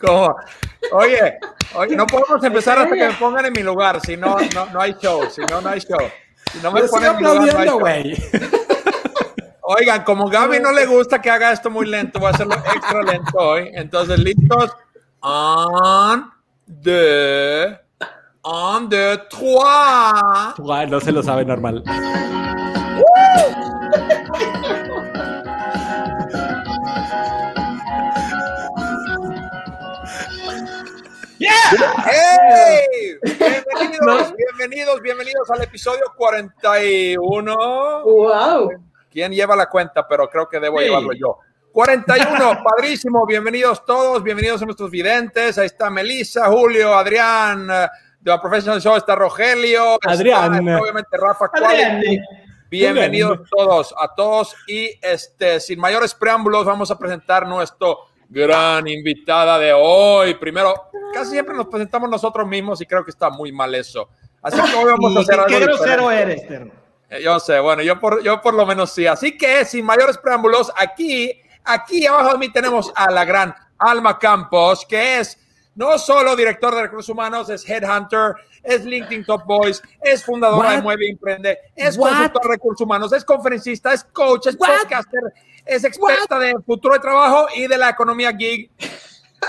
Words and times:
¿Cómo? 0.00 0.34
Oye, 0.92 1.38
oye, 1.74 1.96
no 1.96 2.06
podemos 2.06 2.42
empezar 2.42 2.78
hasta 2.78 2.94
que 2.94 3.06
me 3.08 3.12
pongan 3.14 3.46
en 3.46 3.52
mi 3.52 3.62
lugar, 3.62 4.00
si 4.00 4.16
no, 4.16 4.36
no, 4.54 4.66
no 4.66 4.80
hay 4.80 4.94
show, 5.00 5.28
si 5.30 5.42
no, 5.42 5.60
no 5.60 5.68
hay 5.68 5.80
show. 5.80 6.00
Si 6.52 6.58
no 6.58 6.72
me 6.72 6.80
Yo 6.80 6.88
ponen 6.88 7.10
en 7.10 7.16
mi 7.16 7.22
lugar, 7.22 7.66
no 7.66 7.86
hay 7.86 8.14
show. 8.14 8.30
Oigan, 9.62 10.02
como 10.02 10.28
Gaby 10.28 10.58
no 10.58 10.72
le 10.72 10.86
gusta 10.86 11.20
que 11.20 11.30
haga 11.30 11.52
esto 11.52 11.70
muy 11.70 11.86
lento, 11.86 12.18
voy 12.18 12.28
a 12.28 12.30
hacerlo 12.30 12.56
extra 12.74 13.02
lento 13.02 13.38
hoy. 13.38 13.70
Entonces, 13.74 14.18
listos. 14.18 14.72
On 15.20 16.32
the, 16.82 17.78
on 18.42 18.88
the 18.88 19.20
trois. 19.28 20.54
No 20.88 20.98
se 20.98 21.12
lo 21.12 21.22
sabe 21.22 21.44
normal. 21.44 21.84
¡Hey! 31.40 33.16
Bienvenidos, 33.22 34.34
bienvenidos, 34.58 35.00
bienvenidos 35.00 35.50
al 35.50 35.62
episodio 35.62 36.02
41. 36.14 37.54
¡Wow! 38.04 38.70
¿Quién 39.10 39.32
lleva 39.32 39.56
la 39.56 39.66
cuenta? 39.70 40.06
Pero 40.06 40.28
creo 40.28 40.46
que 40.50 40.60
debo 40.60 40.78
Sí. 40.80 40.84
llevarlo 40.84 41.12
yo. 41.14 41.38
41, 41.72 42.62
padrísimo. 42.76 43.24
Bienvenidos 43.24 43.82
todos, 43.86 44.22
bienvenidos 44.22 44.60
a 44.60 44.66
nuestros 44.66 44.90
videntes. 44.90 45.56
Ahí 45.56 45.64
está 45.64 45.88
Melissa, 45.88 46.46
Julio, 46.48 46.94
Adrián, 46.94 47.70
eh, 47.70 47.88
de 48.20 48.30
la 48.30 48.38
Professional 48.38 48.82
Show 48.82 48.96
está 48.96 49.14
Rogelio, 49.16 49.94
está, 49.94 50.10
Adrián. 50.10 50.52
obviamente 50.78 51.16
Rafa 51.16 51.48
Adrián. 51.54 52.02
Bienvenidos 52.68 53.48
todos, 53.50 53.94
a 53.98 54.14
todos. 54.14 54.54
Y 54.66 54.90
este, 55.00 55.58
sin 55.58 55.80
mayores 55.80 56.12
preámbulos, 56.14 56.66
vamos 56.66 56.90
a 56.90 56.98
presentar 56.98 57.46
nuestro 57.46 58.09
gran 58.30 58.86
invitada 58.86 59.58
de 59.58 59.72
hoy. 59.72 60.34
Primero, 60.34 60.90
casi 61.12 61.32
siempre 61.32 61.54
nos 61.54 61.66
presentamos 61.66 62.08
nosotros 62.08 62.46
mismos 62.48 62.80
y 62.80 62.86
creo 62.86 63.04
que 63.04 63.10
está 63.10 63.28
muy 63.28 63.52
mal 63.52 63.74
eso. 63.74 64.08
Así 64.40 64.56
que 64.56 64.76
hoy 64.76 64.90
vamos 64.92 65.16
a 65.16 65.20
hacer 65.20 65.34
algo 65.34 65.58
qué 65.58 65.64
grosero 65.64 66.10
eres, 66.10 66.46
Terno. 66.48 66.72
Eh, 67.10 67.22
Yo 67.22 67.38
sé, 67.40 67.58
bueno, 67.58 67.82
yo 67.82 67.98
por, 67.98 68.22
yo 68.22 68.40
por 68.40 68.54
lo 68.54 68.64
menos 68.64 68.90
sí. 68.92 69.06
Así 69.06 69.36
que, 69.36 69.64
sin 69.64 69.84
mayores 69.84 70.16
preámbulos, 70.16 70.72
aquí, 70.76 71.32
aquí 71.64 72.06
abajo 72.06 72.32
de 72.32 72.38
mí 72.38 72.48
tenemos 72.50 72.92
a 72.94 73.10
la 73.10 73.24
gran 73.24 73.54
Alma 73.76 74.18
Campos, 74.18 74.86
que 74.86 75.18
es 75.18 75.36
no 75.74 75.98
solo 75.98 76.36
director 76.36 76.74
de 76.74 76.82
recursos 76.82 77.08
humanos, 77.08 77.48
es 77.50 77.68
headhunter, 77.68 78.34
es 78.62 78.84
LinkedIn 78.84 79.24
Top 79.24 79.44
Boys, 79.44 79.82
es 80.02 80.24
fundadora 80.24 80.72
de? 80.72 80.82
Mueve 80.82 81.08
Emprende, 81.08 81.58
es 81.74 81.96
What? 81.96 82.10
consultor 82.10 82.42
de 82.42 82.48
recursos 82.48 82.84
humanos, 82.84 83.12
es 83.12 83.24
conferencista, 83.24 83.92
es 83.92 84.04
coach, 84.04 84.48
es 84.48 84.56
What? 84.58 84.68
podcaster, 84.68 85.20
es 85.64 85.84
experta 85.84 86.38
de 86.38 86.54
futuro 86.66 86.94
de 86.94 87.00
trabajo 87.00 87.46
y 87.54 87.66
de 87.66 87.78
la 87.78 87.90
economía 87.90 88.32
gig. 88.36 88.70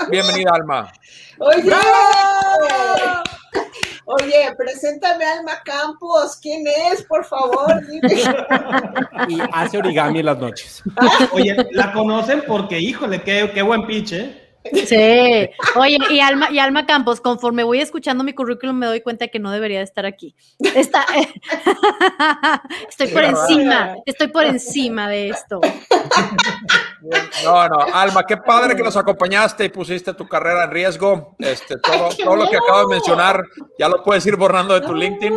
Bienvenida, 0.08 0.52
Alma. 0.54 0.90
Oye, 1.38 1.74
oye, 4.06 4.54
preséntame 4.56 5.24
a 5.24 5.32
Alma 5.38 5.60
Campos. 5.64 6.38
¿Quién 6.40 6.64
es, 6.66 7.02
por 7.02 7.24
favor? 7.24 7.86
Dime. 7.86 8.22
Y 9.28 9.38
hace 9.52 9.78
origami 9.78 10.20
en 10.20 10.26
las 10.26 10.38
noches. 10.38 10.82
Oye, 11.32 11.56
la 11.72 11.92
conocen 11.92 12.44
porque, 12.46 12.78
híjole, 12.78 13.22
qué, 13.22 13.50
qué 13.52 13.62
buen 13.62 13.86
pitch, 13.86 14.12
¿eh? 14.12 14.41
Sí. 14.64 15.50
Oye, 15.76 15.98
y 16.10 16.20
Alma, 16.20 16.50
y 16.50 16.58
Alma 16.58 16.86
Campos, 16.86 17.20
conforme 17.20 17.64
voy 17.64 17.80
escuchando 17.80 18.22
mi 18.24 18.32
currículum, 18.32 18.76
me 18.76 18.86
doy 18.86 19.00
cuenta 19.00 19.28
que 19.28 19.38
no 19.38 19.50
debería 19.50 19.78
de 19.78 19.84
estar 19.84 20.06
aquí. 20.06 20.34
Está, 20.74 21.04
estoy 22.88 23.08
por 23.08 23.24
encima, 23.24 23.96
estoy 24.06 24.28
por 24.28 24.44
encima 24.44 25.08
de 25.08 25.30
esto. 25.30 25.60
No, 27.44 27.68
no, 27.68 27.78
Alma, 27.92 28.24
qué 28.24 28.36
padre 28.36 28.76
que 28.76 28.82
nos 28.82 28.96
acompañaste 28.96 29.64
y 29.64 29.68
pusiste 29.70 30.14
tu 30.14 30.28
carrera 30.28 30.64
en 30.64 30.70
riesgo. 30.70 31.34
Este, 31.40 31.76
todo, 31.78 32.10
todo 32.16 32.36
lo 32.36 32.48
que 32.48 32.56
acabo 32.56 32.86
de 32.86 32.94
mencionar, 32.94 33.42
ya 33.76 33.88
lo 33.88 34.04
puedes 34.04 34.24
ir 34.24 34.36
borrando 34.36 34.74
de 34.74 34.86
tu 34.86 34.94
LinkedIn. 34.94 35.36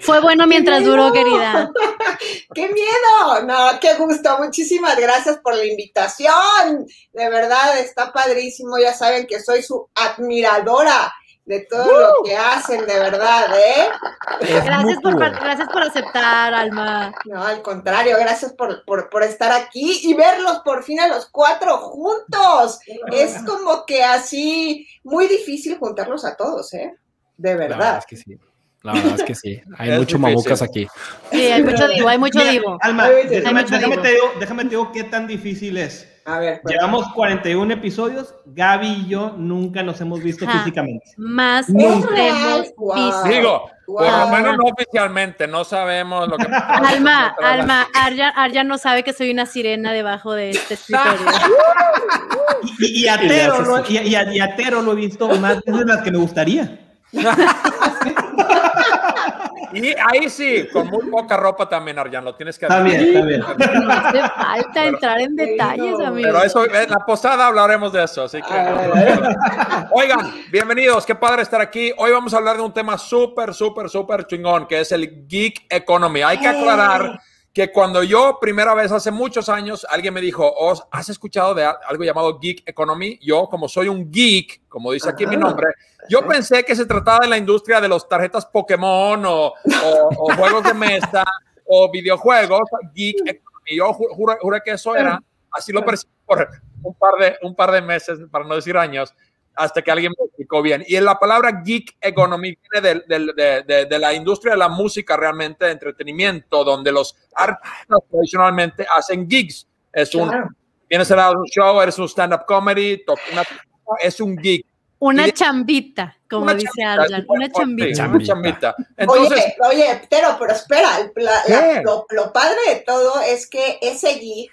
Fue 0.00 0.20
bueno 0.20 0.46
mientras 0.46 0.84
duró, 0.84 1.12
querida. 1.12 1.70
¡Qué 2.54 2.68
miedo! 2.68 3.42
No, 3.44 3.78
qué 3.80 3.94
gusto. 3.94 4.38
Muchísimas 4.38 4.96
gracias 4.96 5.38
por 5.38 5.54
la 5.54 5.64
invitación. 5.64 6.86
De 7.12 7.28
verdad, 7.28 7.78
está 7.78 8.12
padrísimo. 8.12 8.78
Ya 8.78 8.94
saben 8.94 9.26
que 9.26 9.40
soy 9.40 9.62
su 9.62 9.88
admiradora 9.94 11.12
de 11.46 11.60
todo 11.60 12.00
lo 12.00 12.24
que 12.24 12.36
hacen, 12.36 12.84
de 12.86 12.98
verdad, 12.98 13.46
¿eh? 13.56 13.88
Gracias 14.40 14.98
por, 15.00 15.16
gracias 15.16 15.68
aceptar, 15.72 16.52
Alma. 16.52 17.14
No, 17.24 17.42
al 17.42 17.62
contrario, 17.62 18.16
gracias 18.18 18.52
por, 18.52 18.84
por, 18.84 19.08
por 19.08 19.22
estar 19.22 19.52
aquí 19.52 20.00
y 20.02 20.14
verlos 20.14 20.58
por 20.64 20.82
fin 20.82 20.98
a 20.98 21.06
los 21.06 21.26
cuatro 21.30 21.78
juntos. 21.78 22.80
Es 23.12 23.36
como 23.44 23.86
que 23.86 24.02
así, 24.02 24.88
muy 25.04 25.28
difícil 25.28 25.78
juntarlos 25.78 26.24
a 26.24 26.36
todos, 26.36 26.74
¿eh? 26.74 26.96
De 27.36 27.54
verdad. 27.54 27.98
es 27.98 28.06
que 28.06 28.16
sí. 28.16 28.36
La 28.86 28.92
verdad 28.94 29.14
es 29.16 29.22
que 29.24 29.34
sí. 29.34 29.60
Hay 29.78 29.90
Es 29.92 29.98
mucho 29.98 30.16
difícil. 30.16 30.20
mamucas 30.20 30.62
aquí. 30.62 30.86
Sí, 31.32 31.40
hay 31.46 31.62
mucho 31.62 31.88
divo, 31.88 32.08
hay 32.08 32.18
mucho 32.18 32.38
Mira, 32.38 32.50
divo. 32.52 32.78
Alma, 32.80 33.08
déjame, 33.08 33.62
mucho 33.62 33.74
déjame 33.74 33.94
divo. 33.96 34.02
te 34.02 34.12
digo, 34.12 34.32
déjame 34.40 34.62
te 34.64 34.68
digo 34.70 34.92
qué 34.92 35.04
tan 35.04 35.26
difícil 35.26 35.76
es. 35.76 36.12
A 36.28 36.40
ver, 36.40 36.60
pues, 36.60 36.74
Llevamos 36.74 37.06
41 37.14 37.72
episodios, 37.74 38.34
Gaby 38.46 38.86
y 38.88 39.06
yo 39.08 39.34
nunca 39.36 39.84
nos 39.84 40.00
hemos 40.00 40.20
visto 40.20 40.44
Ajá. 40.44 40.58
físicamente. 40.58 41.06
Más 41.16 41.68
Nunca. 41.68 42.10
nos 42.10 42.18
hemos 42.18 42.62
visto. 42.62 43.28
Digo, 43.28 43.70
por 43.86 44.02
lo 44.10 44.28
menos 44.30 44.56
no 44.56 44.64
oficialmente, 44.64 45.46
no 45.46 45.62
sabemos 45.62 46.26
lo 46.28 46.36
que 46.36 46.46
Alma, 46.52 47.32
Alma, 47.40 47.86
Arya, 47.94 48.30
Arya 48.30 48.64
no 48.64 48.76
sabe 48.76 49.04
que 49.04 49.12
soy 49.12 49.30
una 49.30 49.46
sirena 49.46 49.92
debajo 49.92 50.32
de 50.32 50.50
este 50.50 50.74
escritorio. 50.74 51.12
Y, 52.80 53.04
y 53.04 53.08
a 53.08 53.22
Y 53.22 53.28
le 53.28 53.34
Tero 53.34 53.52
haces 53.54 53.66
lo, 53.68 53.76
así. 53.76 53.94
y, 53.96 54.08
y 54.08 54.14
a, 54.16 54.34
y 54.34 54.40
a 54.40 54.56
Tero 54.56 54.82
lo 54.82 54.92
he 54.92 54.96
visto 54.96 55.28
más 55.38 55.56
veces 55.64 55.78
de 55.78 55.84
las 55.84 56.02
que 56.02 56.10
me 56.10 56.18
gustaría. 56.18 56.80
Y 59.76 59.94
ahí 59.98 60.28
sí, 60.30 60.68
con 60.72 60.86
muy 60.88 61.10
poca 61.10 61.36
ropa 61.36 61.68
también, 61.68 61.98
Arjan, 61.98 62.24
lo 62.24 62.34
tienes 62.34 62.58
que 62.58 62.64
Está 62.64 62.82
bien, 62.82 63.00
está 63.00 63.26
bien. 63.26 63.40
No 63.40 63.92
hace 63.92 64.20
falta 64.20 64.86
entrar 64.86 65.20
en 65.20 65.36
detalles, 65.36 66.00
amigo. 66.00 66.28
Pero 66.28 66.42
eso, 66.42 66.64
en 66.64 66.90
la 66.90 66.98
posada 67.06 67.46
hablaremos 67.46 67.92
de 67.92 68.04
eso, 68.04 68.24
así 68.24 68.40
que. 68.40 68.54
A 68.54 68.72
ver, 68.72 69.36
Oigan, 69.92 70.32
bienvenidos, 70.50 71.04
qué 71.04 71.14
padre 71.14 71.42
estar 71.42 71.60
aquí. 71.60 71.92
Hoy 71.98 72.10
vamos 72.10 72.32
a 72.32 72.38
hablar 72.38 72.56
de 72.56 72.62
un 72.62 72.72
tema 72.72 72.96
súper, 72.96 73.52
súper, 73.52 73.90
súper 73.90 74.26
chingón, 74.26 74.66
que 74.66 74.80
es 74.80 74.92
el 74.92 75.26
geek 75.26 75.66
economy. 75.68 76.22
Hay 76.22 76.38
que 76.38 76.48
aclarar 76.48 77.20
que 77.56 77.72
cuando 77.72 78.02
yo, 78.02 78.36
primera 78.38 78.74
vez 78.74 78.92
hace 78.92 79.10
muchos 79.10 79.48
años, 79.48 79.86
alguien 79.88 80.12
me 80.12 80.20
dijo, 80.20 80.46
"Os, 80.58 80.86
¿has 80.90 81.08
escuchado 81.08 81.54
de 81.54 81.64
algo 81.64 82.04
llamado 82.04 82.38
geek 82.38 82.62
economy? 82.68 83.18
Yo, 83.22 83.48
como 83.48 83.66
soy 83.66 83.88
un 83.88 84.12
geek, 84.12 84.68
como 84.68 84.92
dice 84.92 85.08
aquí 85.08 85.26
mi 85.26 85.36
Ajá. 85.36 85.44
nombre, 85.46 85.68
yo 86.10 86.26
pensé 86.26 86.66
que 86.66 86.76
se 86.76 86.84
trataba 86.84 87.20
de 87.20 87.28
la 87.28 87.38
industria 87.38 87.80
de 87.80 87.88
los 87.88 88.06
tarjetas 88.06 88.44
Pokémon 88.44 89.24
o, 89.24 89.46
o- 89.46 90.08
o 90.18 90.34
juegos 90.36 90.64
de 90.64 90.74
mesa 90.74 91.24
o 91.64 91.90
videojuegos, 91.90 92.68
geek 92.92 93.20
economy. 93.20 93.74
Yo 93.74 93.86
ju- 93.94 94.14
juré, 94.14 94.36
juré 94.38 94.60
que 94.62 94.72
eso 94.72 94.94
era, 94.94 95.18
así 95.50 95.72
lo 95.72 95.82
percibí 95.82 96.12
por 96.26 96.46
un 96.82 96.94
par, 96.94 97.14
de, 97.14 97.36
un 97.40 97.54
par 97.56 97.70
de 97.72 97.80
meses, 97.80 98.18
para 98.30 98.44
no 98.44 98.54
decir 98.54 98.76
años. 98.76 99.14
Hasta 99.56 99.82
que 99.82 99.90
alguien 99.90 100.12
me 100.18 100.26
explicó 100.26 100.60
bien. 100.62 100.84
Y 100.86 100.98
la 101.00 101.18
palabra 101.18 101.62
geek 101.64 101.96
economy 102.00 102.56
viene 102.70 103.02
del- 103.06 103.34
de, 103.34 103.62
de- 103.62 103.86
de 103.86 103.98
la 103.98 104.12
industria 104.12 104.52
de 104.52 104.58
la 104.58 104.68
música 104.68 105.16
realmente, 105.16 105.64
de 105.64 105.72
entretenimiento, 105.72 106.62
donde 106.62 106.92
los 106.92 107.16
artistas 107.34 107.98
tradicionalmente 108.10 108.86
hacen 108.94 109.28
gigs. 109.28 109.66
Es 109.92 110.14
un, 110.14 110.28
Claro. 110.28 110.48
vienes 110.88 111.10
a 111.10 111.16
dar 111.16 111.36
un 111.36 111.46
show, 111.46 111.80
eres 111.80 111.98
un 111.98 112.06
stand-up 112.08 112.44
comedy, 112.46 113.02
una, 113.32 113.42
es 114.02 114.20
un 114.20 114.36
geek. 114.36 114.64
Una 114.98 115.28
Y- 115.28 115.32
chambita, 115.32 116.16
como 116.28 116.44
Una 116.44 116.54
dice 116.54 116.68
chambita, 116.74 117.02
Arjan, 117.02 117.20
sí, 117.20 117.26
una 117.28 117.46
sí, 117.46 117.52
chambita. 117.54 118.06
Una 118.08 118.24
chambita. 118.24 118.76
Entonces, 118.96 119.44
oye, 119.68 119.76
oye, 119.82 120.00
pero, 120.08 120.36
pero 120.38 120.52
espera, 120.52 120.88
la- 121.16 121.42
la- 121.48 121.82
lo, 121.82 122.06
lo 122.10 122.32
padre 122.32 122.56
de 122.68 122.76
todo 122.80 123.20
es 123.20 123.46
que 123.46 123.78
ese 123.82 124.14
gig 124.18 124.50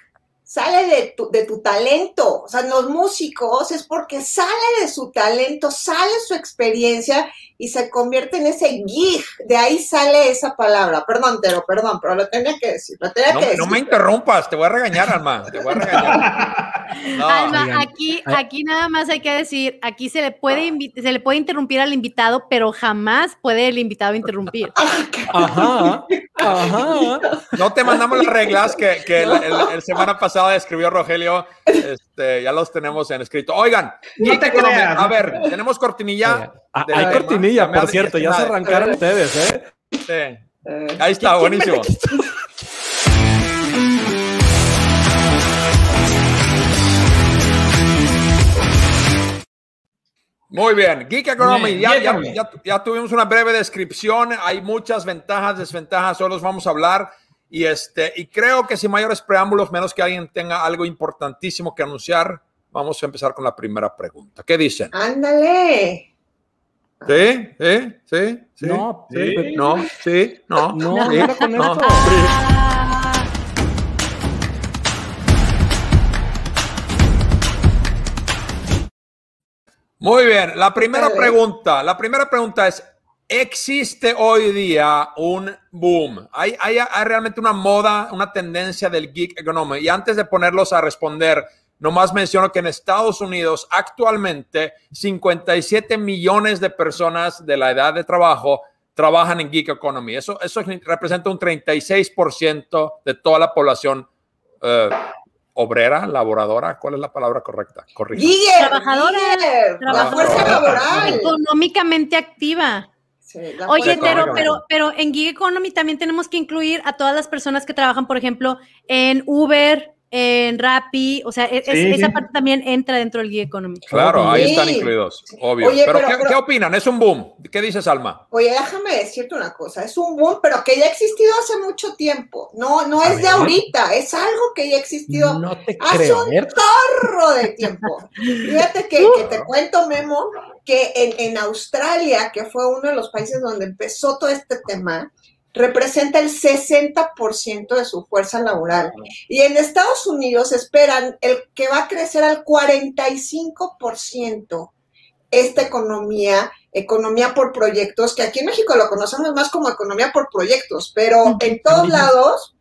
sale 0.53 0.85
de 0.85 1.13
tu, 1.17 1.31
de 1.31 1.45
tu 1.45 1.61
talento. 1.63 2.43
O 2.43 2.47
sea, 2.47 2.61
los 2.61 2.87
músicos 2.87 3.71
es 3.71 3.83
porque 3.87 4.21
sale 4.21 4.51
de 4.81 4.87
su 4.87 5.09
talento, 5.11 5.71
sale 5.71 6.11
su 6.27 6.35
experiencia 6.35 7.31
y 7.57 7.69
se 7.69 7.89
convierte 7.89 8.37
en 8.37 8.45
ese 8.45 8.83
gig. 8.85 9.23
De 9.47 9.57
ahí 9.57 9.79
sale 9.79 10.29
esa 10.29 10.55
palabra. 10.55 11.03
Perdón, 11.07 11.39
Tero, 11.41 11.63
perdón, 11.67 11.97
pero 11.99 12.13
lo 12.13 12.27
tenía 12.27 12.53
que 12.59 12.73
decir. 12.73 12.97
Lo 12.99 13.11
tenía 13.11 13.33
no, 13.33 13.39
que 13.39 13.45
no 13.47 13.51
decir. 13.51 13.67
me 13.71 13.79
interrumpas, 13.79 14.47
te 14.47 14.55
voy 14.55 14.65
a 14.67 14.69
regañar, 14.69 15.09
Alma. 15.09 15.43
Te 15.51 15.59
voy 15.59 15.73
a 15.73 15.75
regañar. 15.75 16.73
No, 17.17 17.27
Alma, 17.27 17.79
aquí, 17.81 18.21
ay- 18.23 18.35
aquí 18.37 18.63
nada 18.63 18.87
más 18.87 19.09
hay 19.09 19.19
que 19.19 19.31
decir, 19.31 19.79
aquí 19.81 20.09
se 20.09 20.21
le 20.21 20.29
puede 20.31 20.67
invi- 20.67 20.93
se 20.93 21.11
le 21.11 21.19
puede 21.19 21.39
interrumpir 21.39 21.79
al 21.79 21.91
invitado, 21.91 22.45
pero 22.51 22.71
jamás 22.71 23.35
puede 23.41 23.67
el 23.67 23.79
invitado 23.79 24.13
interrumpir. 24.13 24.71
Ajá, 25.33 26.05
ajá. 26.35 27.19
No 27.57 27.73
te 27.73 27.83
mandamos 27.83 28.19
las 28.19 28.27
reglas 28.27 28.75
que, 28.75 29.01
que 29.07 29.23
el, 29.23 29.31
el- 29.31 29.69
el 29.73 29.81
semana 29.81 30.19
pasada 30.19 30.42
escribió 30.51 30.89
Rogelio. 30.89 31.45
Este, 31.65 32.43
ya 32.43 32.51
los 32.51 32.71
tenemos 32.71 33.09
en 33.11 33.21
escrito. 33.21 33.53
Oigan, 33.55 33.93
No 34.17 34.31
Geek 34.31 34.39
te 34.39 34.47
Economy, 34.47 34.73
creas, 34.73 34.97
a 34.97 35.01
no 35.03 35.09
ver, 35.09 35.41
tenemos 35.49 35.79
cortinilla. 35.79 36.53
Ah, 36.73 36.83
del 36.87 36.95
Hay 36.97 37.05
tema. 37.05 37.17
cortinilla, 37.19 37.71
por 37.71 37.87
cierto, 37.87 38.17
ya 38.17 38.33
se 38.33 38.41
arrancaron 38.43 38.91
ustedes, 38.91 39.35
¿eh? 39.51 39.63
Sí. 39.91 40.11
Eh, 40.65 40.97
Ahí 40.99 41.11
está, 41.11 41.35
buenísimo. 41.37 41.81
Muy 50.49 50.75
bien, 50.75 51.07
Geek 51.09 51.29
Economy, 51.29 51.75
Bien, 51.77 51.81
ya, 51.81 51.97
ya- 51.97 52.33
ya- 52.33 52.49
ya 52.63 52.83
tuvimos 52.83 53.11
una 53.11 53.25
breve 53.25 53.53
descripción, 53.53 54.29
hay 54.39 54.61
muchas 54.61 55.03
ventajas, 55.03 55.57
desventajas, 55.57 56.15
solo 56.17 56.35
los 56.35 56.43
vamos 56.43 56.67
a 56.67 56.69
hablar 56.69 57.09
y, 57.55 57.65
este, 57.65 58.11
y 58.15 58.25
creo 58.25 58.65
que 58.65 58.75
sin 58.75 58.89
mayores 58.89 59.21
preámbulos, 59.21 59.71
menos 59.71 59.93
que 59.93 60.01
alguien 60.01 60.27
tenga 60.33 60.65
algo 60.65 60.85
importantísimo 60.85 61.75
que 61.75 61.83
anunciar, 61.83 62.41
vamos 62.71 63.03
a 63.03 63.05
empezar 63.05 63.35
con 63.35 63.43
la 63.43 63.55
primera 63.55 63.95
pregunta. 63.95 64.41
¿Qué 64.41 64.57
dicen? 64.57 64.89
Ándale. 64.91 66.15
¿Sí? 67.07 67.49
¿Sí? 67.59 67.95
¿Sí? 68.05 68.39
¿Sí? 68.55 68.65
No, 68.65 69.07
¿Sí? 69.11 69.35
¿No? 69.55 69.85
¿Sí? 70.01 70.41
¿No? 70.49 70.71
No, 70.71 71.11
¿Sí? 71.11 71.19
con 71.37 71.51
¿No? 71.51 71.73
esto. 71.73 71.87
Muy 79.99 80.25
bien, 80.25 80.53
la 80.55 80.73
primera 80.73 81.11
pregunta, 81.11 81.83
la 81.83 81.95
primera 81.95 82.27
pregunta 82.27 82.67
es, 82.67 82.83
¿existe 83.41 84.13
hoy 84.17 84.51
día 84.51 85.09
un 85.17 85.55
boom? 85.71 86.27
¿Hay, 86.31 86.55
hay, 86.59 86.77
hay 86.77 87.05
realmente 87.05 87.39
una 87.39 87.53
moda, 87.53 88.09
una 88.11 88.31
tendencia 88.31 88.89
del 88.89 89.11
geek 89.11 89.39
economy? 89.39 89.79
Y 89.79 89.89
antes 89.89 90.15
de 90.15 90.25
ponerlos 90.25 90.71
a 90.71 90.81
responder, 90.81 91.43
nomás 91.79 92.13
menciono 92.13 92.51
que 92.51 92.59
en 92.59 92.67
Estados 92.67 93.21
Unidos 93.21 93.67
actualmente 93.71 94.73
57 94.91 95.97
millones 95.97 96.59
de 96.59 96.69
personas 96.69 97.45
de 97.45 97.57
la 97.57 97.71
edad 97.71 97.93
de 97.93 98.03
trabajo 98.03 98.61
trabajan 98.93 99.39
en 99.41 99.49
geek 99.49 99.69
economy. 99.69 100.15
Eso, 100.15 100.39
eso 100.39 100.61
representa 100.61 101.29
un 101.29 101.39
36% 101.39 102.93
de 103.03 103.13
toda 103.15 103.39
la 103.39 103.53
población 103.53 104.07
eh, 104.61 104.89
obrera, 105.53 106.05
laboradora. 106.05 106.77
¿Cuál 106.77 106.95
es 106.95 106.99
la 106.99 107.11
palabra 107.11 107.41
correcta? 107.41 107.83
Corrija. 107.93 108.21
Giger, 108.21 108.69
Trabajadora, 108.69 109.19
la 109.39 109.79
trabajadora. 109.79 110.11
fuerza 110.11 110.47
laboral. 110.47 111.13
Económicamente 111.15 112.15
activa. 112.15 112.89
Sí, 113.33 113.39
Oye, 113.67 113.97
pero, 113.99 114.27
pero, 114.35 114.63
pero 114.69 114.93
en 114.95 115.11
Gig 115.11 115.29
Economy 115.29 115.71
también 115.71 115.97
tenemos 115.97 116.27
que 116.27 116.37
incluir 116.37 116.83
a 116.85 116.97
todas 116.97 117.15
las 117.15 117.27
personas 117.27 117.65
que 117.65 117.73
trabajan, 117.73 118.05
por 118.05 118.15
ejemplo, 118.15 118.59
en 118.87 119.23
Uber, 119.25 119.95
en 120.15 120.59
Rappi, 120.59 121.23
o 121.25 121.31
sea, 121.31 121.45
e- 121.45 121.57
es- 121.65 121.65
Sí, 121.65 121.91
esa 121.91 122.09
parte 122.11 122.29
también 122.31 122.61
entra 122.67 122.97
dentro 122.97 123.19
del 123.19 123.31
Gig 123.31 123.41
Economy. 123.47 123.79
Claro, 123.79 124.29
ahí 124.29 124.43
Sí. 124.45 124.49
están 124.51 124.69
incluidos, 124.69 125.23
obvio. 125.41 125.69
Oye, 125.69 125.83
pero, 125.87 125.97
pero- 125.97 126.07
¿qué, 126.07 126.15
pero- 126.17 126.29
qué 126.29 126.35
opinan? 126.35 126.75
¿Es 126.75 126.85
un 126.85 126.99
boom? 126.99 127.33
¿Qué 127.51 127.61
dices, 127.61 127.87
Alma? 127.87 128.27
Oye, 128.29 128.51
déjame 128.51 128.95
decirte 128.97 129.33
una 129.33 129.53
cosa, 129.53 129.83
es 129.83 129.97
un 129.97 130.15
boom, 130.15 130.37
pero 130.43 130.63
que 130.63 130.77
ya 130.77 130.85
ha 130.85 130.89
existido 130.89 131.31
hace 131.41 131.57
mucho 131.57 131.95
tiempo. 131.95 132.51
No, 132.53 132.85
no 132.87 133.03
es 133.03 133.17
de 133.17 133.27
ahorita, 133.27 133.95
es 133.95 134.13
algo 134.13 134.53
que 134.53 134.69
ya 134.69 134.77
ha 134.77 134.79
existido 134.79 135.39
No 135.39 135.57
te 135.65 135.77
hace 135.81 135.97
creo. 135.97 136.23
Un 136.25 136.29
ver. 136.29 136.47
chorro 136.47 137.31
de 137.33 137.47
tiempo. 137.49 137.97
Fíjate 138.13 138.87
que, 138.87 138.97
que 139.17 139.23
te 139.23 139.43
cuento, 139.45 139.87
Memo, 139.87 140.27
que 140.63 140.93
en, 140.95 141.13
en 141.31 141.37
Australia, 141.39 142.31
que 142.31 142.45
fue 142.45 142.67
uno 142.67 142.87
de 142.89 142.95
los 142.95 143.09
países 143.09 143.41
donde 143.41 143.65
empezó 143.65 144.17
todo 144.19 144.29
este 144.29 144.59
tema, 144.67 145.11
representa 145.53 146.19
el 146.19 146.29
60% 146.29 147.75
de 147.75 147.85
su 147.85 148.05
fuerza 148.05 148.41
laboral. 148.41 148.91
Y 149.27 149.41
en 149.41 149.55
Estados 149.55 150.07
Unidos 150.07 150.51
esperan 150.51 151.17
el 151.21 151.43
que 151.53 151.67
va 151.67 151.83
a 151.83 151.87
crecer 151.87 152.23
al 152.23 152.43
45% 152.43 154.71
esta 155.29 155.61
economía, 155.61 156.51
economía 156.71 157.33
por 157.33 157.51
proyectos, 157.51 158.15
que 158.15 158.23
aquí 158.23 158.39
en 158.39 158.47
México 158.47 158.75
lo 158.75 158.89
conocemos 158.89 159.33
más 159.33 159.49
como 159.49 159.69
economía 159.69 160.11
por 160.13 160.29
proyectos, 160.31 160.91
pero 160.93 161.37
en 161.39 161.61
todos 161.61 161.89
lados 161.89 162.55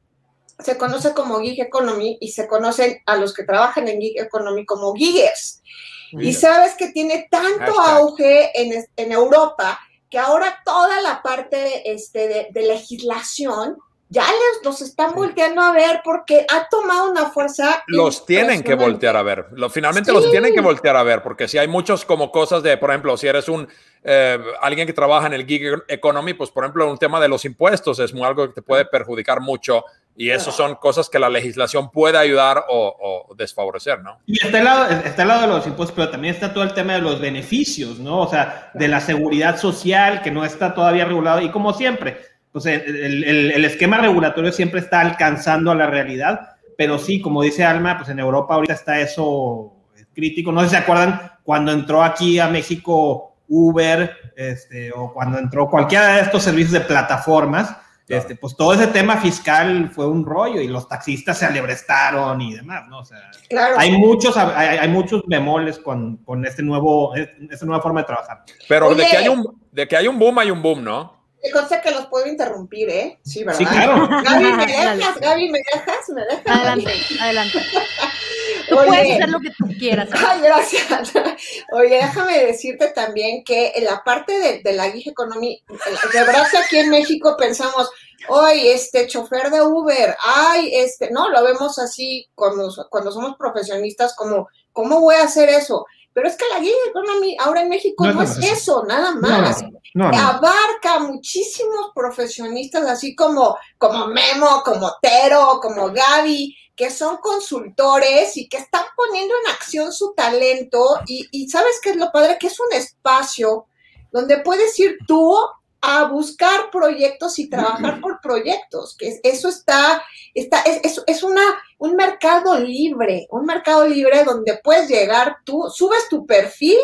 se 0.58 0.78
conoce 0.78 1.12
como 1.12 1.40
gig 1.40 1.60
economy 1.60 2.16
y 2.20 2.32
se 2.32 2.46
conocen 2.46 3.02
a 3.06 3.16
los 3.16 3.34
que 3.34 3.44
trabajan 3.44 3.88
en 3.88 4.00
gig 4.00 4.20
economy 4.20 4.64
como 4.64 4.94
giggers. 4.94 5.62
Y 6.12 6.34
sabes 6.34 6.74
que 6.74 6.88
tiene 6.88 7.26
tanto 7.30 7.80
auge 7.80 8.50
en, 8.54 8.84
en 8.96 9.12
Europa 9.12 9.80
que 10.12 10.18
ahora 10.18 10.60
toda 10.64 11.00
la 11.00 11.22
parte 11.22 11.90
este, 11.90 12.28
de, 12.28 12.48
de 12.50 12.62
legislación 12.66 13.78
ya 14.10 14.24
les, 14.26 14.62
los 14.62 14.82
están 14.82 15.14
volteando 15.14 15.62
a 15.62 15.72
ver 15.72 16.02
porque 16.04 16.44
ha 16.52 16.68
tomado 16.68 17.10
una 17.10 17.30
fuerza. 17.30 17.82
Los 17.86 18.26
tienen 18.26 18.62
que 18.62 18.74
voltear 18.74 19.16
a 19.16 19.22
ver. 19.22 19.46
Lo, 19.52 19.70
finalmente 19.70 20.10
Sí. 20.10 20.14
los 20.14 20.30
tienen 20.30 20.52
que 20.54 20.60
voltear 20.60 20.96
a 20.96 21.02
ver, 21.02 21.22
porque 21.22 21.48
si 21.48 21.56
hay 21.56 21.66
muchos 21.66 22.04
como 22.04 22.30
cosas 22.30 22.62
de, 22.62 22.76
por 22.76 22.90
ejemplo, 22.90 23.16
si 23.16 23.26
eres 23.26 23.48
un 23.48 23.66
eh, 24.04 24.38
alguien 24.60 24.86
que 24.86 24.92
trabaja 24.92 25.28
en 25.28 25.32
el 25.32 25.46
gig 25.46 25.62
economy, 25.88 26.34
pues 26.34 26.50
por 26.50 26.64
ejemplo, 26.64 26.90
un 26.90 26.98
tema 26.98 27.20
de 27.20 27.28
los 27.28 27.46
impuestos 27.46 27.98
es 28.00 28.12
muy- 28.12 28.24
algo 28.24 28.46
que 28.48 28.52
te 28.52 28.60
puede 28.60 28.84
perjudicar 28.84 29.40
mucho 29.40 29.84
y 30.16 30.30
eso 30.30 30.52
son 30.52 30.74
cosas 30.76 31.08
que 31.08 31.18
la 31.18 31.28
legislación 31.30 31.90
puede 31.90 32.18
ayudar 32.18 32.64
o, 32.68 33.26
o 33.28 33.34
desfavorecer, 33.34 34.00
¿no? 34.02 34.18
Y 34.26 34.44
está 34.44 34.58
el, 34.58 34.64
lado, 34.64 34.86
está 35.04 35.22
el 35.22 35.28
lado 35.28 35.40
de 35.42 35.46
los 35.48 35.66
impuestos, 35.66 35.94
pero 35.96 36.10
también 36.10 36.34
está 36.34 36.52
todo 36.52 36.64
el 36.64 36.74
tema 36.74 36.92
de 36.94 37.00
los 37.00 37.20
beneficios, 37.20 37.98
¿no? 37.98 38.20
O 38.20 38.28
sea, 38.28 38.70
de 38.74 38.88
la 38.88 39.00
seguridad 39.00 39.56
social 39.56 40.20
que 40.22 40.30
no 40.30 40.44
está 40.44 40.74
todavía 40.74 41.04
regulado. 41.06 41.40
Y 41.40 41.50
como 41.50 41.72
siempre, 41.72 42.18
pues 42.52 42.66
el, 42.66 43.24
el- 43.24 43.52
el- 43.52 43.64
esquema 43.64 43.96
regulatorio 43.98 44.52
siempre 44.52 44.80
está 44.80 45.00
alcanzando 45.00 45.70
a 45.70 45.74
la 45.74 45.86
realidad, 45.86 46.56
pero 46.76 46.98
sí, 46.98 47.20
como 47.22 47.42
dice 47.42 47.64
Alma, 47.64 47.96
pues 47.96 48.10
en 48.10 48.18
Europa 48.18 48.54
ahorita 48.54 48.74
está 48.74 49.00
eso 49.00 49.72
crítico. 50.14 50.52
No 50.52 50.60
sé 50.60 50.66
si 50.68 50.70
se 50.76 50.82
acuerdan 50.82 51.32
cuando 51.42 51.72
entró 51.72 52.02
aquí 52.02 52.38
a 52.38 52.48
México 52.48 53.34
Uber, 53.48 54.14
este, 54.36 54.92
o 54.94 55.12
cuando 55.12 55.38
entró 55.38 55.68
cualquiera 55.70 56.16
de 56.16 56.20
estos 56.22 56.42
servicios 56.42 56.72
de 56.72 56.80
plataformas. 56.80 57.74
Claro. 58.12 58.22
Este, 58.28 58.36
pues 58.36 58.54
todo 58.56 58.74
ese 58.74 58.88
tema 58.88 59.16
fiscal 59.16 59.90
fue 59.90 60.06
un 60.06 60.26
rollo 60.26 60.60
y 60.60 60.68
los 60.68 60.86
taxistas 60.86 61.38
se 61.38 61.46
alebrestaron 61.46 62.40
y 62.42 62.54
demás, 62.54 62.86
¿no? 62.88 62.98
O 62.98 63.04
sea, 63.06 63.30
Claro. 63.48 63.76
hay 63.78 63.92
muchos, 63.92 64.36
hay, 64.36 64.76
hay 64.78 64.88
muchos 64.88 65.22
bemoles 65.26 65.78
con, 65.78 66.18
con 66.18 66.44
este 66.44 66.62
nuevo, 66.62 67.14
esta 67.14 67.64
nueva 67.64 67.82
forma 67.82 68.00
de 68.00 68.06
trabajar. 68.08 68.44
Pero 68.68 68.94
de 68.94 69.06
que, 69.06 69.16
hay 69.16 69.28
un, 69.28 69.58
de 69.70 69.88
que 69.88 69.96
hay 69.96 70.08
un 70.08 70.18
boom, 70.18 70.38
hay 70.40 70.50
un 70.50 70.60
boom, 70.60 70.84
¿no? 70.84 71.22
Me 71.42 71.50
consta 71.50 71.80
que 71.80 71.90
los 71.90 72.06
puedo 72.06 72.26
interrumpir, 72.26 72.88
¿eh? 72.90 73.18
Sí, 73.24 73.42
¿verdad? 73.42 73.58
Sí, 73.58 73.64
claro. 73.66 74.06
Gaby, 74.22 74.52
¿me 74.52 74.66
dejas? 74.66 75.18
Gaby, 75.20 75.50
¿me 75.50 75.58
dejas? 75.58 76.08
¿Me 76.14 76.20
dejas? 76.22 76.46
Adelante, 76.46 76.92
adelante. 77.20 77.58
Tú 78.72 78.78
Oye. 78.78 78.86
puedes 78.88 79.12
hacer 79.12 79.28
lo 79.28 79.40
que 79.40 79.50
tú 79.50 79.66
quieras. 79.78 80.08
Ay, 80.26 80.40
gracias. 80.40 81.12
Oye, 81.72 81.96
déjame 81.96 82.46
decirte 82.46 82.88
también 82.88 83.44
que 83.44 83.72
en 83.74 83.84
la 83.84 84.02
parte 84.02 84.32
de, 84.38 84.62
de 84.62 84.72
la 84.72 84.90
gig 84.90 85.08
economy, 85.08 85.62
de 86.12 86.18
verdad 86.24 86.46
que 86.50 86.56
aquí 86.58 86.78
en 86.78 86.88
México 86.88 87.36
pensamos, 87.38 87.90
hoy 88.28 88.68
este 88.68 89.06
chofer 89.06 89.50
de 89.50 89.60
Uber, 89.60 90.16
ay, 90.24 90.70
este, 90.74 91.10
no, 91.10 91.28
lo 91.28 91.42
vemos 91.44 91.78
así 91.78 92.26
cuando, 92.34 92.70
cuando 92.88 93.12
somos 93.12 93.36
profesionistas, 93.36 94.14
como, 94.16 94.48
¿cómo 94.72 95.00
voy 95.00 95.16
a 95.16 95.24
hacer 95.24 95.50
eso? 95.50 95.84
Pero 96.14 96.28
es 96.28 96.36
que 96.36 96.44
la 96.52 96.60
gig 96.60 96.72
economy 96.88 97.36
ahora 97.40 97.62
en 97.62 97.68
México 97.70 98.04
No 98.06 98.12
no, 98.14 98.22
es 98.22 98.36
eso, 98.38 98.84
nada 98.86 99.12
No, 99.14 99.20
más. 99.28 99.62
no, 99.94 100.10
no. 100.10 100.18
Abarca 100.18 100.98
muchísimos 101.00 101.90
profesionistas, 101.94 102.84
así 102.88 103.14
como, 103.14 103.56
como 103.78 104.06
Memo, 104.08 104.62
como 104.64 104.92
Tero, 105.00 105.58
como 105.62 105.90
Gaby, 105.90 106.54
que 106.76 106.90
son 106.90 107.18
consultores 107.18 108.36
y 108.36 108.48
que 108.48 108.56
están 108.56 108.84
poniendo 108.96 109.34
en 109.44 109.52
acción 109.52 109.92
su 109.92 110.14
talento. 110.14 111.00
Y, 111.06 111.28
y 111.30 111.48
sabes 111.48 111.80
qué 111.82 111.90
es 111.90 111.96
lo 111.96 112.10
padre, 112.12 112.38
que 112.38 112.46
es 112.46 112.58
un 112.58 112.72
espacio 112.72 113.66
donde 114.10 114.38
puedes 114.38 114.78
ir 114.78 114.98
tú 115.06 115.36
a 115.84 116.04
buscar 116.04 116.70
proyectos 116.70 117.40
y 117.40 117.50
trabajar 117.50 118.00
por 118.00 118.20
proyectos, 118.20 118.96
que 118.96 119.18
eso 119.24 119.48
está, 119.48 120.00
está 120.32 120.62
es, 120.62 121.02
es, 121.04 121.22
una, 121.24 121.42
un 121.78 121.96
mercado 121.96 122.56
libre, 122.56 123.26
un 123.30 123.44
mercado 123.44 123.84
libre 123.88 124.22
donde 124.22 124.60
puedes 124.62 124.88
llegar 124.88 125.38
tú, 125.44 125.68
subes 125.74 126.08
tu 126.08 126.24
perfil 126.24 126.78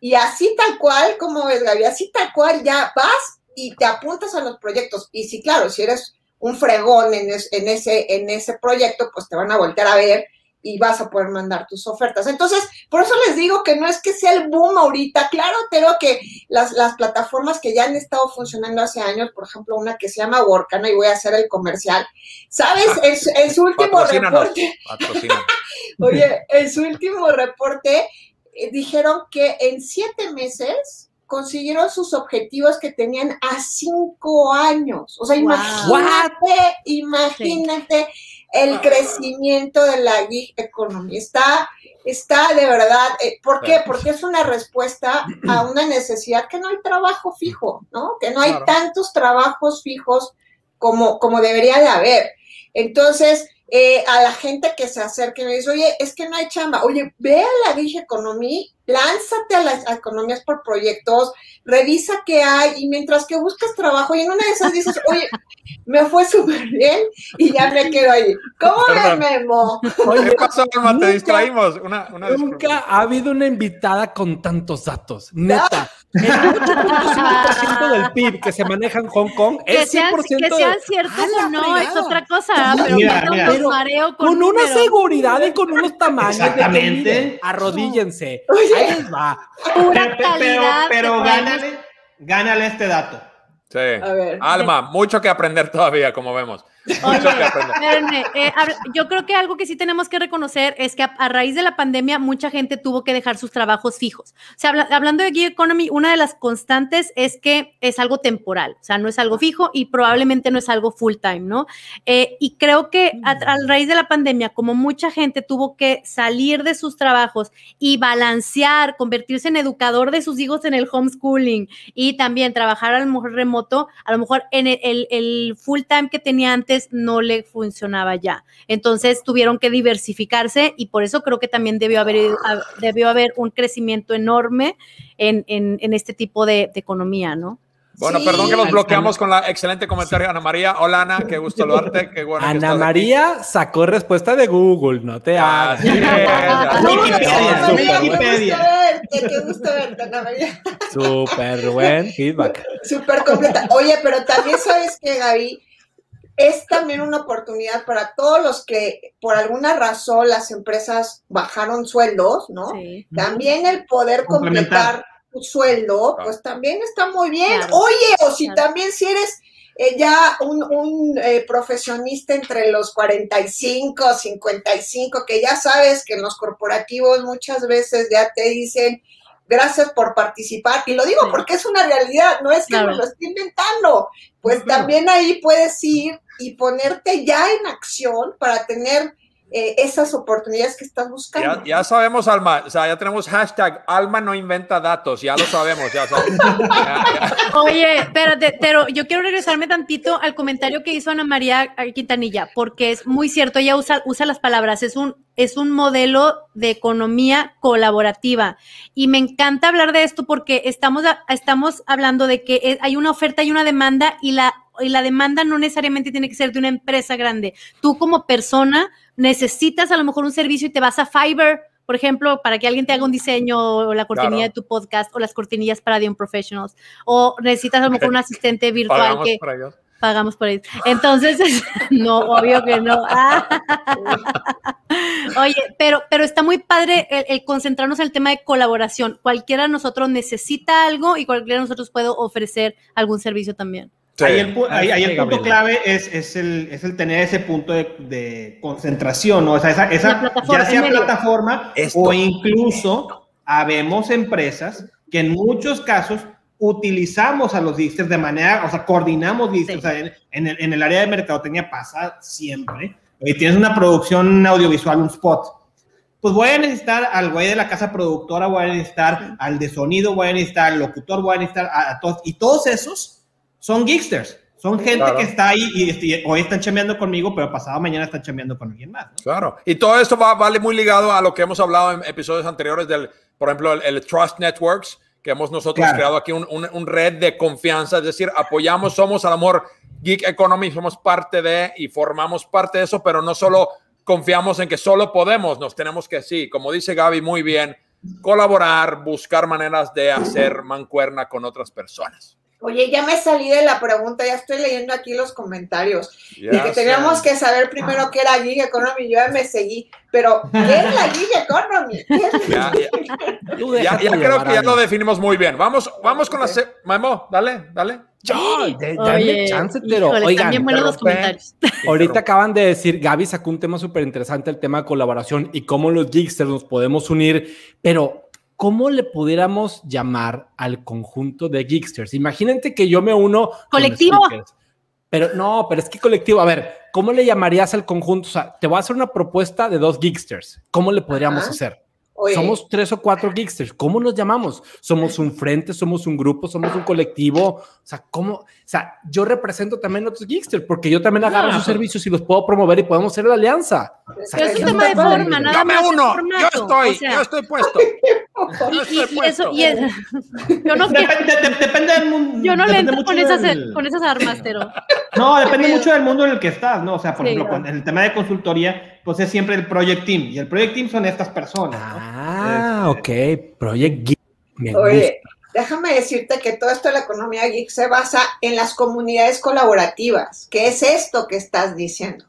y 0.00 0.14
así 0.14 0.54
tal 0.56 0.78
cual, 0.78 1.18
como 1.18 1.44
ves 1.44 1.62
Gaby, 1.62 1.84
así 1.84 2.10
tal 2.10 2.32
cual 2.32 2.64
ya 2.64 2.90
vas 2.96 3.40
y 3.54 3.76
te 3.76 3.84
apuntas 3.84 4.34
a 4.34 4.40
los 4.40 4.56
proyectos. 4.56 5.10
Y 5.12 5.28
sí, 5.28 5.42
claro, 5.42 5.68
si 5.68 5.82
eres 5.82 6.14
un 6.42 6.56
fregón 6.56 7.14
en, 7.14 7.30
en, 7.30 7.68
ese, 7.68 8.16
en 8.16 8.28
ese 8.28 8.58
proyecto, 8.60 9.10
pues 9.14 9.28
te 9.28 9.36
van 9.36 9.52
a 9.52 9.56
volver 9.56 9.86
a 9.86 9.94
ver 9.94 10.26
y 10.60 10.76
vas 10.76 11.00
a 11.00 11.08
poder 11.08 11.28
mandar 11.28 11.66
tus 11.68 11.86
ofertas. 11.86 12.26
Entonces, 12.26 12.68
por 12.90 13.02
eso 13.02 13.14
les 13.26 13.36
digo 13.36 13.62
que 13.62 13.76
no 13.76 13.86
es 13.86 14.02
que 14.02 14.12
sea 14.12 14.32
el 14.32 14.48
boom 14.48 14.76
ahorita. 14.76 15.28
Claro, 15.30 15.56
creo 15.70 15.94
que 16.00 16.20
las, 16.48 16.72
las 16.72 16.94
plataformas 16.94 17.60
que 17.60 17.72
ya 17.72 17.84
han 17.84 17.94
estado 17.94 18.28
funcionando 18.28 18.82
hace 18.82 19.00
años, 19.00 19.30
por 19.32 19.44
ejemplo, 19.44 19.76
una 19.76 19.96
que 19.98 20.08
se 20.08 20.20
llama 20.20 20.42
Workana, 20.42 20.90
y 20.90 20.96
voy 20.96 21.06
a 21.06 21.12
hacer 21.12 21.32
el 21.34 21.46
comercial, 21.46 22.04
¿sabes? 22.48 22.88
En, 23.04 23.54
su 23.54 23.62
último 23.62 24.04
reporte, 24.04 24.74
oye, 26.00 26.44
en 26.48 26.72
su 26.72 26.82
último 26.82 27.28
reporte 27.28 28.08
eh, 28.52 28.70
dijeron 28.72 29.22
que 29.30 29.56
en 29.60 29.80
siete 29.80 30.32
meses 30.32 31.11
consiguieron 31.32 31.88
sus 31.88 32.12
objetivos 32.12 32.78
que 32.78 32.92
tenían 32.92 33.38
a 33.40 33.58
cinco 33.58 34.52
años. 34.52 35.16
O 35.18 35.24
sea, 35.24 35.34
imagínate, 35.34 36.76
imagínate 36.84 38.06
el 38.52 38.78
crecimiento 38.82 39.82
de 39.82 40.00
la 40.00 40.26
gig 40.28 40.52
economy. 40.58 41.16
Está, 41.16 41.70
está 42.04 42.52
de 42.52 42.66
verdad, 42.66 43.08
eh, 43.24 43.40
¿por 43.42 43.62
qué? 43.62 43.80
Porque 43.86 44.10
es 44.10 44.22
una 44.22 44.42
respuesta 44.42 45.24
a 45.48 45.62
una 45.62 45.86
necesidad 45.86 46.48
que 46.50 46.58
no 46.58 46.68
hay 46.68 46.82
trabajo 46.84 47.32
fijo, 47.32 47.86
¿no? 47.92 48.18
Que 48.20 48.30
no 48.30 48.42
hay 48.42 48.54
tantos 48.66 49.14
trabajos 49.14 49.82
fijos 49.82 50.34
como, 50.76 51.18
como 51.18 51.40
debería 51.40 51.78
de 51.78 51.88
haber. 51.88 52.32
Entonces, 52.74 53.48
eh, 53.68 54.04
a 54.06 54.20
la 54.20 54.32
gente 54.32 54.74
que 54.76 54.86
se 54.86 55.00
acerque 55.00 55.40
y 55.40 55.44
me 55.46 55.54
dice, 55.54 55.70
oye, 55.70 55.96
es 55.98 56.14
que 56.14 56.28
no 56.28 56.36
hay 56.36 56.48
chamba, 56.48 56.84
oye, 56.84 57.14
ve 57.16 57.40
a 57.40 57.68
la 57.70 57.74
Gig 57.74 57.98
Economy, 58.00 58.70
lánzate 58.86 59.54
a 59.54 59.62
las 59.62 59.90
economías 59.90 60.42
por 60.44 60.62
proyectos, 60.62 61.32
revisa 61.64 62.22
qué 62.26 62.42
hay, 62.42 62.82
y 62.82 62.88
mientras 62.88 63.26
que 63.26 63.36
buscas 63.36 63.74
trabajo, 63.74 64.14
y 64.14 64.22
en 64.22 64.32
una 64.32 64.44
de 64.44 64.50
esas 64.50 64.72
dices, 64.72 65.00
oye, 65.08 65.28
me 65.86 66.04
fue 66.06 66.24
súper 66.24 66.66
bien, 66.66 67.00
y 67.38 67.52
ya 67.52 67.70
me 67.70 67.90
quedo 67.90 68.12
ahí. 68.12 68.34
¿Cómo 68.58 68.82
me 68.88 69.16
memo? 69.16 69.80
¿Qué 69.82 70.32
pasó, 70.32 70.64
Alma? 70.74 70.98
Te 70.98 71.12
distraímos. 71.12 71.76
Una, 71.82 72.08
nunca 72.36 72.84
ha 72.86 73.02
habido 73.02 73.30
una 73.30 73.46
invitada 73.46 74.12
con 74.12 74.42
tantos 74.42 74.84
datos, 74.84 75.30
neta. 75.32 75.90
El 76.14 76.24
8.5% 76.24 77.90
del 77.90 78.12
PIB 78.12 78.40
que 78.42 78.52
se 78.52 78.64
maneja 78.66 78.98
en 78.98 79.06
Hong 79.06 79.30
Kong 79.34 79.60
es 79.64 79.94
100% 79.94 80.12
que 80.26 80.54
sean 80.54 80.76
ciertos 80.86 81.24
o 81.42 81.48
no, 81.48 81.78
es 81.78 81.96
otra 81.96 82.26
cosa, 82.26 82.74
pero, 82.76 82.96
mira, 82.96 83.24
mira. 83.30 83.58
mareo 83.66 84.14
con, 84.18 84.26
con 84.26 84.42
una 84.42 84.66
seguridad 84.66 85.42
y 85.42 85.52
con 85.52 85.72
unos 85.72 85.96
tamaños 85.96 86.36
Exactamente. 86.36 87.10
De 87.10 87.40
arrodíllense. 87.42 88.44
Ahí 88.76 88.86
les 88.96 89.12
va. 89.12 89.38
Pura 89.74 90.16
calidad. 90.16 90.86
Pero, 90.88 91.12
pero 91.12 91.22
gánale, 91.22 91.78
gánale 92.18 92.66
este 92.66 92.86
dato. 92.86 93.20
Sí. 93.68 93.78
Alma, 94.40 94.82
mucho 94.82 95.20
que 95.20 95.28
aprender 95.28 95.70
todavía, 95.70 96.12
como 96.12 96.34
vemos. 96.34 96.64
Oye, 97.04 98.24
eh, 98.34 98.52
yo 98.92 99.06
creo 99.06 99.24
que 99.24 99.36
algo 99.36 99.56
que 99.56 99.66
sí 99.66 99.76
tenemos 99.76 100.08
que 100.08 100.18
reconocer 100.18 100.74
es 100.78 100.96
que 100.96 101.04
a, 101.04 101.28
raíz 101.28 101.54
de 101.54 101.62
la 101.62 101.76
pandemia 101.76 102.18
mucha 102.18 102.50
gente 102.50 102.76
tuvo 102.76 103.04
que 103.04 103.12
dejar 103.12 103.38
sus 103.38 103.52
trabajos 103.52 103.98
fijos. 103.98 104.34
O 104.50 104.54
sea, 104.56 104.70
hablando 104.90 105.22
de 105.22 105.30
Gig 105.30 105.46
Economy, 105.46 105.88
una 105.90 106.10
de 106.10 106.16
las 106.16 106.34
constantes 106.34 107.12
es 107.14 107.38
que 107.40 107.76
es 107.80 108.00
algo 108.00 108.18
temporal, 108.18 108.76
o 108.80 108.84
sea, 108.84 108.98
no 108.98 109.08
es 109.08 109.20
algo 109.20 109.38
fijo 109.38 109.70
y 109.72 109.86
probablemente 109.86 110.50
no 110.50 110.58
es 110.58 110.68
algo 110.68 110.90
full 110.90 111.14
time, 111.22 111.40
¿no? 111.40 111.66
Eh, 112.04 112.36
y 112.40 112.56
creo 112.56 112.90
que 112.90 113.12
a, 113.22 113.36
raíz 113.66 113.86
de 113.86 113.94
la 113.94 114.08
pandemia, 114.08 114.48
como 114.48 114.74
mucha 114.74 115.12
gente 115.12 115.40
tuvo 115.42 115.76
que 115.76 116.02
salir 116.04 116.64
de 116.64 116.74
sus 116.74 116.96
trabajos 116.96 117.52
y 117.78 117.96
balancear, 117.96 118.96
convertirse 118.96 119.48
en 119.48 119.56
educador 119.56 120.10
de 120.10 120.22
sus 120.22 120.40
hijos 120.40 120.64
en 120.64 120.74
el 120.74 120.88
homeschooling 120.90 121.68
y 121.94 122.16
también 122.16 122.52
trabajar 122.52 122.94
a 122.94 123.00
lo 123.00 123.06
mejor 123.06 123.32
remoto, 123.34 123.88
a 124.04 124.10
lo 124.10 124.18
mejor 124.18 124.44
en 124.50 124.66
el, 124.66 125.06
el 125.10 125.56
full 125.56 125.82
time 125.88 126.08
que 126.08 126.18
tenía 126.18 126.52
antes 126.52 126.71
no 126.90 127.20
le 127.20 127.42
funcionaba 127.42 128.16
ya. 128.16 128.44
Entonces 128.68 129.22
tuvieron 129.22 129.58
que 129.58 129.70
diversificarse 129.70 130.74
y 130.76 130.86
por 130.86 131.02
eso 131.02 131.22
creo 131.22 131.38
que 131.38 131.48
también 131.48 131.78
debió 131.78 132.00
haber, 132.00 132.32
debió 132.80 133.08
haber 133.08 133.32
un 133.36 133.50
crecimiento 133.50 134.14
enorme 134.14 134.76
en, 135.18 135.44
este 135.92 136.14
tipo 136.14 136.46
de, 136.46 136.70
economía, 136.74 137.36
¿no? 137.36 137.58
Bueno, 137.98 138.20
perdón 138.24 138.48
que 138.48 138.56
los 138.56 138.70
bloqueamos 138.70 139.18
con 139.18 139.28
la 139.28 139.50
excelente 139.50 139.86
comentario 139.86 140.28
Ana 140.28 140.40
María. 140.40 140.76
Hola 140.80 141.02
Ana, 141.02 141.24
qué 141.28 141.36
gusto 141.36 141.62
saludarte. 141.62 142.10
Qué 142.10 142.24
bueno 142.24 142.44
Ana 142.44 142.74
María 142.74 143.44
sacó 143.44 143.84
respuesta 143.84 144.34
de 144.34 144.46
Google, 144.46 145.00
no 145.02 145.20
te 145.20 145.38
hagas. 145.38 145.82
Qué 145.82 146.00
gusto 149.46 149.68
verte, 149.72 150.02
Ana 150.02 150.22
María. 150.22 150.62
Súper 150.90 151.70
buen 151.70 152.12
feedback. 152.12 152.64
Súper 152.82 153.24
completa. 153.24 153.68
Oye, 153.70 153.94
pero 154.02 154.24
también 154.24 154.58
sabes 154.58 154.98
que 155.00 155.18
Gaby, 155.18 155.62
es 156.36 156.66
también 156.66 157.00
una 157.00 157.18
oportunidad 157.18 157.84
para 157.84 158.14
todos 158.16 158.42
los 158.42 158.64
que 158.64 159.14
por 159.20 159.36
alguna 159.36 159.76
razón 159.76 160.28
las 160.28 160.50
empresas 160.50 161.22
bajaron 161.28 161.86
sueldos, 161.86 162.48
¿no? 162.48 162.72
También 163.14 163.66
el 163.66 163.84
poder 163.86 164.24
completar 164.24 165.04
tu 165.30 165.42
sueldo, 165.42 166.16
pues 166.22 166.42
también 166.42 166.80
está 166.82 167.10
muy 167.10 167.30
bien. 167.30 167.60
Oye, 167.70 168.16
o 168.20 168.30
si 168.30 168.48
también 168.54 168.92
si 168.92 169.06
eres 169.06 169.40
eh, 169.76 169.96
ya 169.96 170.36
un, 170.40 171.18
eh, 171.18 171.44
profesionista 171.46 172.34
entre 172.34 172.70
los 172.70 172.92
45, 172.92 174.14
55, 174.14 175.24
que 175.26 175.40
ya 175.40 175.56
sabes 175.56 176.04
que 176.04 176.14
en 176.14 176.22
los 176.22 176.36
corporativos 176.36 177.24
muchas 177.24 177.66
veces 177.66 178.08
ya 178.10 178.32
te 178.34 178.50
dicen, 178.50 179.02
gracias 179.52 179.92
por 179.92 180.14
participar. 180.14 180.82
Y 180.86 180.94
lo 180.94 181.04
digo 181.04 181.20
porque 181.30 181.54
es 181.54 181.66
una 181.66 181.86
realidad, 181.86 182.40
no 182.42 182.50
es 182.50 182.66
que 182.66 182.78
me 182.78 182.94
lo 182.94 183.04
esté 183.04 183.26
inventando. 183.26 184.08
Pues 184.40 184.64
también 184.64 185.08
ahí 185.10 185.40
puedes 185.42 185.82
ir 185.84 186.18
y 186.38 186.54
ponerte 186.54 187.24
ya 187.24 187.52
en 187.52 187.66
acción 187.66 188.34
para 188.38 188.66
tener 188.66 189.14
eh, 189.54 189.74
esas 189.78 190.14
oportunidades 190.14 190.76
que 190.76 190.84
estás 190.84 191.10
buscando. 191.10 191.64
Ya, 191.64 191.84
sabemos, 191.84 192.26
Alma, 192.26 192.62
o 192.66 192.70
sea, 192.70 192.86
ya 192.86 192.96
tenemos 192.96 193.28
hashtag 193.28 193.84
Alma 193.86 194.20
no 194.20 194.34
inventa 194.34 194.80
datos, 194.80 195.20
ya 195.20 195.36
lo 195.36 195.44
sabemos, 195.44 195.92
ya 195.92 196.06
sabemos. 196.06 196.38
Oye, 197.54 197.98
espérate, 197.98 198.56
pero 198.60 198.88
yo 198.88 199.06
quiero 199.06 199.22
regresarme 199.22 199.66
tantito 199.66 200.18
al 200.22 200.34
comentario 200.34 200.82
que 200.82 200.94
hizo 200.94 201.10
Ana 201.10 201.24
María 201.24 201.74
Quintanilla, 201.94 202.50
porque 202.54 202.92
es 202.92 203.06
muy 203.06 203.28
cierto, 203.28 203.58
ella 203.58 203.76
usa, 203.76 204.02
usa 204.06 204.24
las 204.24 204.38
palabras, 204.38 204.82
es 204.82 204.96
un, 204.96 205.16
es 205.36 205.56
un 205.56 205.70
modelo 205.70 206.48
de 206.54 206.70
economía 206.70 207.54
colaborativa. 207.60 208.56
Y 208.94 209.08
me 209.08 209.18
encanta 209.18 209.68
hablar 209.68 209.92
de 209.92 210.04
esto 210.04 210.24
porque 210.24 210.62
estamos, 210.64 211.04
estamos 211.28 211.82
hablando 211.86 212.26
de 212.26 212.42
que 212.44 212.78
hay 212.80 212.96
una 212.96 213.10
oferta 213.10 213.42
y 213.42 213.50
una 213.50 213.64
demanda 213.64 214.16
y 214.22 214.32
la 214.32 214.54
y 214.82 214.88
la 214.88 215.02
demanda 215.02 215.44
no 215.44 215.58
necesariamente 215.58 216.10
tiene 216.10 216.28
que 216.28 216.34
ser 216.34 216.52
de 216.52 216.58
una 216.58 216.68
empresa 216.68 217.16
grande. 217.16 217.54
Tú 217.80 217.98
como 217.98 218.26
persona 218.26 218.90
necesitas 219.16 219.90
a 219.90 219.96
lo 219.96 220.04
mejor 220.04 220.24
un 220.24 220.32
servicio 220.32 220.68
y 220.68 220.70
te 220.70 220.80
vas 220.80 220.98
a 220.98 221.06
Fiverr, 221.06 221.60
por 221.86 221.96
ejemplo, 221.96 222.40
para 222.42 222.58
que 222.58 222.66
alguien 222.66 222.86
te 222.86 222.92
haga 222.92 223.04
un 223.04 223.12
diseño 223.12 223.58
o 223.58 223.94
la 223.94 224.06
cortinilla 224.06 224.44
de 224.44 224.50
tu 224.50 224.66
podcast 224.66 225.14
o 225.14 225.18
las 225.18 225.34
cortinillas 225.34 225.80
para 225.80 225.98
The 225.98 226.14
Professionals 226.14 226.76
o 227.04 227.36
necesitas 227.42 227.82
a 227.82 227.86
lo 227.86 227.90
mejor 227.90 228.08
un 228.08 228.16
asistente 228.16 228.72
virtual 228.72 229.00
pagamos 229.00 229.26
que 229.26 229.36
por 229.38 229.50
ellos. 229.50 229.74
pagamos 230.00 230.36
por 230.36 230.48
ellos. 230.48 230.66
Entonces, 230.84 231.62
no, 231.90 232.20
obvio 232.20 232.64
que 232.64 232.80
no. 232.80 233.02
Oye, 235.40 235.74
pero, 235.78 236.02
pero 236.08 236.24
está 236.24 236.42
muy 236.42 236.58
padre 236.58 237.08
el, 237.28 237.44
concentrarnos 237.44 237.98
en 237.98 238.06
el 238.06 238.12
tema 238.12 238.30
de 238.30 238.42
colaboración. 238.44 239.18
Cualquiera 239.22 239.64
de 239.64 239.70
nosotros 239.70 240.08
necesita 240.08 240.86
algo 240.86 241.16
y 241.16 241.26
cualquiera 241.26 241.56
de 241.56 241.62
nosotros 241.62 241.90
puede 241.90 242.08
ofrecer 242.08 242.76
algún 242.94 243.18
servicio 243.18 243.54
también 243.54 243.90
ahí 244.20 244.40
el, 244.40 245.16
punto 245.16 245.40
clave 245.42 245.78
es, 245.84 246.36
el, 246.36 246.96
tener 246.96 247.22
ese 247.22 247.40
punto 247.40 247.72
de, 247.72 248.58
concentración, 248.60 249.44
¿no? 249.44 249.54
O 249.54 249.60
sea, 249.60 249.70
esa, 249.70 249.90
ya 249.90 250.64
sea 250.64 250.88
plataforma 250.88 251.72
o 251.94 252.12
incluso 252.12 253.28
habemos 253.44 254.10
empresas 254.10 254.86
que 255.10 255.20
en 255.20 255.30
muchos 255.30 255.80
casos 255.80 256.20
utilizamos 256.58 257.54
a 257.54 257.60
los 257.60 257.76
disters 257.76 258.08
de 258.08 258.18
manera, 258.18 258.64
o 258.64 258.70
sea, 258.70 258.84
coordinamos 258.84 259.50
disters, 259.50 259.78
o 259.78 259.82
sea, 259.82 259.98
en, 260.30 260.46
el, 260.46 260.82
área 260.82 261.00
de 261.00 261.06
mercadotecnia 261.08 261.68
pasa 261.68 262.18
siempre, 262.20 262.96
y 263.20 263.34
tienes 263.34 263.56
una 263.56 263.74
producción 263.74 264.46
audiovisual, 264.46 264.98
un 264.98 265.08
spot, 265.08 265.44
pues 266.20 266.32
voy 266.32 266.50
a 266.50 266.58
necesitar 266.58 267.08
al 267.12 267.32
güey 267.32 267.48
de 267.48 267.56
la 267.56 267.68
casa 267.68 267.90
productora, 267.90 268.46
voy 268.46 268.62
a 268.62 268.68
necesitar 268.68 269.34
al 269.40 269.58
de 269.58 269.68
sonido, 269.68 270.14
voy 270.14 270.28
a 270.28 270.32
necesitar 270.32 270.72
al 270.72 270.78
locutor, 270.78 271.20
voy 271.20 271.34
a 271.34 271.40
necesitar 271.40 271.68
a 271.74 271.98
todos, 271.98 272.20
y 272.24 272.34
todos 272.34 272.68
esos 272.68 273.21
son 273.62 273.86
geeksters. 273.86 274.38
Son 274.56 274.76
gente 274.78 274.98
Claro. 274.98 275.16
que 275.16 275.22
está 275.24 275.48
ahí 275.50 275.68
y, 275.74 275.90
y 276.14 276.22
hoy 276.26 276.40
están 276.40 276.58
chambeando 276.60 276.98
conmigo, 276.98 277.32
pero 277.34 277.50
pasado 277.50 277.80
mañana 277.80 278.04
están 278.04 278.22
chambeando 278.22 278.58
con 278.58 278.70
alguien 278.70 278.90
más. 278.90 279.06
¿no? 279.06 279.16
Claro. 279.22 279.56
Y 279.64 279.74
todo 279.76 280.00
esto 280.00 280.16
va, 280.16 280.34
vale 280.34 280.58
muy 280.60 280.74
ligado 280.76 281.12
a 281.12 281.20
lo 281.20 281.32
que 281.32 281.42
hemos 281.42 281.58
hablado 281.60 281.92
en 281.92 282.04
episodios 282.04 282.44
anteriores 282.46 282.86
del, 282.88 283.08
por 283.38 283.48
ejemplo, 283.48 283.72
el, 283.72 283.82
el 283.82 284.04
Trust 284.06 284.38
Networks, 284.40 284.98
que 285.22 285.30
hemos 285.30 285.50
nosotros 285.52 285.84
Claro. 285.84 285.94
creado 285.96 286.16
aquí 286.16 286.32
un, 286.32 286.46
un- 286.50 286.68
un 286.72 286.86
red 286.86 287.14
de 287.14 287.36
confianza, 287.36 287.98
es 287.98 288.04
decir, 288.04 288.30
apoyamos, 288.36 288.94
somos 288.94 289.24
al 289.24 289.32
amor 289.32 289.64
Geek 290.00 290.26
Economy, 290.28 290.70
somos 290.72 290.96
parte 290.96 291.40
de 291.42 291.72
y 291.76 291.86
formamos 291.88 292.44
parte 292.46 292.78
de 292.78 292.84
eso, 292.84 293.02
pero 293.02 293.22
no 293.22 293.34
solo 293.34 293.68
confiamos 294.04 294.58
en 294.60 294.68
que 294.68 294.76
solo 294.76 295.12
podemos, 295.12 295.58
nos 295.60 295.74
tenemos 295.76 296.08
que, 296.08 296.22
sí, 296.22 296.48
como 296.48 296.70
dice 296.72 296.94
Gaby 296.94 297.20
muy 297.20 297.42
bien, 297.42 297.76
colaborar, 298.20 299.02
buscar 299.04 299.46
maneras 299.46 299.92
de 299.94 300.10
hacer 300.12 300.62
mancuerna 300.62 301.28
con 301.28 301.44
otras 301.44 301.70
personas. 301.70 302.36
Oye, 302.64 302.90
ya 302.90 303.04
me 303.04 303.16
salí 303.16 303.50
de 303.50 303.64
la 303.64 303.80
pregunta, 303.80 304.24
ya 304.24 304.34
estoy 304.36 304.58
leyendo 304.58 304.94
aquí 304.94 305.14
los 305.14 305.32
comentarios. 305.32 306.10
de 306.36 306.50
Ya 306.52 306.62
que 306.62 306.68
sé. 306.74 306.80
teníamos 306.82 307.20
que 307.20 307.34
saber 307.36 307.68
primero 307.70 308.10
qué 308.12 308.20
era 308.20 308.34
Gig 308.42 308.60
Economy, 308.62 309.04
yo 309.10 309.18
ya 309.18 309.28
me 309.28 309.44
seguí. 309.44 309.90
Pero, 310.12 310.42
¿qué 310.52 310.58
es 310.76 310.94
la 310.94 311.08
Gig 311.12 311.28
Economy? 311.42 312.04
¿Qué 312.06 312.14
es 312.14 312.48
Ya, 312.48 312.70
ya- 312.72 313.56
Tú 313.58 313.74
ya- 313.74 313.80
déjate 313.80 314.04
ya 314.04 314.10
creo 314.12 314.44
que 314.44 314.54
ya 314.54 314.62
lo 314.62 314.76
definimos 314.76 315.18
muy 315.18 315.36
bien. 315.36 315.58
Vamos, 315.58 315.90
vamos 316.04 316.30
con 316.30 316.38
la... 316.40 316.46
se- 316.46 316.68
Memo, 316.84 317.26
dale, 317.32 317.64
dale. 317.72 318.00
Ya, 318.22 318.36
de- 318.78 318.94
dame 318.94 319.48
chance, 319.48 319.80
pero 319.88 320.06
híjole, 320.08 320.26
oigan, 320.26 320.64
los 320.80 320.96
comentarios. 320.98 321.56
Ahorita 321.88 322.20
acaban 322.20 322.54
de 322.54 322.66
decir, 322.66 323.00
Gaby 323.00 323.26
sacó 323.26 323.50
un 323.50 323.58
tema 323.58 323.78
súper 323.78 324.04
interesante, 324.04 324.50
el 324.50 324.60
tema 324.60 324.78
de 324.82 324.84
colaboración 324.84 325.50
y 325.52 325.62
cómo 325.66 325.90
los 325.90 326.08
geeksters 326.10 326.48
nos 326.48 326.62
podemos 326.62 327.10
unir, 327.10 327.56
pero 327.82 328.30
¿cómo 328.62 328.90
le 328.90 329.02
pudiéramos 329.02 329.82
llamar 329.88 330.50
al 330.56 330.84
conjunto 330.84 331.48
de 331.48 331.64
geeksters? 331.64 332.14
Imagínate 332.14 332.76
que 332.76 332.88
yo 332.88 333.02
me 333.02 333.12
uno... 333.12 333.50
Colectivo. 333.72 334.20
Pero 335.10 335.30
no, 335.34 335.66
pero 335.68 335.80
es 335.82 335.88
que 335.88 335.98
colectivo, 335.98 336.40
a 336.40 336.44
ver, 336.44 336.72
¿cómo 336.92 337.12
le 337.12 337.24
llamarías 337.24 337.74
al 337.74 337.84
conjunto? 337.84 338.28
O 338.28 338.30
sea, 338.30 338.56
te 338.60 338.68
voy 338.68 338.76
a 338.76 338.78
hacer 338.78 338.94
una 338.94 339.08
propuesta 339.08 339.68
de 339.68 339.78
dos 339.78 339.98
geeksters. 339.98 340.62
¿Cómo 340.70 340.92
le 340.92 341.02
podríamos 341.02 341.42
Ajá. 341.42 341.50
hacer? 341.50 341.82
Oye, 342.14 342.36
Somos 342.36 342.68
tres 342.68 342.92
o 342.92 343.02
cuatro 343.02 343.32
geeksters. 343.34 343.72
¿Cómo 343.72 343.98
nos 343.98 344.14
llamamos? 344.14 344.62
¿Somos 344.80 345.18
un 345.18 345.32
frente? 345.34 345.74
¿Somos 345.74 346.06
un 346.06 346.16
grupo? 346.16 346.46
¿Somos 346.46 346.72
un 346.76 346.82
colectivo? 346.82 347.44
O 347.56 347.62
sea, 347.82 348.04
¿cómo? 348.12 348.34
O 348.34 348.46
sea, 348.64 348.94
yo 349.10 349.24
represento 349.24 349.80
también 349.80 350.04
a 350.06 350.10
otros 350.10 350.28
geeksters 350.28 350.62
porque 350.68 350.88
yo 350.88 351.02
también 351.02 351.24
agarro 351.24 351.48
Ah, 351.50 351.54
sus 351.56 351.64
servicios 351.64 352.06
y 352.06 352.10
los 352.10 352.22
puedo 352.22 352.46
promover 352.46 352.78
y 352.78 352.84
podemos 352.84 353.12
hacer 353.12 353.24
la 353.24 353.34
alianza. 353.34 353.92
Pero 354.06 354.20
es 354.22 354.32
un 354.34 354.40
Eso 354.40 354.66
tema 354.66 354.84
de 354.84 354.90
está 354.90 355.02
padre. 355.02 355.22
forma, 355.24 355.40
nada 355.40 355.58
Yo 355.58 355.64
me 355.64 355.74
más. 355.74 355.84
uno, 355.88 356.14
yo 356.40 356.46
estoy, 356.62 356.90
O 356.90 356.94
sea, 356.94 357.12
yo 357.14 357.20
estoy 357.22 357.42
puesto. 357.42 357.80
y, 358.90 359.24
eso, 359.24 359.50
y 359.52 359.64
es- 359.64 359.78
yo 360.64 360.76
no 360.76 360.88
quiero- 360.88 361.08
Depende, 361.12 361.36
de- 361.50 361.66
depende 361.66 361.92
del 361.92 362.10
mundo. 362.10 362.38
yo 362.42 362.56
no 362.56 362.66
le 362.66 362.78
entro 362.78 362.96
mucho 362.96 363.06
con 363.06 363.18
esas, 363.18 363.42
del- 363.42 363.72
con 363.72 363.86
esas 363.86 364.02
armas, 364.02 364.38
pero 364.42 364.60
No, 365.16 365.38
depende 365.38 365.68
mucho 365.68 365.92
del 365.92 366.02
mundo 366.02 366.24
en 366.24 366.32
el 366.32 366.40
que 366.40 366.48
estás, 366.48 366.82
¿no? 366.82 366.94
O 366.94 366.98
sea, 366.98 367.14
por 367.14 367.26
Sí. 367.26 367.32
ejemplo, 367.32 367.50
con 367.52 367.66
el 367.66 367.84
tema 367.84 368.02
de 368.02 368.14
consultoría, 368.14 369.00
pues 369.04 369.20
es 369.20 369.30
siempre 369.30 369.54
el 369.54 369.66
Project 369.66 370.04
Team. 370.06 370.22
Y 370.30 370.38
el 370.38 370.48
Project 370.48 370.74
Team 370.74 370.88
son 370.90 371.04
estas 371.06 371.28
personas, 371.28 371.78
¿no? 371.80 371.96
Ah, 371.98 372.86
ok. 372.88 373.08
Project 373.58 374.08
Geek. 374.08 374.18
Me 374.56 374.74
Oye, 374.76 375.20
déjame 375.54 375.92
decirte 375.94 376.38
que 376.40 376.52
todo 376.54 376.70
esto 376.70 376.88
de 376.88 376.94
la 376.94 377.00
economía 377.00 377.46
geek 377.48 377.68
se 377.70 377.88
basa 377.88 378.20
en 378.40 378.54
las 378.56 378.74
comunidades 378.74 379.38
colaborativas, 379.40 380.46
que 380.50 380.68
es 380.68 380.82
esto 380.82 381.26
que 381.26 381.36
estás 381.36 381.74
diciendo. 381.76 382.24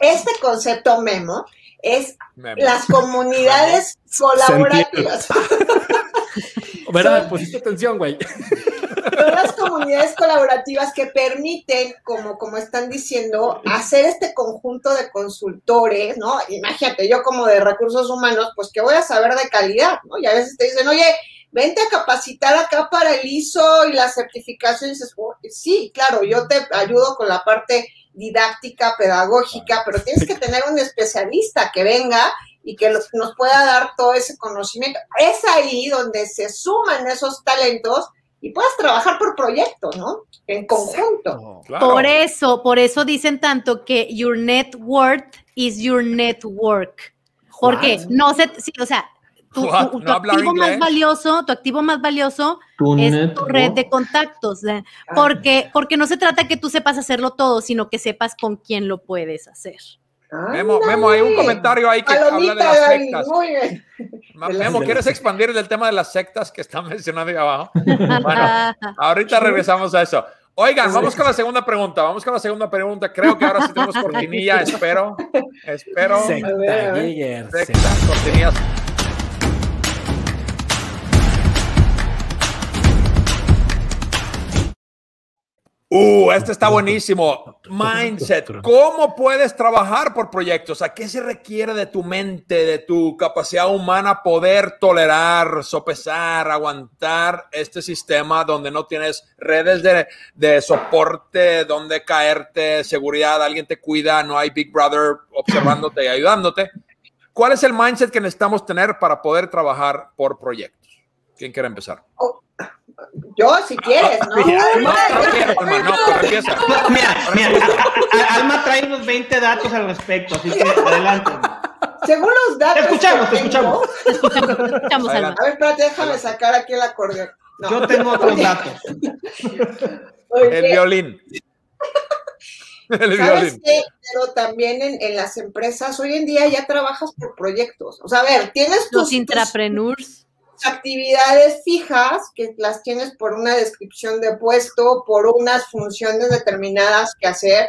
Este 0.00 0.30
concepto 0.40 1.00
memo 1.02 1.44
es 1.82 2.16
Memo. 2.34 2.62
las 2.62 2.86
comunidades 2.86 3.98
colaborativas. 4.18 5.28
¿Verdad? 6.92 7.28
Pusiste 7.28 7.58
atención, 7.58 7.98
güey. 7.98 8.18
Son 9.16 9.30
las 9.34 9.52
comunidades 9.52 10.14
colaborativas 10.14 10.92
que 10.92 11.06
permiten, 11.06 11.94
como, 12.04 12.38
como 12.38 12.56
están 12.56 12.88
diciendo, 12.90 13.60
hacer 13.66 14.04
este 14.04 14.34
conjunto 14.34 14.94
de 14.94 15.10
consultores, 15.10 16.16
¿no? 16.18 16.38
Imagínate, 16.48 17.08
yo 17.08 17.22
como 17.22 17.46
de 17.46 17.60
recursos 17.60 18.08
humanos, 18.10 18.50
pues 18.54 18.70
que 18.72 18.80
voy 18.82 18.94
a 18.94 19.02
saber 19.02 19.34
de 19.34 19.48
calidad, 19.48 19.98
¿no? 20.04 20.18
Y 20.18 20.26
a 20.26 20.34
veces 20.34 20.56
te 20.56 20.66
dicen, 20.66 20.86
oye, 20.86 21.04
vente 21.50 21.80
a 21.80 21.88
capacitar 21.88 22.56
acá 22.56 22.88
para 22.90 23.14
el 23.14 23.26
ISO 23.26 23.86
y 23.88 23.92
la 23.92 24.08
certificación. 24.10 24.90
Y 24.90 24.92
dices, 24.92 25.14
"Oh, 25.16 25.34
sí, 25.48 25.90
claro, 25.94 26.22
yo 26.22 26.46
te 26.46 26.66
ayudo 26.72 27.16
con 27.16 27.28
la 27.28 27.42
parte 27.42 27.88
didáctica, 28.16 28.94
pedagógica, 28.98 29.82
pero 29.84 30.02
tienes 30.02 30.26
que 30.26 30.34
tener 30.34 30.62
un 30.70 30.78
especialista 30.78 31.70
que 31.72 31.84
venga 31.84 32.32
y 32.64 32.74
que 32.74 32.90
los- 32.90 33.08
nos 33.12 33.36
pueda 33.36 33.64
dar 33.64 33.90
todo 33.96 34.14
ese 34.14 34.36
conocimiento. 34.36 34.98
Es 35.18 35.44
ahí 35.44 35.88
donde 35.88 36.26
se 36.26 36.48
suman 36.48 37.06
esos 37.06 37.44
talentos 37.44 38.08
y 38.40 38.50
puedes 38.50 38.76
trabajar 38.76 39.18
por 39.18 39.34
proyecto, 39.36 39.90
¿no? 39.96 40.22
En 40.46 40.66
conjunto. 40.66 41.62
Claro. 41.66 41.88
por 41.90 42.04
eso, 42.06 42.62
por 42.62 42.78
eso 42.78 43.04
dicen 43.04 43.40
tanto 43.40 43.84
que 43.84 44.08
your 44.14 44.36
net 44.36 44.74
worth 44.78 45.34
is 45.54 45.78
your 45.78 46.02
network. 46.02 47.14
Porque 47.60 47.96
What? 47.98 48.06
no 48.10 48.34
se, 48.34 48.50
sí, 48.60 48.72
o 48.80 48.84
sea, 48.86 49.08
tu, 49.62 49.90
tu- 49.90 49.90
tu 49.90 49.98
¿No 50.00 50.12
hablar 50.12 50.36
activo 50.36 50.54
más 50.54 50.78
valioso, 50.78 51.44
tu 51.44 51.52
activo 51.52 51.82
más 51.82 52.00
valioso 52.00 52.60
Tu 52.78 52.96
es 52.98 53.34
tu 53.34 53.44
red 53.46 53.72
de 53.72 53.88
contactos. 53.88 54.64
¿eh? 54.64 54.84
Porque, 55.14 55.70
porque 55.72 55.96
no 55.96 56.06
se 56.06 56.16
trata 56.16 56.46
que 56.46 56.56
tú 56.56 56.68
sepas 56.70 56.98
hacerlo 56.98 57.30
todo, 57.30 57.60
sino 57.60 57.88
que 57.88 57.98
sepas 57.98 58.34
con 58.40 58.56
quién 58.56 58.86
lo 58.88 58.98
puedes 58.98 59.48
hacer. 59.48 59.76
Memo, 60.50 60.80
Memo, 60.84 61.08
hay 61.10 61.20
un 61.20 61.36
comentario 61.36 61.88
ahí 61.88 62.02
que 62.02 62.12
habla 62.12 62.24
de 62.24 62.30
Palomita, 62.30 62.54
las 62.64 62.86
sectas. 62.88 63.26
muy 63.28 63.46
bien. 63.46 63.84
Memo, 64.58 64.80
¿quieres 64.80 65.06
expandir 65.06 65.52
del 65.54 65.68
tema 65.68 65.86
de 65.86 65.92
las 65.92 66.10
sectas 66.12 66.50
que 66.50 66.60
están 66.62 66.84
mencionando 66.88 67.30
ahí 67.30 67.36
abajo? 67.36 67.70
Bueno, 68.22 68.74
ahorita 68.98 69.38
regresamos 69.40 69.94
a 69.94 70.02
eso. 70.02 70.26
Oigan, 70.58 70.92
vamos 70.92 71.14
con 71.14 71.26
la 71.26 71.32
segunda 71.34 71.64
pregunta. 71.64 72.02
Vamos 72.02 72.24
con 72.24 72.32
la 72.32 72.40
segunda 72.40 72.68
pregunta. 72.70 73.12
Creo 73.12 73.36
que 73.38 73.44
ahora 73.44 73.66
sí 73.66 73.72
tenemos 73.74 73.94
cortinilla. 74.02 74.62
Espero. 74.62 75.14
Espero. 75.64 76.18
Secta, 76.26 76.48
Secta, 77.64 77.88
cortinillas. 78.08 78.54
Uh, 85.98 86.30
este 86.32 86.52
está 86.52 86.68
buenísimo. 86.68 87.58
Mindset. 87.70 88.60
¿Cómo 88.62 89.16
puedes 89.16 89.56
trabajar 89.56 90.12
por 90.12 90.30
proyectos? 90.30 90.82
¿A 90.82 90.92
qué 90.92 91.08
se 91.08 91.22
requiere 91.22 91.72
de 91.72 91.86
tu 91.86 92.04
mente, 92.04 92.66
de 92.66 92.80
tu 92.80 93.16
capacidad 93.16 93.74
humana 93.74 94.22
poder 94.22 94.78
tolerar, 94.78 95.64
sopesar, 95.64 96.50
aguantar 96.50 97.46
este 97.50 97.80
sistema 97.80 98.44
donde 98.44 98.70
no 98.70 98.84
tienes 98.84 99.24
redes 99.38 99.82
de, 99.82 100.06
de 100.34 100.60
soporte, 100.60 101.64
donde 101.64 102.04
caerte, 102.04 102.84
seguridad, 102.84 103.42
alguien 103.42 103.64
te 103.64 103.80
cuida, 103.80 104.22
no 104.22 104.36
hay 104.36 104.50
Big 104.50 104.70
Brother 104.70 105.16
observándote 105.32 106.04
y 106.04 106.08
ayudándote? 106.08 106.72
¿Cuál 107.32 107.52
es 107.52 107.62
el 107.62 107.72
mindset 107.72 108.10
que 108.10 108.20
necesitamos 108.20 108.66
tener 108.66 108.98
para 108.98 109.22
poder 109.22 109.48
trabar 109.48 110.10
por 110.14 110.38
proyectos? 110.38 110.85
¿Quién 111.36 111.52
quiere 111.52 111.68
empezar? 111.68 112.02
Yo, 113.36 113.54
si 113.66 113.76
quieres, 113.76 114.18
¿no? 114.28 114.36
No, 114.36 115.22
no 115.22 115.30
quiero, 115.30 115.60
Alma, 115.60 115.78
no, 115.80 115.94
pero 116.06 116.20
empieza. 116.22 116.56
Mira, 116.88 117.16
mira, 117.34 117.50
Alma 118.30 118.64
trae 118.64 118.86
unos 118.86 119.04
20 119.04 119.40
datos 119.40 119.72
al 119.72 119.86
respecto, 119.86 120.36
así 120.36 120.50
que 120.50 120.62
adelante. 120.62 121.32
Según 122.06 122.30
los 122.48 122.58
datos. 122.58 122.74
Te 122.74 122.80
escuchamos, 122.94 123.30
te 123.30 123.36
escuchamos. 123.36 123.88
Escuchamos, 124.06 125.08
Alma. 125.10 125.34
A 125.38 125.42
ver, 125.42 125.52
espérate, 125.52 125.82
déjame 125.82 126.18
sacar 126.18 126.54
aquí 126.54 126.72
el 126.72 126.82
acordeón. 126.82 127.28
No. 127.58 127.70
Yo 127.70 127.86
tengo 127.86 128.12
otros 128.12 128.36
datos. 128.40 128.72
El 130.50 130.62
violín. 130.62 131.20
El 132.88 133.16
¿Sabes 133.16 133.42
violín. 133.42 133.60
qué? 133.64 133.82
Pero 134.12 134.32
también 134.32 134.80
en, 134.80 135.02
en 135.02 135.16
las 135.16 135.36
empresas, 135.38 135.98
hoy 135.98 136.14
en 136.14 136.24
día 136.24 136.46
ya 136.46 136.66
trabajas 136.66 137.10
por 137.18 137.34
proyectos. 137.34 137.98
O 138.00 138.08
sea, 138.08 138.20
a 138.20 138.22
ver, 138.22 138.52
tienes 138.52 138.76
Los 138.76 138.90
tus, 138.90 139.02
tus 139.02 139.12
intrapreneurs. 139.12 140.25
Actividades 140.64 141.62
fijas, 141.64 142.22
que 142.34 142.54
las 142.58 142.82
tienes 142.82 143.14
por 143.16 143.34
una 143.34 143.54
descripción 143.56 144.20
de 144.20 144.36
puesto, 144.36 145.04
por 145.06 145.26
unas 145.26 145.66
funciones 145.70 146.30
determinadas 146.30 147.12
que 147.20 147.26
hacer, 147.28 147.68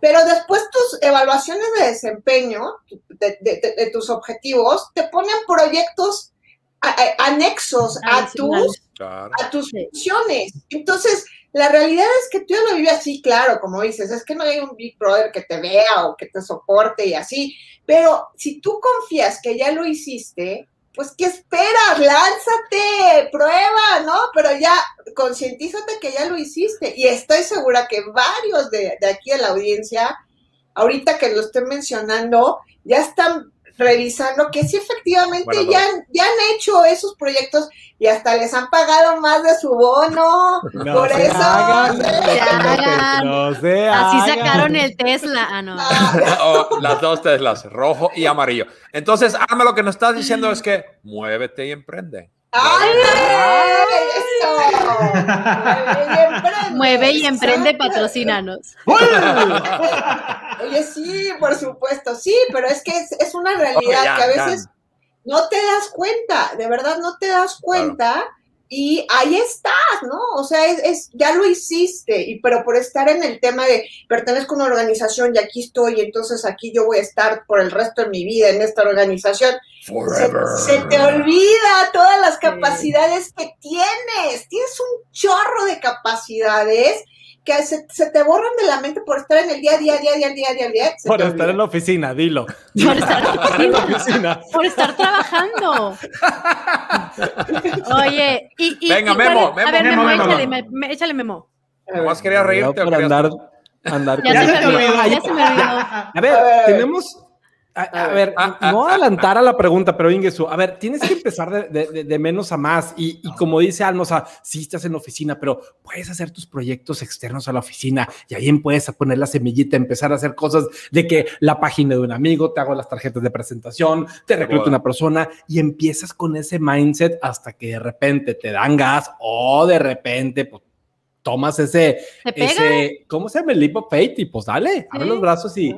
pero 0.00 0.24
después 0.24 0.62
tus 0.70 0.98
evaluaciones 1.02 1.66
de 1.78 1.86
desempeño, 1.86 2.62
de, 3.08 3.38
de- 3.40 3.60
de- 3.60 3.74
de 3.84 3.90
tus 3.90 4.10
objetivos, 4.10 4.88
te 4.94 5.04
ponen 5.08 5.34
proyectos 5.46 6.32
a- 6.80 6.90
a- 6.90 7.26
anexos 7.26 7.98
a 8.04 8.28
tus 8.34 8.80
Claro. 8.94 9.30
a 9.40 9.50
tus 9.50 9.70
funciones. 9.70 10.52
Entonces, 10.70 11.24
la 11.52 11.68
realidad 11.70 12.06
es 12.22 12.28
que 12.30 12.40
tú 12.40 12.54
ya 12.54 12.60
lo 12.70 12.76
vives 12.76 12.92
así, 12.92 13.20
claro, 13.22 13.60
como 13.60 13.80
dices, 13.82 14.10
es 14.10 14.24
que 14.24 14.34
no 14.34 14.44
hay 14.44 14.58
un 14.58 14.74
Big 14.76 14.98
Brother 14.98 15.32
que 15.32 15.42
te 15.42 15.58
vea 15.60 16.06
o 16.06 16.16
que 16.16 16.26
te 16.26 16.40
soporte 16.42 17.06
y 17.06 17.14
así, 17.14 17.56
pero 17.86 18.28
si 18.36 18.60
tú 18.60 18.78
confías 18.80 19.40
que 19.42 19.56
ya 19.56 19.72
lo 19.72 19.86
hiciste, 19.86 20.68
pues 20.96 21.12
¿qué 21.16 21.26
esperas? 21.26 21.98
Lánzate, 21.98 23.28
prueba, 23.30 24.00
¿no? 24.04 24.14
Pero 24.34 24.48
ya 24.58 24.74
concientízate 25.14 26.00
que 26.00 26.12
ya 26.12 26.24
lo 26.24 26.38
hiciste 26.38 26.94
y 26.96 27.06
estoy 27.06 27.42
segura 27.42 27.86
que 27.86 28.02
varios 28.02 28.70
de, 28.70 28.96
de 29.00 29.06
aquí 29.06 29.30
de 29.30 29.38
la 29.38 29.48
audiencia, 29.48 30.18
ahorita 30.74 31.18
que 31.18 31.34
lo 31.34 31.42
estoy 31.42 31.66
mencionando, 31.66 32.60
ya 32.82 33.02
están 33.02 33.52
revisando 33.78 34.50
que 34.50 34.66
sí 34.66 34.76
efectivamente 34.76 35.44
Bueno, 35.46 35.70
ya, 35.70 35.80
han- 35.80 36.04
ya 36.12 36.24
han 36.24 36.54
hecho 36.54 36.84
esos 36.84 37.14
proyectos 37.16 37.68
y 37.98 38.06
hasta 38.08 38.36
les 38.36 38.52
han 38.52 38.68
pagado 38.68 39.20
más 39.20 39.42
de 39.42 39.58
su 39.58 39.70
bono. 39.70 40.60
Por 40.62 41.08
se 41.10 41.26
eso. 41.26 41.36
hagan, 41.36 41.96
se 41.96 42.40
hagan. 42.40 43.24
no 43.26 43.54
se 43.54 43.88
Así 43.88 44.16
hagan. 44.18 44.38
sacaron 44.38 44.76
el 44.76 44.96
Tesla. 44.96 45.48
Ah, 45.50 45.62
no. 45.62 45.76
Oh, 46.42 46.78
las 46.80 47.00
dos 47.00 47.22
Teslas, 47.22 47.64
rojo 47.64 48.10
y 48.14 48.26
amarillo. 48.26 48.66
Entonces, 48.92 49.34
Alma, 49.48 49.64
lo 49.64 49.74
que 49.74 49.82
nos 49.82 49.94
estás 49.94 50.14
diciendo 50.14 50.50
es 50.50 50.60
que 50.62 50.84
muévete 51.02 51.66
y 51.66 51.72
emprende. 51.72 52.30
¡Ay! 52.52 52.90
¡Eso! 54.16 54.56
Mueve 55.56 56.02
y 56.06 56.24
emprende. 56.24 56.70
Mueve 56.76 57.10
y 57.10 57.26
emprende, 57.26 57.70
Exacto. 57.70 57.88
patrocínanos. 57.88 58.76
Oye, 60.62 60.82
sí, 60.82 61.30
por 61.38 61.54
supuesto, 61.54 62.14
sí, 62.14 62.34
pero 62.52 62.66
es 62.66 62.82
que 62.82 62.98
es, 62.98 63.12
es 63.12 63.34
una 63.34 63.54
realidad 63.56 64.04
ya, 64.04 64.16
que 64.16 64.22
a 64.22 64.34
ya. 64.34 64.44
veces 64.46 64.68
no 65.24 65.48
te 65.48 65.56
das 65.56 65.88
cuenta, 65.92 66.52
de 66.56 66.68
verdad 66.68 66.98
no 66.98 67.18
te 67.18 67.26
das 67.28 67.58
cuenta 67.60 68.24
y 68.68 69.06
ahí 69.10 69.36
estás, 69.36 69.72
¿no? 70.02 70.18
O 70.36 70.44
sea, 70.44 70.66
es, 70.66 70.78
es- 70.82 71.10
ya 71.12 71.34
lo 71.34 71.44
hiciste, 71.46 72.20
y 72.22 72.40
pero 72.40 72.64
por 72.64 72.76
estar 72.76 73.08
en 73.08 73.22
el 73.22 73.38
tema 73.40 73.64
de 73.66 73.88
pertenezco 74.08 74.54
a 74.54 74.56
una 74.56 74.66
organización 74.66 75.34
y 75.34 75.38
aquí 75.38 75.62
estoy, 75.64 76.00
entonces 76.00 76.44
aquí 76.44 76.72
yo 76.74 76.84
voy 76.86 76.98
a 76.98 77.02
estar 77.02 77.44
por 77.46 77.60
el 77.60 77.70
resto 77.70 78.02
de 78.02 78.08
mi 78.10 78.24
vida 78.24 78.48
en 78.48 78.62
esta 78.62 78.82
organización, 78.82 79.54
se, 80.16 80.26
se 80.66 80.78
te 80.88 80.98
olvida 81.00 81.90
todas 81.92 82.20
las 82.20 82.38
capacidades 82.38 83.32
que 83.32 83.54
tienes. 83.60 84.48
Tienes 84.48 84.80
un 84.80 85.10
chorro 85.12 85.64
de 85.66 85.78
capacidades 85.78 87.04
que 87.46 87.62
se, 87.62 87.86
se 87.88 88.10
te 88.10 88.22
borran 88.24 88.50
de 88.60 88.66
la 88.66 88.80
mente 88.80 89.00
por 89.00 89.18
estar 89.18 89.38
en 89.38 89.48
el 89.50 89.60
día 89.60 89.74
a 89.74 89.78
día, 89.78 89.96
día 89.98 90.10
a 90.10 90.16
día, 90.16 90.28
día 90.34 90.46
a 90.50 90.54
día, 90.54 90.68
día. 90.70 90.90
Por 91.06 91.20
estar 91.20 91.30
olvida. 91.32 91.50
en 91.50 91.56
la 91.58 91.64
oficina, 91.64 92.12
dilo. 92.12 92.44
Por 92.84 92.96
estar, 92.98 93.22
en 93.60 93.72
la 93.72 93.78
oficina. 93.78 94.40
por 94.52 94.66
estar 94.66 94.96
trabajando. 94.96 95.96
Oye, 97.96 98.50
y, 98.58 98.76
y- 98.80 98.88
Venga, 98.88 99.12
y 99.12 99.16
Memo, 99.16 99.52
Memo, 99.54 99.68
a 99.68 99.72
ver, 99.72 99.84
Memo, 99.84 100.02
Memo, 100.04 100.04
Memo. 100.04 100.24
échale, 100.24 100.46
me- 100.46 100.66
me- 100.70 100.92
échale 100.92 101.14
Memo. 101.14 101.48
Nomás 101.94 102.20
quería 102.20 102.42
reírte. 102.42 102.80
o 102.82 102.84
por 102.84 102.94
andar, 102.94 103.30
andar 103.84 104.22
Ya, 104.24 104.32
Ya 104.34 104.40
se, 104.40 104.46
me 104.46 104.66
olvidó, 104.66 105.06
ya 105.06 105.20
se 105.20 105.32
me 105.32 105.44
olvidó. 105.44 105.62
A 105.64 106.12
ver. 106.20 106.34
tenemos. 106.66 107.22
A, 107.78 107.82
a 108.04 108.08
ver, 108.08 108.32
Ah, 108.38 108.56
ah, 108.60 108.72
no 108.72 108.86
ah, 108.86 108.92
adelantar 108.92 109.36
a 109.36 109.42
la 109.42 109.54
pregunta, 109.56 109.94
pero 109.96 110.10
Ingesu, 110.10 110.48
a 110.48 110.56
ver, 110.56 110.78
tienes 110.78 111.02
que 111.02 111.12
empezar 111.12 111.50
de, 111.50 111.68
de- 111.68 111.92
de- 111.92 112.04
de 112.04 112.18
menos 112.18 112.50
a 112.50 112.56
más. 112.56 112.94
Y, 112.96 113.20
y 113.22 113.34
como 113.36 113.60
dice 113.60 113.84
Alma, 113.84 114.02
o 114.02 114.06
sea, 114.06 114.24
sí 114.42 114.62
estás 114.62 114.84
en 114.86 114.92
la 114.92 114.98
oficina, 114.98 115.38
pero 115.38 115.60
puedes 115.82 116.08
hacer 116.08 116.30
tus 116.30 116.46
proyectos 116.46 117.02
externos 117.02 117.48
a 117.48 117.52
la 117.52 117.58
oficina 117.58 118.08
y 118.28 118.34
ahí 118.34 118.50
puedes 118.54 118.90
poner 118.92 119.18
la 119.18 119.26
semillita, 119.26 119.76
empezar 119.76 120.10
a 120.10 120.14
hacer 120.14 120.34
cosas 120.34 120.64
de 120.90 121.06
que 121.06 121.26
la 121.40 121.60
página 121.60 121.94
de 121.96 122.00
un 122.00 122.12
amigo, 122.12 122.50
te 122.52 122.60
hago 122.62 122.74
las 122.74 122.88
tarjetas 122.88 123.22
de 123.22 123.30
presentación, 123.30 124.06
te 124.26 124.36
recluto 124.36 124.62
Boda. 124.62 124.70
una 124.70 124.82
persona 124.82 125.28
y 125.46 125.58
empiezas 125.58 126.14
con 126.14 126.34
ese 126.36 126.58
mindset 126.58 127.18
hasta 127.20 127.52
que 127.52 127.68
de 127.72 127.78
repente 127.78 128.32
te 128.34 128.52
dan 128.52 128.76
gas 128.78 129.10
o 129.20 129.66
de 129.66 129.78
repente, 129.78 130.46
pues, 130.46 130.62
tomas 131.22 131.58
ese, 131.58 131.98
ese, 132.24 133.04
¿cómo 133.08 133.28
se 133.28 133.40
llama? 133.40 133.52
El 133.52 133.60
leap 133.60 133.76
of 133.76 133.86
faith 133.90 134.18
y 134.18 134.26
pues 134.26 134.46
dale, 134.46 134.86
abre 134.90 135.04
Sí. 135.04 135.08
los 135.10 135.20
brazos 135.20 135.58
y 135.58 135.74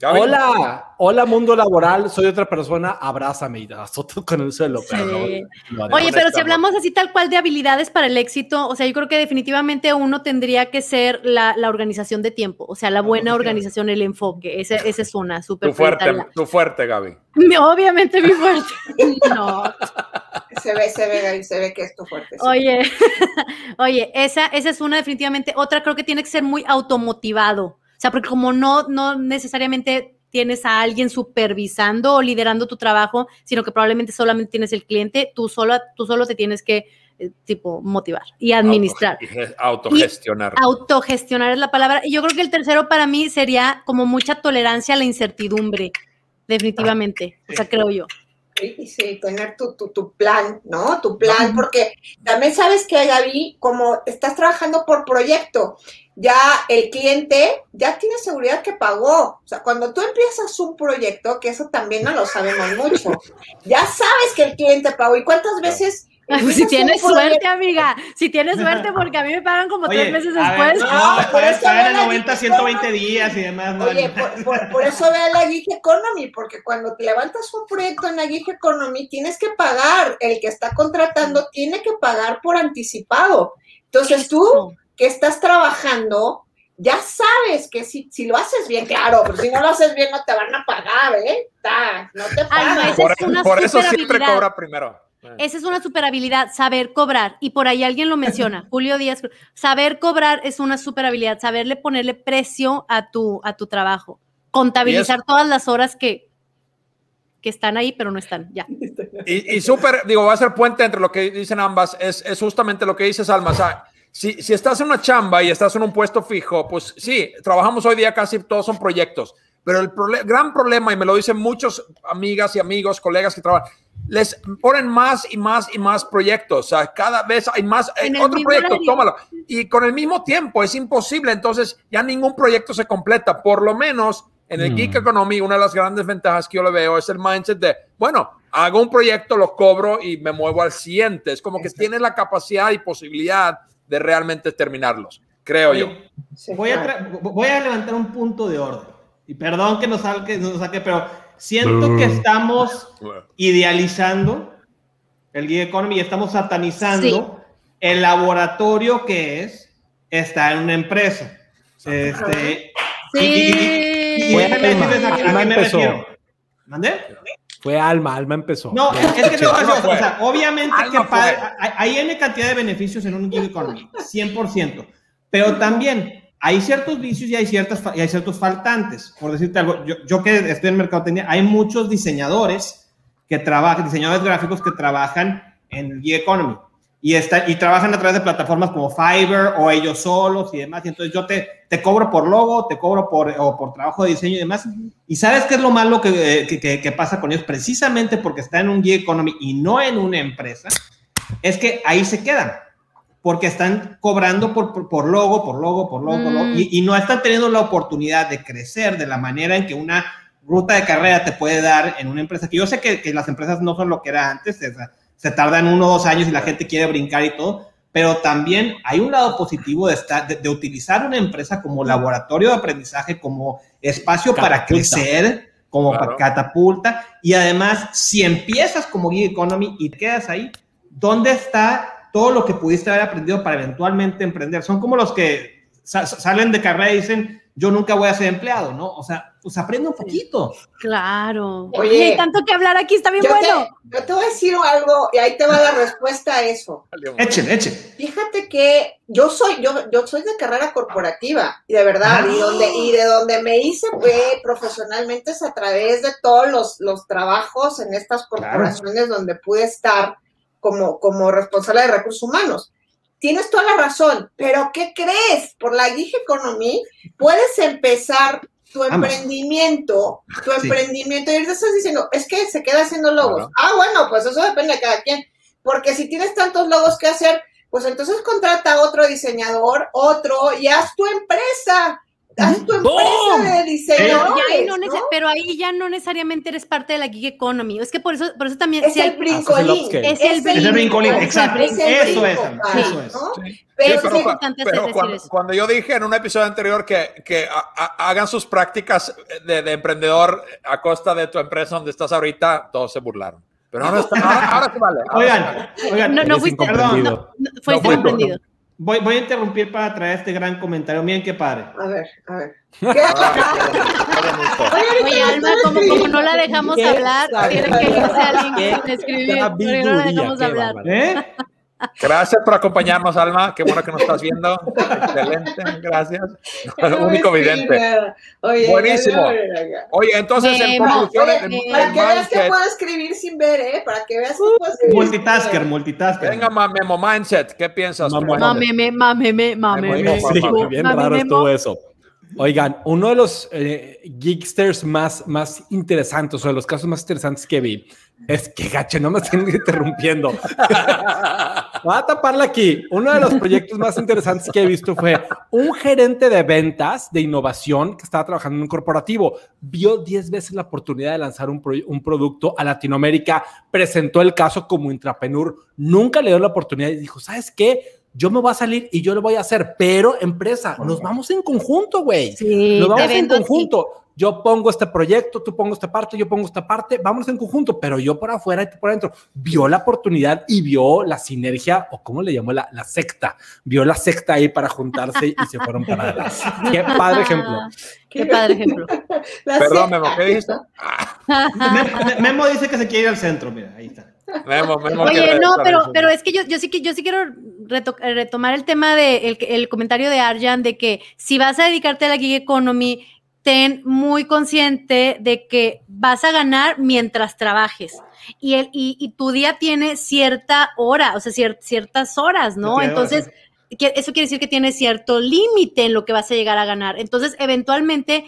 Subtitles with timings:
[0.00, 0.20] Gaby.
[0.20, 4.80] Hola, hola mundo laboral, soy otra persona, abrázame y azoto con el suelo.
[4.88, 8.68] pero no- no Oye, pero si hablamos así tal cual de habilidades para el éxito,
[8.68, 12.64] o sea, yo creo que definitivamente uno tendría que ser la, la organización de tiempo,
[12.68, 16.46] o sea, la buena organización, el enfoque, ese, esa es una súper Tu fuerte, tu
[16.46, 17.16] fuerte, Gaby.
[17.60, 18.68] Obviamente mi fuerte.
[19.34, 19.64] No,
[20.62, 22.36] Se ve, se ve, Gaby, se ve que es tu fuerte.
[22.38, 22.46] sí.
[22.46, 22.82] oye,
[23.78, 25.54] oye, esa, esa es una definitivamente.
[25.56, 27.77] Otra creo que tiene que ser muy automotivado.
[27.98, 33.26] O sea, porque como no, no necesariamente tienes a alguien supervisando o liderando tu trabajo,
[33.44, 36.86] sino que probablemente solamente tienes el cliente, tú solo, tú solo te tienes que,
[37.18, 39.18] eh, tipo, motivar y administrar.
[39.20, 40.54] Auto- Autogestionar.
[40.62, 42.02] Autogestionar es la palabra.
[42.04, 45.90] Y yo creo que el tercero para mí sería como mucha tolerancia a la incertidumbre,
[46.46, 47.40] definitivamente.
[47.48, 48.06] O sea, creo yo.
[48.58, 51.00] Sí, sí, tener tu, tu, tu plan, ¿no?
[51.00, 51.94] Tu plan, porque
[52.24, 55.76] también sabes que, Gaby, como estás trabajando por proyecto,
[56.16, 56.36] ya
[56.68, 59.40] el cliente ya tiene seguridad que pagó.
[59.44, 63.12] O sea, cuando tú empiezas un proyecto, que eso también no lo sabemos mucho,
[63.64, 65.16] ya sabes que el cliente pagó.
[65.16, 66.07] ¿Y cuántas veces?
[66.28, 67.96] Pues, si tienes suerte, amiga.
[68.14, 70.92] Si tienes suerte, porque a mí me pagan como tres meses a ver, después.
[70.92, 73.74] no, por eso en la 90, 120 días y demás.
[73.76, 73.84] ¿no?
[73.86, 77.66] Oye, por, por- por eso ve a la Gig Economy, porque cuando te levantas un
[77.66, 80.16] proyecto en la Gig Economy, tienes que pagar.
[80.20, 83.54] El que está contratando tiene que pagar por anticipado.
[83.84, 86.44] Entonces tú, que estás trabajando,
[86.76, 90.10] ya sabes que si, si lo haces bien, claro, pero si no lo haces bien,
[90.10, 91.48] no te van a pagar, ¿eh?
[91.62, 92.94] Ta, no te Ay, no, pagan.
[92.96, 95.07] Por, es una por eso siempre cobra primero.
[95.38, 97.36] Esa es una super habilidad, saber cobrar.
[97.40, 99.22] Y por ahí alguien lo menciona, Julio Díaz.
[99.54, 104.20] Saber cobrar es una super habilidad, saberle ponerle precio a tu, a tu trabajo.
[104.50, 106.28] Contabilizar todas las horas que,
[107.42, 108.48] que están ahí, pero no están.
[108.52, 108.66] Ya.
[109.26, 112.38] Y, y súper, digo, va a ser puente entre lo que dicen ambas, es, es
[112.38, 113.50] justamente lo que dices, Alma.
[113.50, 116.94] O sea, si, si estás en una chamba y estás en un puesto fijo, pues
[116.96, 119.34] sí, trabajamos hoy día casi todos son proyectos,
[119.68, 123.42] pero el prole- gran problema, y me lo dicen muchos amigas y amigos, colegas que
[123.42, 123.70] trabajan,
[124.08, 126.64] les ponen más y más y más proyectos.
[126.64, 128.86] O sea, cada vez hay más, En eh, otro proyecto, horario.
[128.86, 129.16] tómalo.
[129.46, 133.74] Y con el mismo tiempo es imposible, entonces ya ningún proyecto se completa, por lo
[133.74, 134.24] menos.
[134.50, 134.76] En el Mm.
[134.76, 137.76] Geek Economy, una de las grandes ventajas que yo le veo es el mindset de,
[137.98, 141.32] bueno, hago un proyecto, lo cobro y me muevo al siguiente.
[141.32, 141.80] Es como que Exacto.
[141.80, 145.88] tienes la capacidad y posibilidad de realmente terminarlos, creo yo.
[146.34, 148.97] Sí, voy, a voy a levantar un punto de orden.
[149.28, 152.92] Y perdón que nos saque, nos saque pero siento que estamos
[153.36, 154.54] idealizando
[155.32, 157.44] el Gig Economy y estamos satanizando
[157.78, 159.70] el laboratorio que es
[160.10, 161.30] estar en una empresa.
[161.84, 162.72] Este,
[163.14, 164.32] y- y- y- y- Sí.
[164.32, 166.06] y déjame Alma, a Alma me refiero.
[166.66, 166.94] ¿Mandé?
[167.60, 168.72] Fue Alma, Alma empezó.
[168.74, 169.94] No, es que te voy a Alma decir, fue.
[169.94, 173.88] o sea, obviamente Alma que hay, hay N cantidad de beneficios en un gig economy,
[173.98, 174.86] 100%,
[175.30, 179.14] pero también hay ciertos vicios y hay, ciertas, y hay ciertos faltantes.
[179.18, 182.88] Por decirte algo, yo, yo que estoy en mercadotecnia, hay muchos diseñadores
[183.28, 186.56] que trabajan, diseñadores gráficos que trabajan en gig economy.
[187.00, 190.84] y, está, y trabajan a través de plataformas como Fiverr o ellos solos y demás.
[190.84, 194.10] Y entonces yo te, te cobro por logo, te cobro por, o por trabajo de
[194.10, 194.64] diseño y demás.
[195.06, 198.60] Y sabes qué es lo malo que, que, que pasa con ellos, precisamente porque está
[198.60, 200.68] en un gig economy y no en una empresa,
[201.42, 202.52] es que ahí se quedan
[203.22, 206.82] porque están cobrando por, por, por logo, por logo, por logo, por logo, y, y,
[206.82, 210.04] no están teniendo la oportunidad de crecer de la manera en que una
[210.46, 213.28] ruta de carrera te puede dar en una empresa, que yo sé que, que las
[213.28, 216.28] empresas no son lo que era antes, o sea, se tardan uno o dos años
[216.28, 220.26] y la gente quiere brincar y todo, pero también hay un lado positivo de, estar,
[220.28, 224.56] de, de utilizar una empresa como laboratorio de aprendizaje, como espacio catapulta.
[224.56, 226.16] para crecer, como claro.
[226.16, 230.50] catapulta, y además, si empiezas como gig economy y te quedas ahí,
[230.88, 234.62] ¿dónde está todo lo que pudiste haber aprendido para eventualmente emprender.
[234.62, 238.28] Son como los que sa salen de carrera y dicen, yo nunca voy a ser
[238.28, 238.94] empleado, ¿no?
[238.94, 240.54] O sea, pues aprende un poquito.
[240.78, 241.70] Claro.
[241.74, 243.66] Oye, hay tanto que hablar aquí, está bien yo bueno.
[243.90, 246.86] Te, yo te voy a decir algo y ahí te va la respuesta a eso.
[247.16, 247.72] Echen, echen.
[247.96, 252.28] Fíjate que yo soy, yo, yo soy de carrera corporativa y de verdad, ah.
[252.32, 256.76] y, donde, y de donde me hice fue profesionalmente es a través de todos los,
[256.78, 259.14] los trabajos en estas corporaciones claro.
[259.14, 260.16] donde pude estar
[260.60, 262.72] como, como responsable de recursos humanos.
[263.18, 265.54] Tienes toda la razón, pero ¿qué crees?
[265.58, 266.84] Por la gig economy
[267.16, 268.40] puedes empezar
[268.72, 268.94] tu Vamos.
[268.94, 270.58] emprendimiento, tu sí.
[270.62, 273.48] emprendimiento, y ahorita estás diciendo, es que se queda haciendo logos.
[273.48, 273.52] Claro.
[273.56, 275.24] Ah, bueno, pues eso depende de cada quien,
[275.62, 280.68] porque si tienes tantos logos que hacer, pues entonces contrata a otro diseñador, otro, y
[280.68, 282.00] haz tu empresa
[282.38, 284.86] haz tu empresa de diseñadores, ahí no ¿no?
[285.10, 287.78] Pero ahí ya no necesariamente eres parte de la gig economy.
[287.80, 288.84] Es que por eso, por eso también...
[288.84, 289.88] Es, si el brincolín.
[289.92, 290.58] Es el brincolín.
[290.58, 291.60] Es el brincolín, exacto.
[291.60, 292.38] Eso es.
[292.38, 293.12] Eso es.
[293.12, 293.34] ¿no?
[293.44, 293.64] Sí.
[293.78, 297.70] Pero, sí, pero, pero cuando, cuando, yo dije en un episodio anterior que, que a,
[297.76, 302.70] a, hagan sus prácticas de, de, emprendedor a costa de tu empresa donde estás ahorita,
[302.72, 303.40] todos se burlaron.
[303.70, 305.00] Pero ahora, está, ahora, ahora se vale.
[305.08, 305.44] Ahora oigan,
[305.76, 305.92] se vale.
[305.92, 307.28] oigan, no, no fuiste, perdón, no,
[307.62, 308.38] fuiste no, comprendido.
[308.80, 311.02] Voy, voy, a interrumpir para traer este gran comentario.
[311.02, 311.64] Miren qué padre.
[311.76, 312.54] A ver, a ver.
[315.04, 319.82] Oye, Alma, como, como, no la dejamos hablar, tiene que irse a LinkedIn escribir, porque
[319.82, 320.76] no la dejamos hablar.
[320.84, 321.26] ¿Eh?
[322.00, 323.54] Gracias por acompañarnos, Alma.
[323.54, 324.60] Qué bueno que nos estás viendo.
[324.76, 326.22] Excelente, gracias.
[327.00, 327.80] Único vidente.
[328.40, 329.28] Oye, Buenísimo.
[329.90, 331.26] Oye, entonces, en conclusión.
[331.26, 333.82] Para que veas que puedo escribir sin ver, ¿eh?
[333.84, 334.94] Para que veas que puedo escribir.
[334.94, 336.30] Multitasker, multitasker.
[336.30, 337.52] Venga, Memo Mindset.
[337.56, 338.12] ¿Qué piensas?
[338.12, 340.20] Mameme, mameme, mameme.
[340.20, 341.78] Sí, bien raro estuvo eso.
[342.36, 347.46] Oigan, uno de los eh, geeksters más, más interesantes, o de los casos más interesantes
[347.46, 347.86] que vi,
[348.26, 350.30] es que gacho, no me estén interrumpiendo.
[351.84, 352.84] Voy a taparla aquí.
[352.90, 357.20] Uno de los proyectos más interesantes que he visto fue un gerente de ventas de
[357.20, 359.38] innovación que estaba trabajando en un corporativo.
[359.60, 364.34] Vio 10 veces la oportunidad de lanzar un, pro un producto a Latinoamérica, presentó el
[364.34, 367.98] caso como intrapreneur, nunca le dio la oportunidad y dijo, ¿sabes qué?
[368.14, 371.30] yo me voy a salir y yo lo voy a hacer, pero empresa, nos vamos
[371.30, 372.32] en conjunto, güey.
[372.32, 373.88] Sí, nos vamos en conjunto.
[374.18, 377.78] Yo pongo este proyecto, tú pongo esta parte, yo pongo esta parte, vamos en conjunto,
[377.78, 379.12] pero yo por afuera y tú por adentro.
[379.32, 383.36] Vio la oportunidad y vio la sinergia, o cómo le llamó la, la secta.
[383.62, 386.34] Vio la secta ahí para juntarse y se fueron para adelante.
[386.72, 387.58] Qué padre ejemplo.
[388.10, 388.86] Qué padre ejemplo.
[389.44, 390.52] Perdón, Memo, ¿qué dijiste?
[392.18, 394.12] Memo dice que se quiere ir al centro, mira, ahí está.
[394.46, 397.32] Memo, Memo Oye, no, pero, pero es que yo, yo sí que yo sí quiero
[397.66, 401.66] reto, retomar el tema de el, el, comentario de Arjan de que si vas a
[401.66, 403.06] dedicarte a la gig economy,
[403.48, 407.98] ten muy consciente de que vas a ganar mientras trabajes.
[408.40, 412.82] Y, el, y, y tu día tiene cierta hora, o sea, cier, ciertas horas, ¿no?
[412.82, 413.30] Entonces,
[413.70, 416.98] eso quiere decir que tiene cierto límite en lo que vas a llegar a ganar.
[416.98, 418.26] Entonces, eventualmente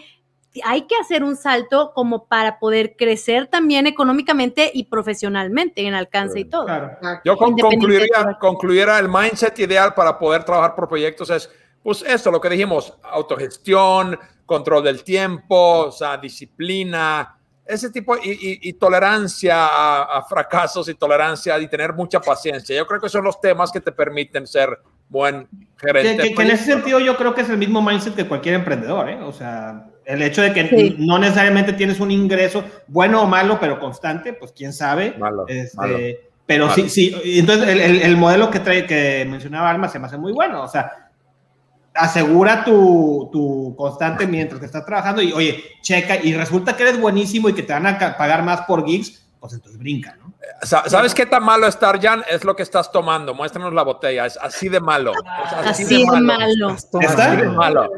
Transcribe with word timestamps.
hay 0.63 0.87
que 0.87 0.95
hacer 0.95 1.23
un 1.23 1.35
salto 1.35 1.91
como 1.93 2.25
para 2.25 2.57
poder 2.57 2.95
crecer 2.97 3.45
también 3.45 3.85
económicamente 3.85 4.71
y 4.73 4.85
profesionalmente 4.85 5.85
en 5.85 5.93
alcance 5.93 6.39
y 6.39 6.45
todo. 6.45 6.65
Claro. 6.65 6.97
Yo 7.23 7.37
con, 7.37 7.55
concluiría, 7.55 8.39
concluiría 8.39 8.97
el 8.97 9.07
mindset 9.07 9.59
ideal 9.59 9.93
para 9.93 10.17
poder 10.17 10.43
trabajar 10.43 10.73
por 10.73 10.89
proyectos 10.89 11.29
es, 11.29 11.47
pues 11.83 12.03
esto, 12.07 12.31
lo 12.31 12.39
que 12.39 12.49
dijimos, 12.49 12.93
autogestión, 13.03 14.17
control 14.45 14.83
del 14.83 15.03
tiempo, 15.03 15.87
o 15.87 15.91
sea, 15.91 16.17
disciplina, 16.17 17.37
ese 17.65 17.89
tipo, 17.89 18.17
y, 18.17 18.31
y, 18.31 18.59
y 18.69 18.73
tolerancia 18.73 19.65
a, 19.65 20.17
a, 20.17 20.23
fracasos 20.23 20.89
y 20.89 20.95
tolerancia 20.95 21.57
y 21.59 21.67
tener 21.67 21.93
mucha 21.93 22.19
paciencia. 22.19 22.75
Yo 22.75 22.85
creo 22.85 22.99
que 22.99 23.09
son 23.09 23.23
los 23.23 23.39
temas 23.39 23.71
que 23.71 23.79
te 23.79 23.91
permiten 23.91 24.45
ser 24.45 24.79
buen 25.07 25.47
gerente. 25.77 26.23
Que, 26.23 26.29
que, 26.29 26.35
que 26.35 26.41
en 26.41 26.51
ese 26.51 26.65
sentido 26.65 26.99
yo 26.99 27.15
creo 27.17 27.33
que 27.33 27.41
es 27.41 27.49
el 27.49 27.57
mismo 27.57 27.81
mindset 27.81 28.15
que 28.15 28.27
cualquier 28.27 28.55
emprendedor, 28.55 29.09
¿eh? 29.09 29.19
O 29.21 29.31
sea, 29.31 29.87
el 30.05 30.21
hecho 30.21 30.41
de 30.41 30.53
que 30.53 30.67
sí. 30.67 30.95
no 30.99 31.19
necesariamente 31.19 31.73
tienes 31.73 31.99
un 31.99 32.11
ingreso 32.11 32.63
bueno 32.87 33.21
o 33.21 33.27
malo, 33.27 33.57
pero 33.59 33.79
constante, 33.79 34.33
pues 34.33 34.51
quién 34.51 34.73
sabe. 34.73 35.15
Malo, 35.17 35.45
este, 35.47 35.77
malo. 35.77 35.97
Pero 36.45 36.67
malo. 36.67 36.75
sí, 36.75 36.89
sí. 36.89 37.39
Entonces, 37.39 37.69
el, 37.69 37.79
el, 37.79 38.01
el, 38.01 38.17
modelo 38.17 38.49
que, 38.49 38.59
trae, 38.59 38.85
que 38.85 39.25
mencionaba 39.29 39.69
Alma 39.69 39.87
se 39.87 39.99
me 39.99 40.07
hace 40.07 40.17
muy 40.17 40.33
bueno. 40.33 40.63
O 40.63 40.67
sea, 40.67 41.00
asegura 41.93 42.63
tu, 42.63 43.29
tu 43.31 43.75
constante 43.77 44.27
mientras 44.27 44.59
que 44.59 44.65
estás 44.65 44.85
trabajando 44.85 45.21
y, 45.21 45.31
oye, 45.33 45.63
checa, 45.81 46.17
y 46.21 46.33
resulta 46.33 46.75
que 46.75 46.83
eres 46.83 46.99
buenísimo 46.99 47.49
y 47.49 47.53
que 47.53 47.63
te 47.63 47.73
van 47.73 47.87
a 47.87 48.17
pagar 48.17 48.43
más 48.43 48.61
por 48.61 48.85
gigs, 48.85 49.27
pues 49.39 49.53
entonces 49.53 49.79
brinca, 49.79 50.15
¿no? 50.17 50.31
¿Sabes 50.63 51.15
qué 51.15 51.25
tan 51.25 51.43
malo 51.43 51.65
estar, 51.65 51.99
Jan? 51.99 52.23
Es 52.29 52.43
lo 52.43 52.55
que 52.55 52.61
estás 52.61 52.91
tomando. 52.91 53.33
Muéstranos 53.33 53.73
la 53.73 53.81
botella. 53.81 54.27
Es 54.27 54.37
así 54.37 54.69
de 54.69 54.79
malo. 54.79 55.11
Es 55.11 55.67
así, 55.67 55.83
así, 55.83 55.97
de 55.97 56.05
malo. 56.05 56.23
malo. 56.23 56.75
¿Está? 56.75 57.31
Así 57.31 57.37
de 57.37 57.49
malo. 57.49 57.89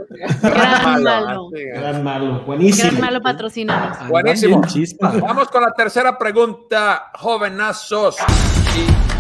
Gran 0.42 1.04
malo. 1.04 1.50
Gran 1.52 2.04
malo. 2.04 2.42
Buenísimo. 2.46 2.92
Gran 2.92 3.02
malo 3.02 3.22
patrocinado. 3.22 4.08
Buenísimo. 4.08 4.62
Vamos 5.20 5.50
con 5.50 5.62
la 5.62 5.72
tercera 5.72 6.18
pregunta, 6.18 7.12
jovenazos. 7.16 8.16
Y 8.78 9.13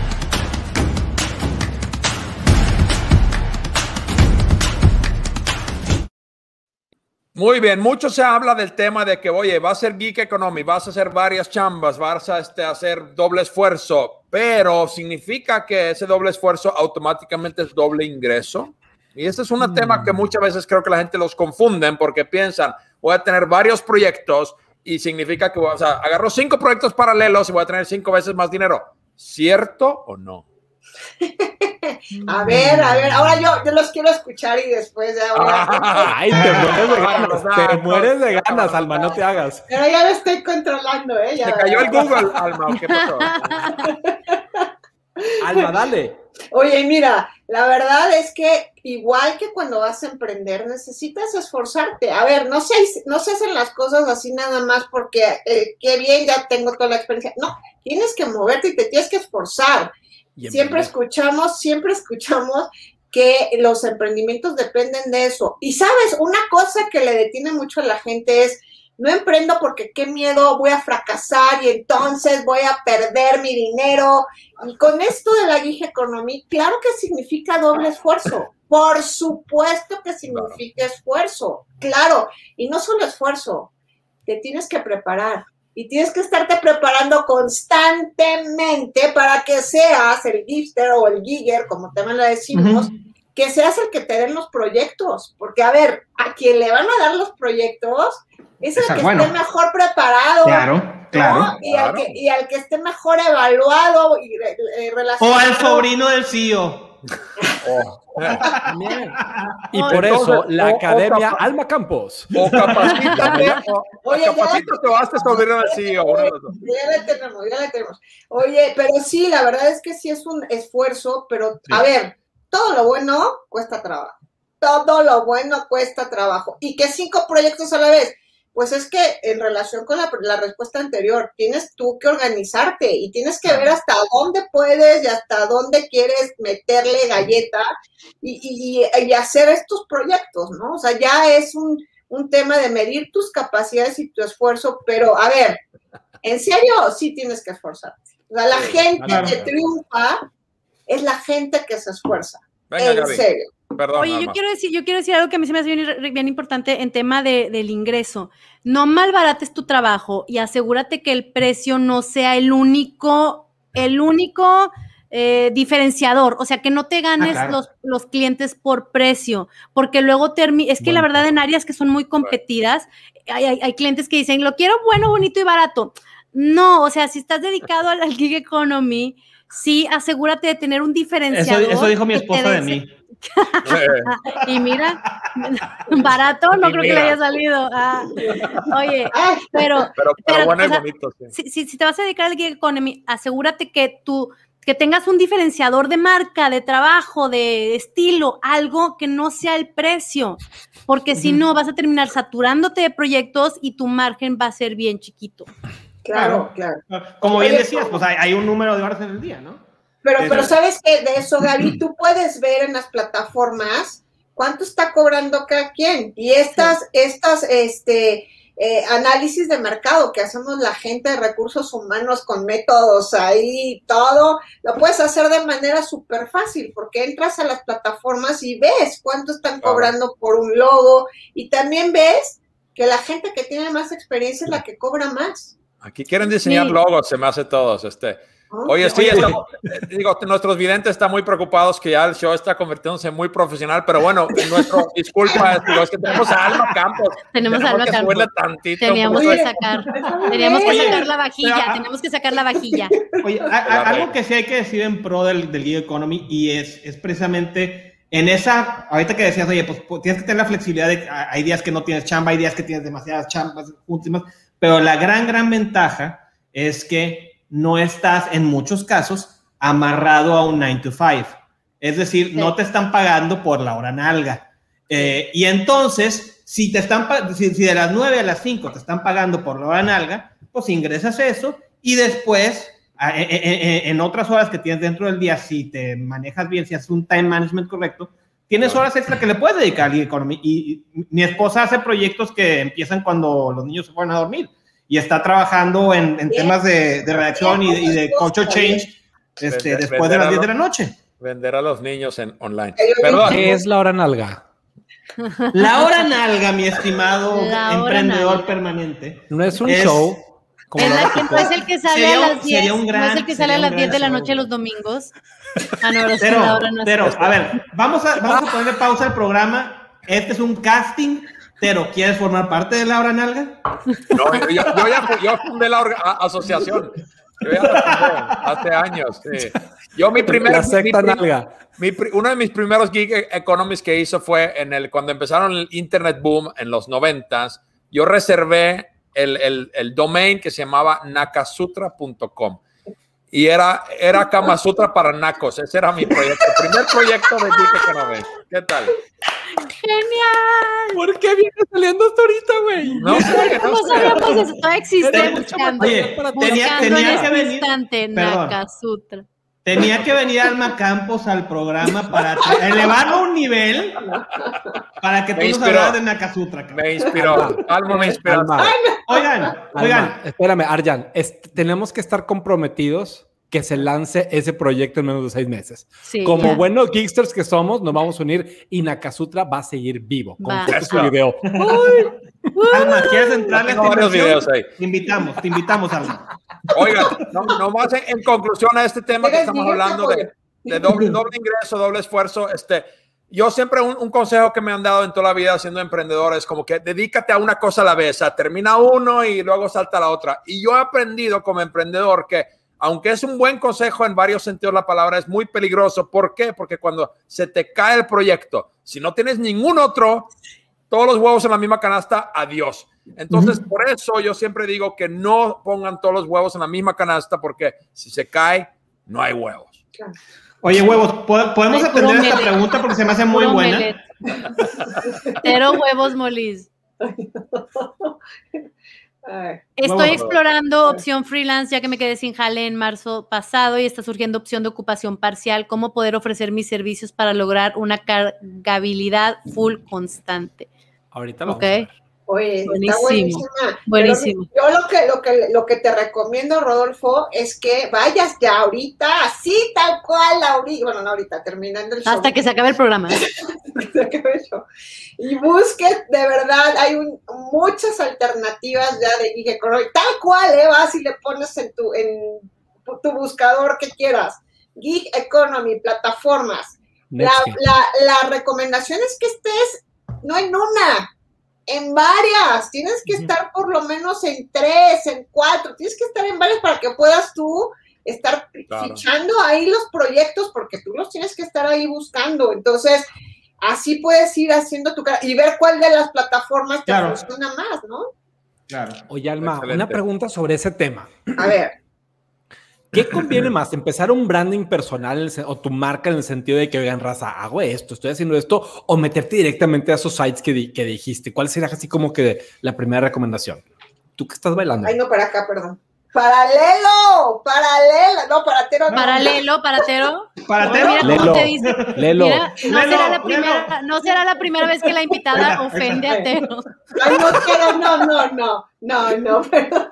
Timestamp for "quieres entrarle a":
383.09-383.75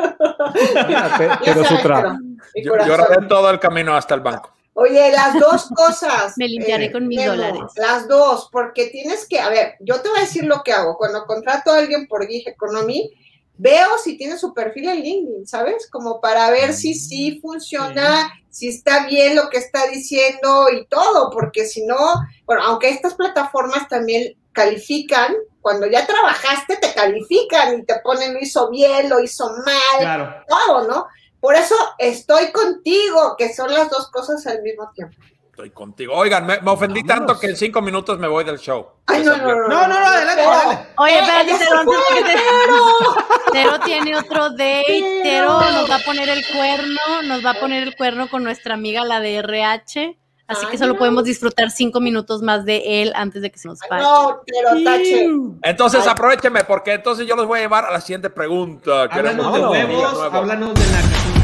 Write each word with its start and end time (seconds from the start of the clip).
Mira, 0.88 1.18
te- 1.18 1.28
ya 1.28 1.39
pero 1.43 1.64
sabes, 1.64 1.70
Sutra. 1.70 2.18
Yo, 2.55 2.75
lloraré 2.85 3.27
todo 3.27 3.49
el 3.49 3.59
camino 3.59 3.95
hasta 3.95 4.15
el 4.15 4.21
banco. 4.21 4.51
Oye, 4.73 5.11
las 5.11 5.37
dos 5.37 5.69
cosas. 5.75 6.33
Me 6.37 6.47
limpiaré 6.47 6.91
con 6.91 7.07
mis 7.07 7.19
Memo, 7.19 7.31
dólares. 7.31 7.61
Las 7.75 8.07
dos, 8.07 8.49
porque 8.51 8.87
tienes 8.87 9.27
que, 9.27 9.39
a 9.39 9.49
ver, 9.49 9.75
yo 9.79 10.01
te 10.01 10.09
voy 10.09 10.19
a 10.19 10.21
decir 10.21 10.45
lo 10.45 10.63
que 10.63 10.71
hago. 10.71 10.97
Cuando 10.97 11.25
contrato 11.25 11.71
a 11.71 11.77
alguien 11.77 12.07
por 12.07 12.25
Gig 12.25 12.47
Economy, 12.47 13.11
veo 13.57 13.97
si 14.03 14.17
tiene 14.17 14.37
su 14.37 14.53
perfil 14.53 14.89
en 14.89 15.01
LinkedIn, 15.01 15.47
¿sabes? 15.47 15.89
Como 15.91 16.19
para 16.19 16.49
ver 16.49 16.73
si 16.73 16.93
sí 16.95 17.39
funciona, 17.41 18.31
si 18.49 18.69
está 18.69 19.05
bien 19.05 19.35
lo 19.35 19.49
que 19.49 19.57
está 19.57 19.87
diciendo 19.87 20.67
y 20.71 20.85
todo, 20.87 21.29
porque 21.29 21.65
si 21.65 21.85
no, 21.85 21.97
bueno, 22.45 22.63
aunque 22.63 22.89
estas 22.89 23.13
plataformas 23.13 23.87
también 23.87 24.35
califican, 24.51 25.35
cuando 25.61 25.85
ya 25.85 26.07
trabajaste 26.07 26.77
te 26.77 26.93
califican 26.93 27.79
y 27.79 27.85
te 27.85 27.99
ponen 28.03 28.33
lo 28.33 28.39
hizo 28.39 28.69
bien, 28.71 29.09
lo 29.09 29.19
hizo 29.19 29.47
mal, 29.63 29.99
Claro. 29.99 30.33
todo, 30.47 30.87
¿no? 30.87 31.05
Por 31.41 31.55
eso 31.55 31.75
estoy 31.97 32.51
contigo, 32.53 33.35
que 33.37 33.53
son 33.53 33.73
las 33.73 33.89
dos 33.89 34.09
cosas 34.11 34.45
al 34.47 34.61
mismo 34.61 34.89
tiempo. 34.95 35.17
Estoy 35.49 35.71
contigo. 35.71 36.13
Oigan, 36.15 36.45
me, 36.45 36.61
me 36.61 36.71
ofendí 36.71 37.01
Vámonos. 37.03 37.27
tanto 37.27 37.39
que 37.41 37.47
en 37.47 37.57
cinco 37.57 37.81
minutos 37.81 38.17
me 38.17 38.27
voy 38.27 38.43
del 38.45 38.57
show. 38.57 38.87
Ay, 39.07 39.21
no, 39.23 39.35
no, 39.35 39.47
no. 39.47 39.67
No, 39.67 39.87
no, 39.87 39.99
no, 39.99 40.05
adelante. 40.07 40.87
Oye, 40.97 41.13
Eh, 41.13 41.19
espérate, 41.19 41.57
Tero, 41.57 41.83
te- 42.25 43.51
Tero 43.51 43.79
tiene 43.81 44.15
otro 44.17 44.49
date. 44.51 44.85
Tero. 45.23 45.59
Tero 45.59 45.71
nos 45.71 45.91
va 45.91 45.95
a 45.95 45.99
poner 46.05 46.29
el 46.29 46.45
cuerno, 46.47 47.21
nos 47.25 47.45
va 47.45 47.49
a 47.51 47.59
poner 47.59 47.83
el 47.83 47.95
cuerno 47.97 48.29
con 48.29 48.43
nuestra 48.43 48.75
amiga, 48.75 49.03
la 49.03 49.19
de 49.19 49.35
RH. 49.35 50.17
Así 50.47 50.65
que 50.67 50.77
solo 50.77 50.93
no. 50.93 50.99
podemos 50.99 51.23
disfrutar 51.23 51.71
cinco 51.71 51.99
minutos 52.01 52.41
más 52.41 52.65
de 52.65 53.01
él 53.01 53.13
antes 53.15 53.41
de 53.41 53.51
que 53.51 53.57
se 53.57 53.67
nos 53.67 53.81
Ay, 53.83 53.87
vaya. 53.89 54.03
No, 54.03 54.41
pero 54.45 54.83
tache. 54.83 55.29
Entonces, 55.63 56.01
Ay. 56.03 56.09
aprovecheme, 56.09 56.63
porque 56.65 56.93
entonces 56.93 57.25
yo 57.27 57.35
los 57.35 57.47
voy 57.47 57.59
a 57.59 57.61
llevar 57.63 57.85
a 57.85 57.91
la 57.91 58.01
siguiente 58.01 58.29
pregunta. 58.29 59.07
Queremos 59.09 59.45
Háblanos 59.45 59.71
de 59.73 59.85
huevos, 59.85 60.13
nuevo. 60.13 60.35
háblanos 60.37 60.73
de 60.73 60.79
Nakasutra. 60.91 61.40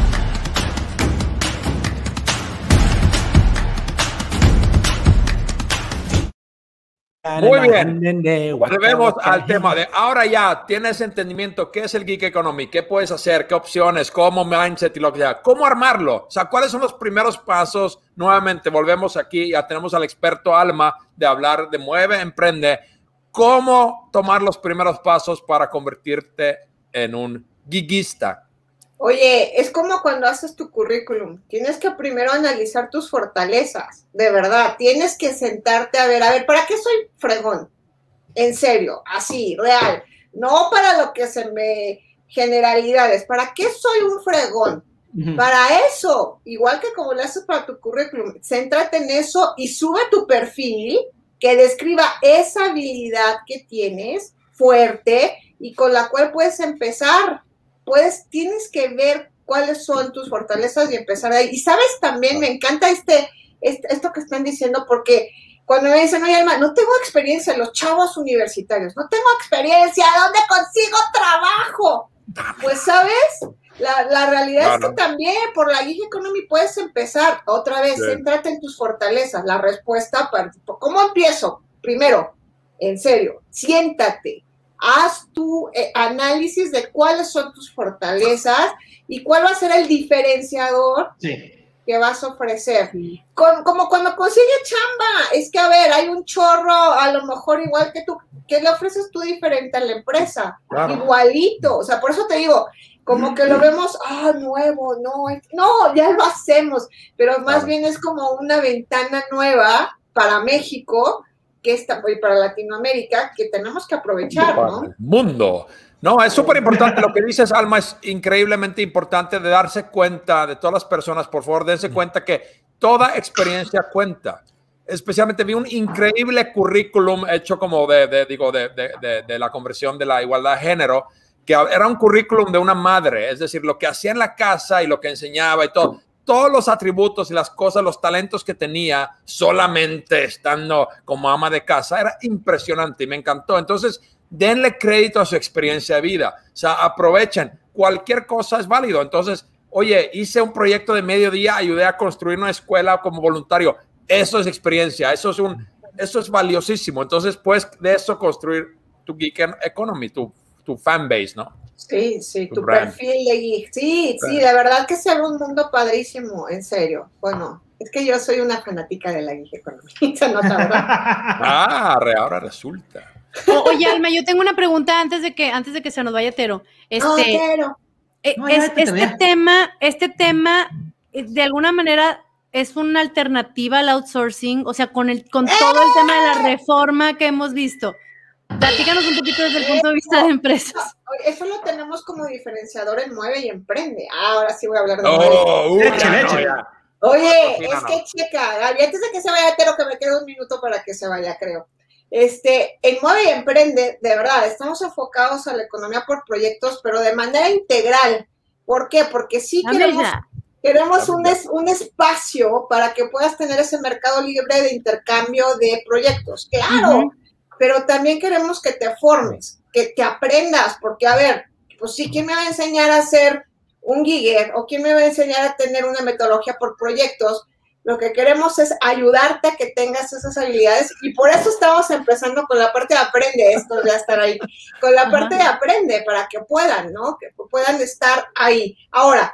Muy 7.41 7.59
bien. 7.69 8.57
Volvemos 8.57 9.13
al 9.21 9.45
tema 9.45 9.75
de 9.75 9.87
ahora 9.93 10.25
ya 10.25 10.65
tienes 10.65 11.01
entendimiento 11.01 11.71
qué 11.71 11.81
es 11.81 11.93
el 11.95 12.05
geek 12.05 12.23
economy, 12.23 12.67
qué 12.67 12.83
puedes 12.83 13.11
hacer, 13.11 13.47
qué 13.47 13.55
opciones, 13.55 14.11
cómo 14.11 14.45
mindset 14.45 14.95
y 14.97 14.99
lo 14.99 15.11
que 15.11 15.19
sea, 15.19 15.41
cómo 15.41 15.65
armarlo, 15.65 16.25
o 16.27 16.31
sea, 16.31 16.45
cuáles 16.45 16.71
son 16.71 16.81
los 16.81 16.93
primeros 16.93 17.37
pasos. 17.37 17.99
Nuevamente 18.15 18.69
volvemos 18.69 19.17
aquí, 19.17 19.51
ya 19.51 19.65
tenemos 19.67 19.93
al 19.93 20.03
experto 20.03 20.55
Alma 20.55 20.95
de 21.15 21.25
hablar 21.25 21.69
de 21.69 21.77
mueve, 21.77 22.19
emprende. 22.19 22.79
cómo 23.31 24.09
tomar 24.11 24.41
los 24.41 24.57
primeros 24.57 24.99
pasos 24.99 25.41
para 25.41 25.69
convertirte 25.69 26.57
en 26.91 27.13
un 27.13 27.45
giguista. 27.69 28.46
Oye, 28.97 29.59
es 29.59 29.69
como 29.69 30.01
cuando 30.01 30.27
haces 30.27 30.55
tu 30.55 30.71
currículum. 30.71 31.41
Tienes 31.47 31.77
que 31.77 31.91
primero 31.91 32.31
analizar 32.31 32.89
tus 32.89 33.09
fortalezas, 33.09 34.05
de 34.13 34.31
verdad. 34.31 34.75
Tienes 34.77 35.17
que 35.17 35.33
sentarte 35.33 35.99
a 35.99 36.07
ver, 36.07 36.23
a 36.23 36.31
ver, 36.31 36.45
¿para 36.45 36.65
qué 36.65 36.77
soy 36.77 37.09
fregón? 37.17 37.69
En 38.33 38.55
serio, 38.55 39.03
así, 39.05 39.55
real. 39.59 40.03
No 40.33 40.69
para 40.71 40.97
lo 40.97 41.13
que 41.13 41.27
se 41.27 41.51
me 41.51 42.01
generalidades. 42.27 43.25
¿Para 43.25 43.53
qué 43.53 43.69
soy 43.69 43.99
un 44.01 44.21
fregón? 44.23 44.83
Para 45.35 45.79
eso, 45.87 46.41
igual 46.45 46.79
que 46.79 46.93
como 46.93 47.11
lo 47.13 47.23
haces 47.23 47.43
para 47.43 47.65
tu 47.65 47.79
currículum, 47.79 48.35
céntrate 48.39 48.97
en 48.97 49.09
eso 49.09 49.55
y 49.57 49.67
sube 49.69 50.01
tu 50.11 50.27
perfil 50.27 50.99
que 51.39 51.55
describa 51.55 52.03
esa 52.21 52.65
habilidad 52.65 53.37
que 53.47 53.65
tienes 53.67 54.35
fuerte 54.51 55.37
y 55.59 55.73
con 55.73 55.91
la 55.91 56.09
cual 56.09 56.31
puedes 56.31 56.59
empezar. 56.59 57.41
Pues 57.87 58.27
tienes 58.29 58.69
que 58.69 58.89
ver 58.89 59.31
cuáles 59.45 59.85
son 59.85 60.11
tus 60.11 60.29
fortalezas 60.29 60.91
y 60.91 60.95
empezar 60.97 61.31
ahí. 61.31 61.47
Y 61.53 61.59
sabes 61.59 61.87
también, 62.01 62.37
me 62.37 62.51
encanta 62.51 62.89
este, 62.89 63.29
este, 63.61 63.87
esto 63.93 64.11
que 64.11 64.19
están 64.19 64.43
diciendo 64.43 64.83
porque 64.85 65.31
cuando 65.63 65.89
me 65.89 66.01
dicen, 66.01 66.21
oye, 66.21 66.35
Alma, 66.35 66.57
no 66.57 66.73
tengo 66.73 66.91
experiencia 66.99 67.53
en 67.53 67.59
los 67.59 67.71
chavos 67.71 68.17
universitarios, 68.17 68.93
no 68.97 69.07
tengo 69.07 69.23
experiencia, 69.39 70.03
¿dónde 70.21 70.39
consigo 70.49 70.97
trabajo? 71.13 72.11
Pues, 72.61 72.81
¿sabes? 72.81 73.55
La, 73.79 74.29
realidad 74.29 74.75
es 74.75 74.85
que 74.85 74.93
también 74.93 75.37
por 75.55 75.71
la 75.71 75.77
Gig 75.77 76.03
Economy 76.03 76.41
puedes 76.49 76.77
empezar 76.77 77.39
otra 77.45 77.79
vez, 77.79 77.95
céntrate 77.95 78.49
en 78.49 78.59
tus 78.59 78.75
fortalezas. 78.75 79.45
La 79.45 79.59
respuesta, 79.59 80.29
para, 80.29 80.51
¿cómo 80.65 81.01
empiezo? 81.03 81.61
Primero, 81.81 82.35
en 82.79 82.99
serio, 82.99 83.43
siéntate, 83.49 84.43
haz 84.79 85.27
tu 85.33 85.69
eh, 85.73 85.91
análisis 85.93 86.71
de 86.71 86.89
cuáles 86.91 87.31
son 87.31 87.53
tus 87.53 87.73
fortalezas 87.73 88.71
y 89.07 89.23
cuál 89.23 89.45
va 89.45 89.49
a 89.49 89.55
ser 89.55 89.71
el 89.71 89.87
diferenciador 89.87 91.11
que 91.87 91.97
vas 91.97 92.21
a 92.23 92.27
ofrecer. 92.27 92.91
como 93.33 93.87
cuando 93.87 94.15
consigue 94.15 94.45
chamba, 94.65 95.31
es 95.33 95.49
que 95.49 95.59
a 95.59 95.69
ver, 95.69 95.91
hay 95.93 96.09
un 96.09 96.25
chorro, 96.25 96.73
a 96.73 97.11
lo 97.13 97.25
mejor 97.25 97.61
igual 97.61 97.91
que 97.93 98.03
tú, 98.05 98.17
¿qué 98.47 98.59
le 98.59 98.69
ofreces 98.69 99.09
tú 99.11 99.21
diferente 99.21 99.77
a 99.77 99.81
la 99.81 99.93
empresa? 99.93 100.59
Igualito, 100.89 101.77
o 101.77 101.83
sea, 101.83 102.01
por 102.01 102.11
eso 102.11 102.27
te 102.27 102.35
digo, 102.35 102.67
como 103.05 103.33
que 103.33 103.45
lo 103.45 103.57
vemos, 103.57 103.97
ah, 104.05 104.33
nuevo, 104.37 104.97
no, 105.01 105.27
no, 105.53 105.95
ya 105.95 106.11
lo 106.11 106.23
hacemos, 106.25 106.89
pero 107.15 107.39
más 107.39 107.65
bien 107.65 107.85
es 107.85 107.97
como 107.99 108.31
una 108.31 108.59
ventana 108.59 109.23
nueva 109.31 109.97
para 110.11 110.41
México, 110.41 111.23
que 111.61 111.73
está, 111.73 112.01
y 112.07 112.15
para 112.17 112.35
Latinoamérica, 112.35 113.31
que 113.35 113.49
tenemos 113.49 113.87
que 113.87 113.95
aprovechar, 113.95 114.55
¿no? 114.55 114.83
El 114.83 114.95
mundo. 114.97 115.67
No, 116.01 116.23
es 116.23 116.31
súper 116.33 116.57
importante. 116.57 117.01
Lo 117.01 117.11
que 117.11 117.21
dices, 117.21 117.51
Alma, 117.51 117.79
es 117.79 117.97
increíblemente 118.03 118.81
importante 118.81 119.39
de 119.39 119.49
darse 119.49 119.87
cuenta 119.87 120.45
de 120.45 120.55
todas 120.55 120.73
las 120.73 120.85
personas. 120.85 121.27
Por 121.27 121.43
favor, 121.43 121.65
dense 121.65 121.89
cuenta 121.89 122.23
que 122.23 122.61
toda 122.77 123.17
experiencia 123.17 123.85
cuenta. 123.91 124.43
Especialmente 124.85 125.43
vi 125.43 125.53
un 125.53 125.67
increíble 125.67 126.53
currículum 126.53 127.27
hecho 127.27 127.57
como 127.57 127.85
de, 127.87 128.25
digo, 128.25 128.51
de, 128.51 128.69
de, 128.69 129.23
de 129.27 129.39
la 129.39 129.49
conversión 129.49 129.97
de 129.97 130.05
la 130.05 130.21
igualdad 130.21 130.53
de 130.53 130.61
género 130.61 131.07
que 131.47 131.53
era 131.53 131.87
un 131.87 131.95
currículum 131.95 132.51
de 132.51 132.57
una 132.57 132.75
madre, 132.75 133.29
es 133.31 133.39
decir, 133.39 133.63
lo 133.63 133.79
que 133.79 133.87
hacía 133.87 134.11
en 134.11 134.19
la 134.19 134.35
casa 134.35 134.83
y 134.83 134.87
lo 134.87 134.99
que 134.99 135.07
enseñaba 135.07 135.63
y 135.63 135.69
todo, 135.71 136.01
todos 136.27 136.51
los 136.51 136.67
atributos 136.67 137.31
y 137.31 137.33
las 137.33 137.49
cosas, 137.49 137.81
los 137.81 138.01
talentos 138.01 138.43
que 138.43 138.53
tenía 138.53 139.11
solamente 139.23 140.25
estando 140.25 140.89
como 141.05 141.29
ama 141.29 141.49
de 141.49 141.63
casa, 141.63 142.01
era 142.01 142.17
impresionante 142.21 143.05
y 143.05 143.07
me 143.07 143.15
encantó. 143.15 143.57
Entonces, 143.57 144.01
denle 144.29 144.77
crédito 144.77 145.21
a 145.21 145.25
su 145.25 145.37
experiencia 145.37 145.95
de 145.95 146.01
vida, 146.01 146.35
o 146.45 146.49
sea, 146.55 146.73
aprovechen, 146.73 147.57
cualquier 147.71 148.25
cosa 148.25 148.59
es 148.59 148.67
válido. 148.67 149.01
Entonces, 149.01 149.47
oye, 149.69 150.11
hice 150.13 150.41
un 150.41 150.51
proyecto 150.51 150.93
de 150.93 151.01
mediodía, 151.01 151.55
ayudé 151.55 151.85
a 151.85 151.95
construir 151.95 152.37
una 152.37 152.49
escuela 152.49 152.99
como 152.99 153.21
voluntario, 153.21 153.77
eso 154.05 154.37
es 154.37 154.47
experiencia, 154.47 155.13
eso 155.13 155.29
es 155.29 155.39
un, 155.39 155.65
eso 155.97 156.19
es 156.19 156.29
valiosísimo. 156.29 157.01
Entonces, 157.01 157.37
puedes 157.37 157.69
de 157.79 157.93
eso 157.93 158.19
construir 158.19 158.75
tu 159.05 159.15
geek 159.15 159.39
economy, 159.63 160.09
tu 160.09 160.33
tu 160.67 160.77
fanbase, 160.77 161.33
¿no? 161.37 161.49
Sí, 161.77 162.21
sí, 162.21 162.49
tu, 162.53 162.65
perfil 162.65 163.25
de 163.25 163.39
geek. 163.39 163.69
Sí, 163.71 164.17
sí, 164.19 164.37
de 164.37 164.53
verdad 164.53 164.85
que 164.85 164.97
se 164.97 165.09
un 165.19 165.37
mundo 165.37 165.69
padrísimo, 165.71 166.49
en 166.49 166.61
serio. 166.61 167.09
Bueno, 167.21 167.63
es 167.79 167.89
que 167.89 168.05
yo 168.05 168.19
soy 168.19 168.41
una 168.41 168.57
fanática 168.57 169.13
de 169.13 169.21
la 169.21 169.33
geek 169.33 169.53
economía, 169.53 170.17
se 170.17 170.29
nota, 170.29 170.57
¿verdad? 170.57 170.85
ah, 170.89 171.97
ahora 172.17 172.41
resulta. 172.41 173.13
oye, 173.65 173.85
Alma, 173.85 174.09
yo 174.09 174.25
tengo 174.25 174.41
una 174.41 174.57
pregunta 174.57 174.99
antes 174.99 175.21
de 175.21 175.33
que, 175.33 175.51
antes 175.51 175.73
de 175.73 175.81
que 175.81 175.91
se 175.91 176.03
nos 176.03 176.11
vaya 176.11 176.33
Tero. 176.33 176.63
Este, 176.89 177.35
eh, 178.23 178.35
este 178.49 179.15
tema, 179.17 179.69
este 179.79 180.09
tema, 180.09 180.67
eh, 181.13 181.23
de 181.23 181.41
alguna 181.43 181.71
manera, 181.71 182.25
es 182.51 182.75
una 182.75 182.99
alternativa 182.99 183.79
al 183.79 183.89
outsourcing, 183.89 184.63
o 184.65 184.73
sea, 184.73 184.87
con 184.87 185.09
el, 185.09 185.29
con 185.29 185.45
todo 185.45 185.81
el 185.81 185.93
tema 185.93 186.13
de 186.13 186.27
la 186.27 186.49
¡Eh! 186.49 186.57
reforma 186.57 187.17
que 187.17 187.27
hemos 187.27 187.53
visto. 187.53 187.95
Platícanos 188.47 189.05
un 189.05 189.17
poquito 189.17 189.43
desde 189.43 189.59
el 189.59 189.65
punto 189.65 189.87
de 189.89 189.93
vista 189.93 190.23
de 190.23 190.29
empresas. 190.29 190.95
Eso 191.25 191.45
lo 191.45 191.59
tenemos 191.61 192.03
como 192.03 192.25
diferenciador 192.25 192.99
en 192.99 193.13
Mueve 193.13 193.39
y 193.39 193.49
Emprende. 193.49 194.07
Ah, 194.11 194.33
ahora 194.33 194.53
sí 194.53 194.67
voy 194.67 194.77
a 194.77 194.81
hablar 194.81 195.01
de 195.01 195.07
oh, 195.07 195.69
Mueve. 195.69 196.61
Uh, 196.99 197.07
Oye, 197.07 197.57
es 197.59 197.83
que 197.83 198.03
checa, 198.05 198.67
antes 198.67 199.01
de 199.01 199.11
que 199.11 199.21
se 199.21 199.29
vaya 199.29 199.55
Tero, 199.55 199.75
que 199.77 199.85
me 199.85 199.99
queda 199.99 200.19
un 200.19 200.25
minuto 200.25 200.59
para 200.59 200.83
que 200.83 200.93
se 200.93 201.07
vaya, 201.07 201.37
creo. 201.39 201.67
Este, 202.09 202.79
en 202.81 202.97
Mueve 203.01 203.25
y 203.25 203.29
Emprende, 203.29 203.99
de 204.01 204.15
verdad, 204.15 204.47
estamos 204.47 204.81
enfocados 204.81 205.47
a 205.47 205.53
la 205.53 205.63
economía 205.63 206.05
por 206.07 206.23
proyectos, 206.25 206.79
pero 206.81 207.01
de 207.01 207.13
manera 207.13 207.49
integral. 207.49 208.27
¿Por 208.65 208.89
qué? 208.89 209.05
Porque 209.05 209.39
sí 209.39 209.63
queremos, 209.69 210.07
queremos 210.63 211.07
un, 211.09 211.23
un 211.51 211.67
espacio 211.67 212.65
para 212.69 212.93
que 212.93 213.05
puedas 213.05 213.37
tener 213.37 213.59
ese 213.59 213.79
mercado 213.79 214.21
libre 214.21 214.61
de 214.61 214.73
intercambio 214.73 215.55
de 215.57 215.83
proyectos. 215.85 216.49
Claro, 216.49 217.11
pero 217.59 217.85
también 217.85 218.19
queremos 218.19 218.61
que 218.61 218.73
te 218.73 218.95
formes, 218.97 219.59
que, 219.71 219.93
te 219.95 220.03
aprendas, 220.03 220.77
porque 220.81 221.07
a 221.07 221.15
ver, 221.15 221.45
pues 221.79 221.95
sí, 221.95 222.09
¿quién 222.11 222.25
me 222.25 222.35
va 222.35 222.41
a 222.41 222.47
enseñar 222.47 222.91
a 222.91 223.01
ser 223.01 223.45
un 223.81 224.03
giguer 224.03 224.51
o 224.55 224.65
quién 224.65 224.81
me 224.81 224.93
va 224.93 224.99
a 224.99 225.05
enseñar 225.05 225.43
a 225.43 225.55
tener 225.55 225.85
una 225.85 226.01
metodología 226.01 226.55
por 226.59 226.75
proyectos? 226.77 227.47
Lo 227.83 227.97
que 227.97 228.11
queremos 228.11 228.59
es 228.59 228.73
ayudarte 228.81 229.47
a 229.47 229.55
que 229.55 229.67
tengas 229.67 230.11
esas 230.11 230.37
habilidades 230.37 230.91
y 231.03 231.13
por 231.13 231.29
eso 231.29 231.49
estamos 231.49 231.89
empezando 231.89 232.43
con 232.43 232.59
la 232.59 232.73
parte 232.73 232.95
de 232.95 232.99
aprende, 232.99 233.53
esto 233.53 233.75
ya 233.85 233.95
estar 233.95 234.19
ahí, 234.19 234.37
con 234.81 234.93
la 234.93 235.09
parte 235.09 235.35
de 235.35 235.43
aprende 235.43 236.03
para 236.05 236.27
que 236.27 236.41
puedan, 236.41 236.91
¿no? 236.91 237.17
Que 237.17 237.29
puedan 237.49 237.81
estar 237.81 238.25
ahí. 238.35 238.77
Ahora, 238.91 239.33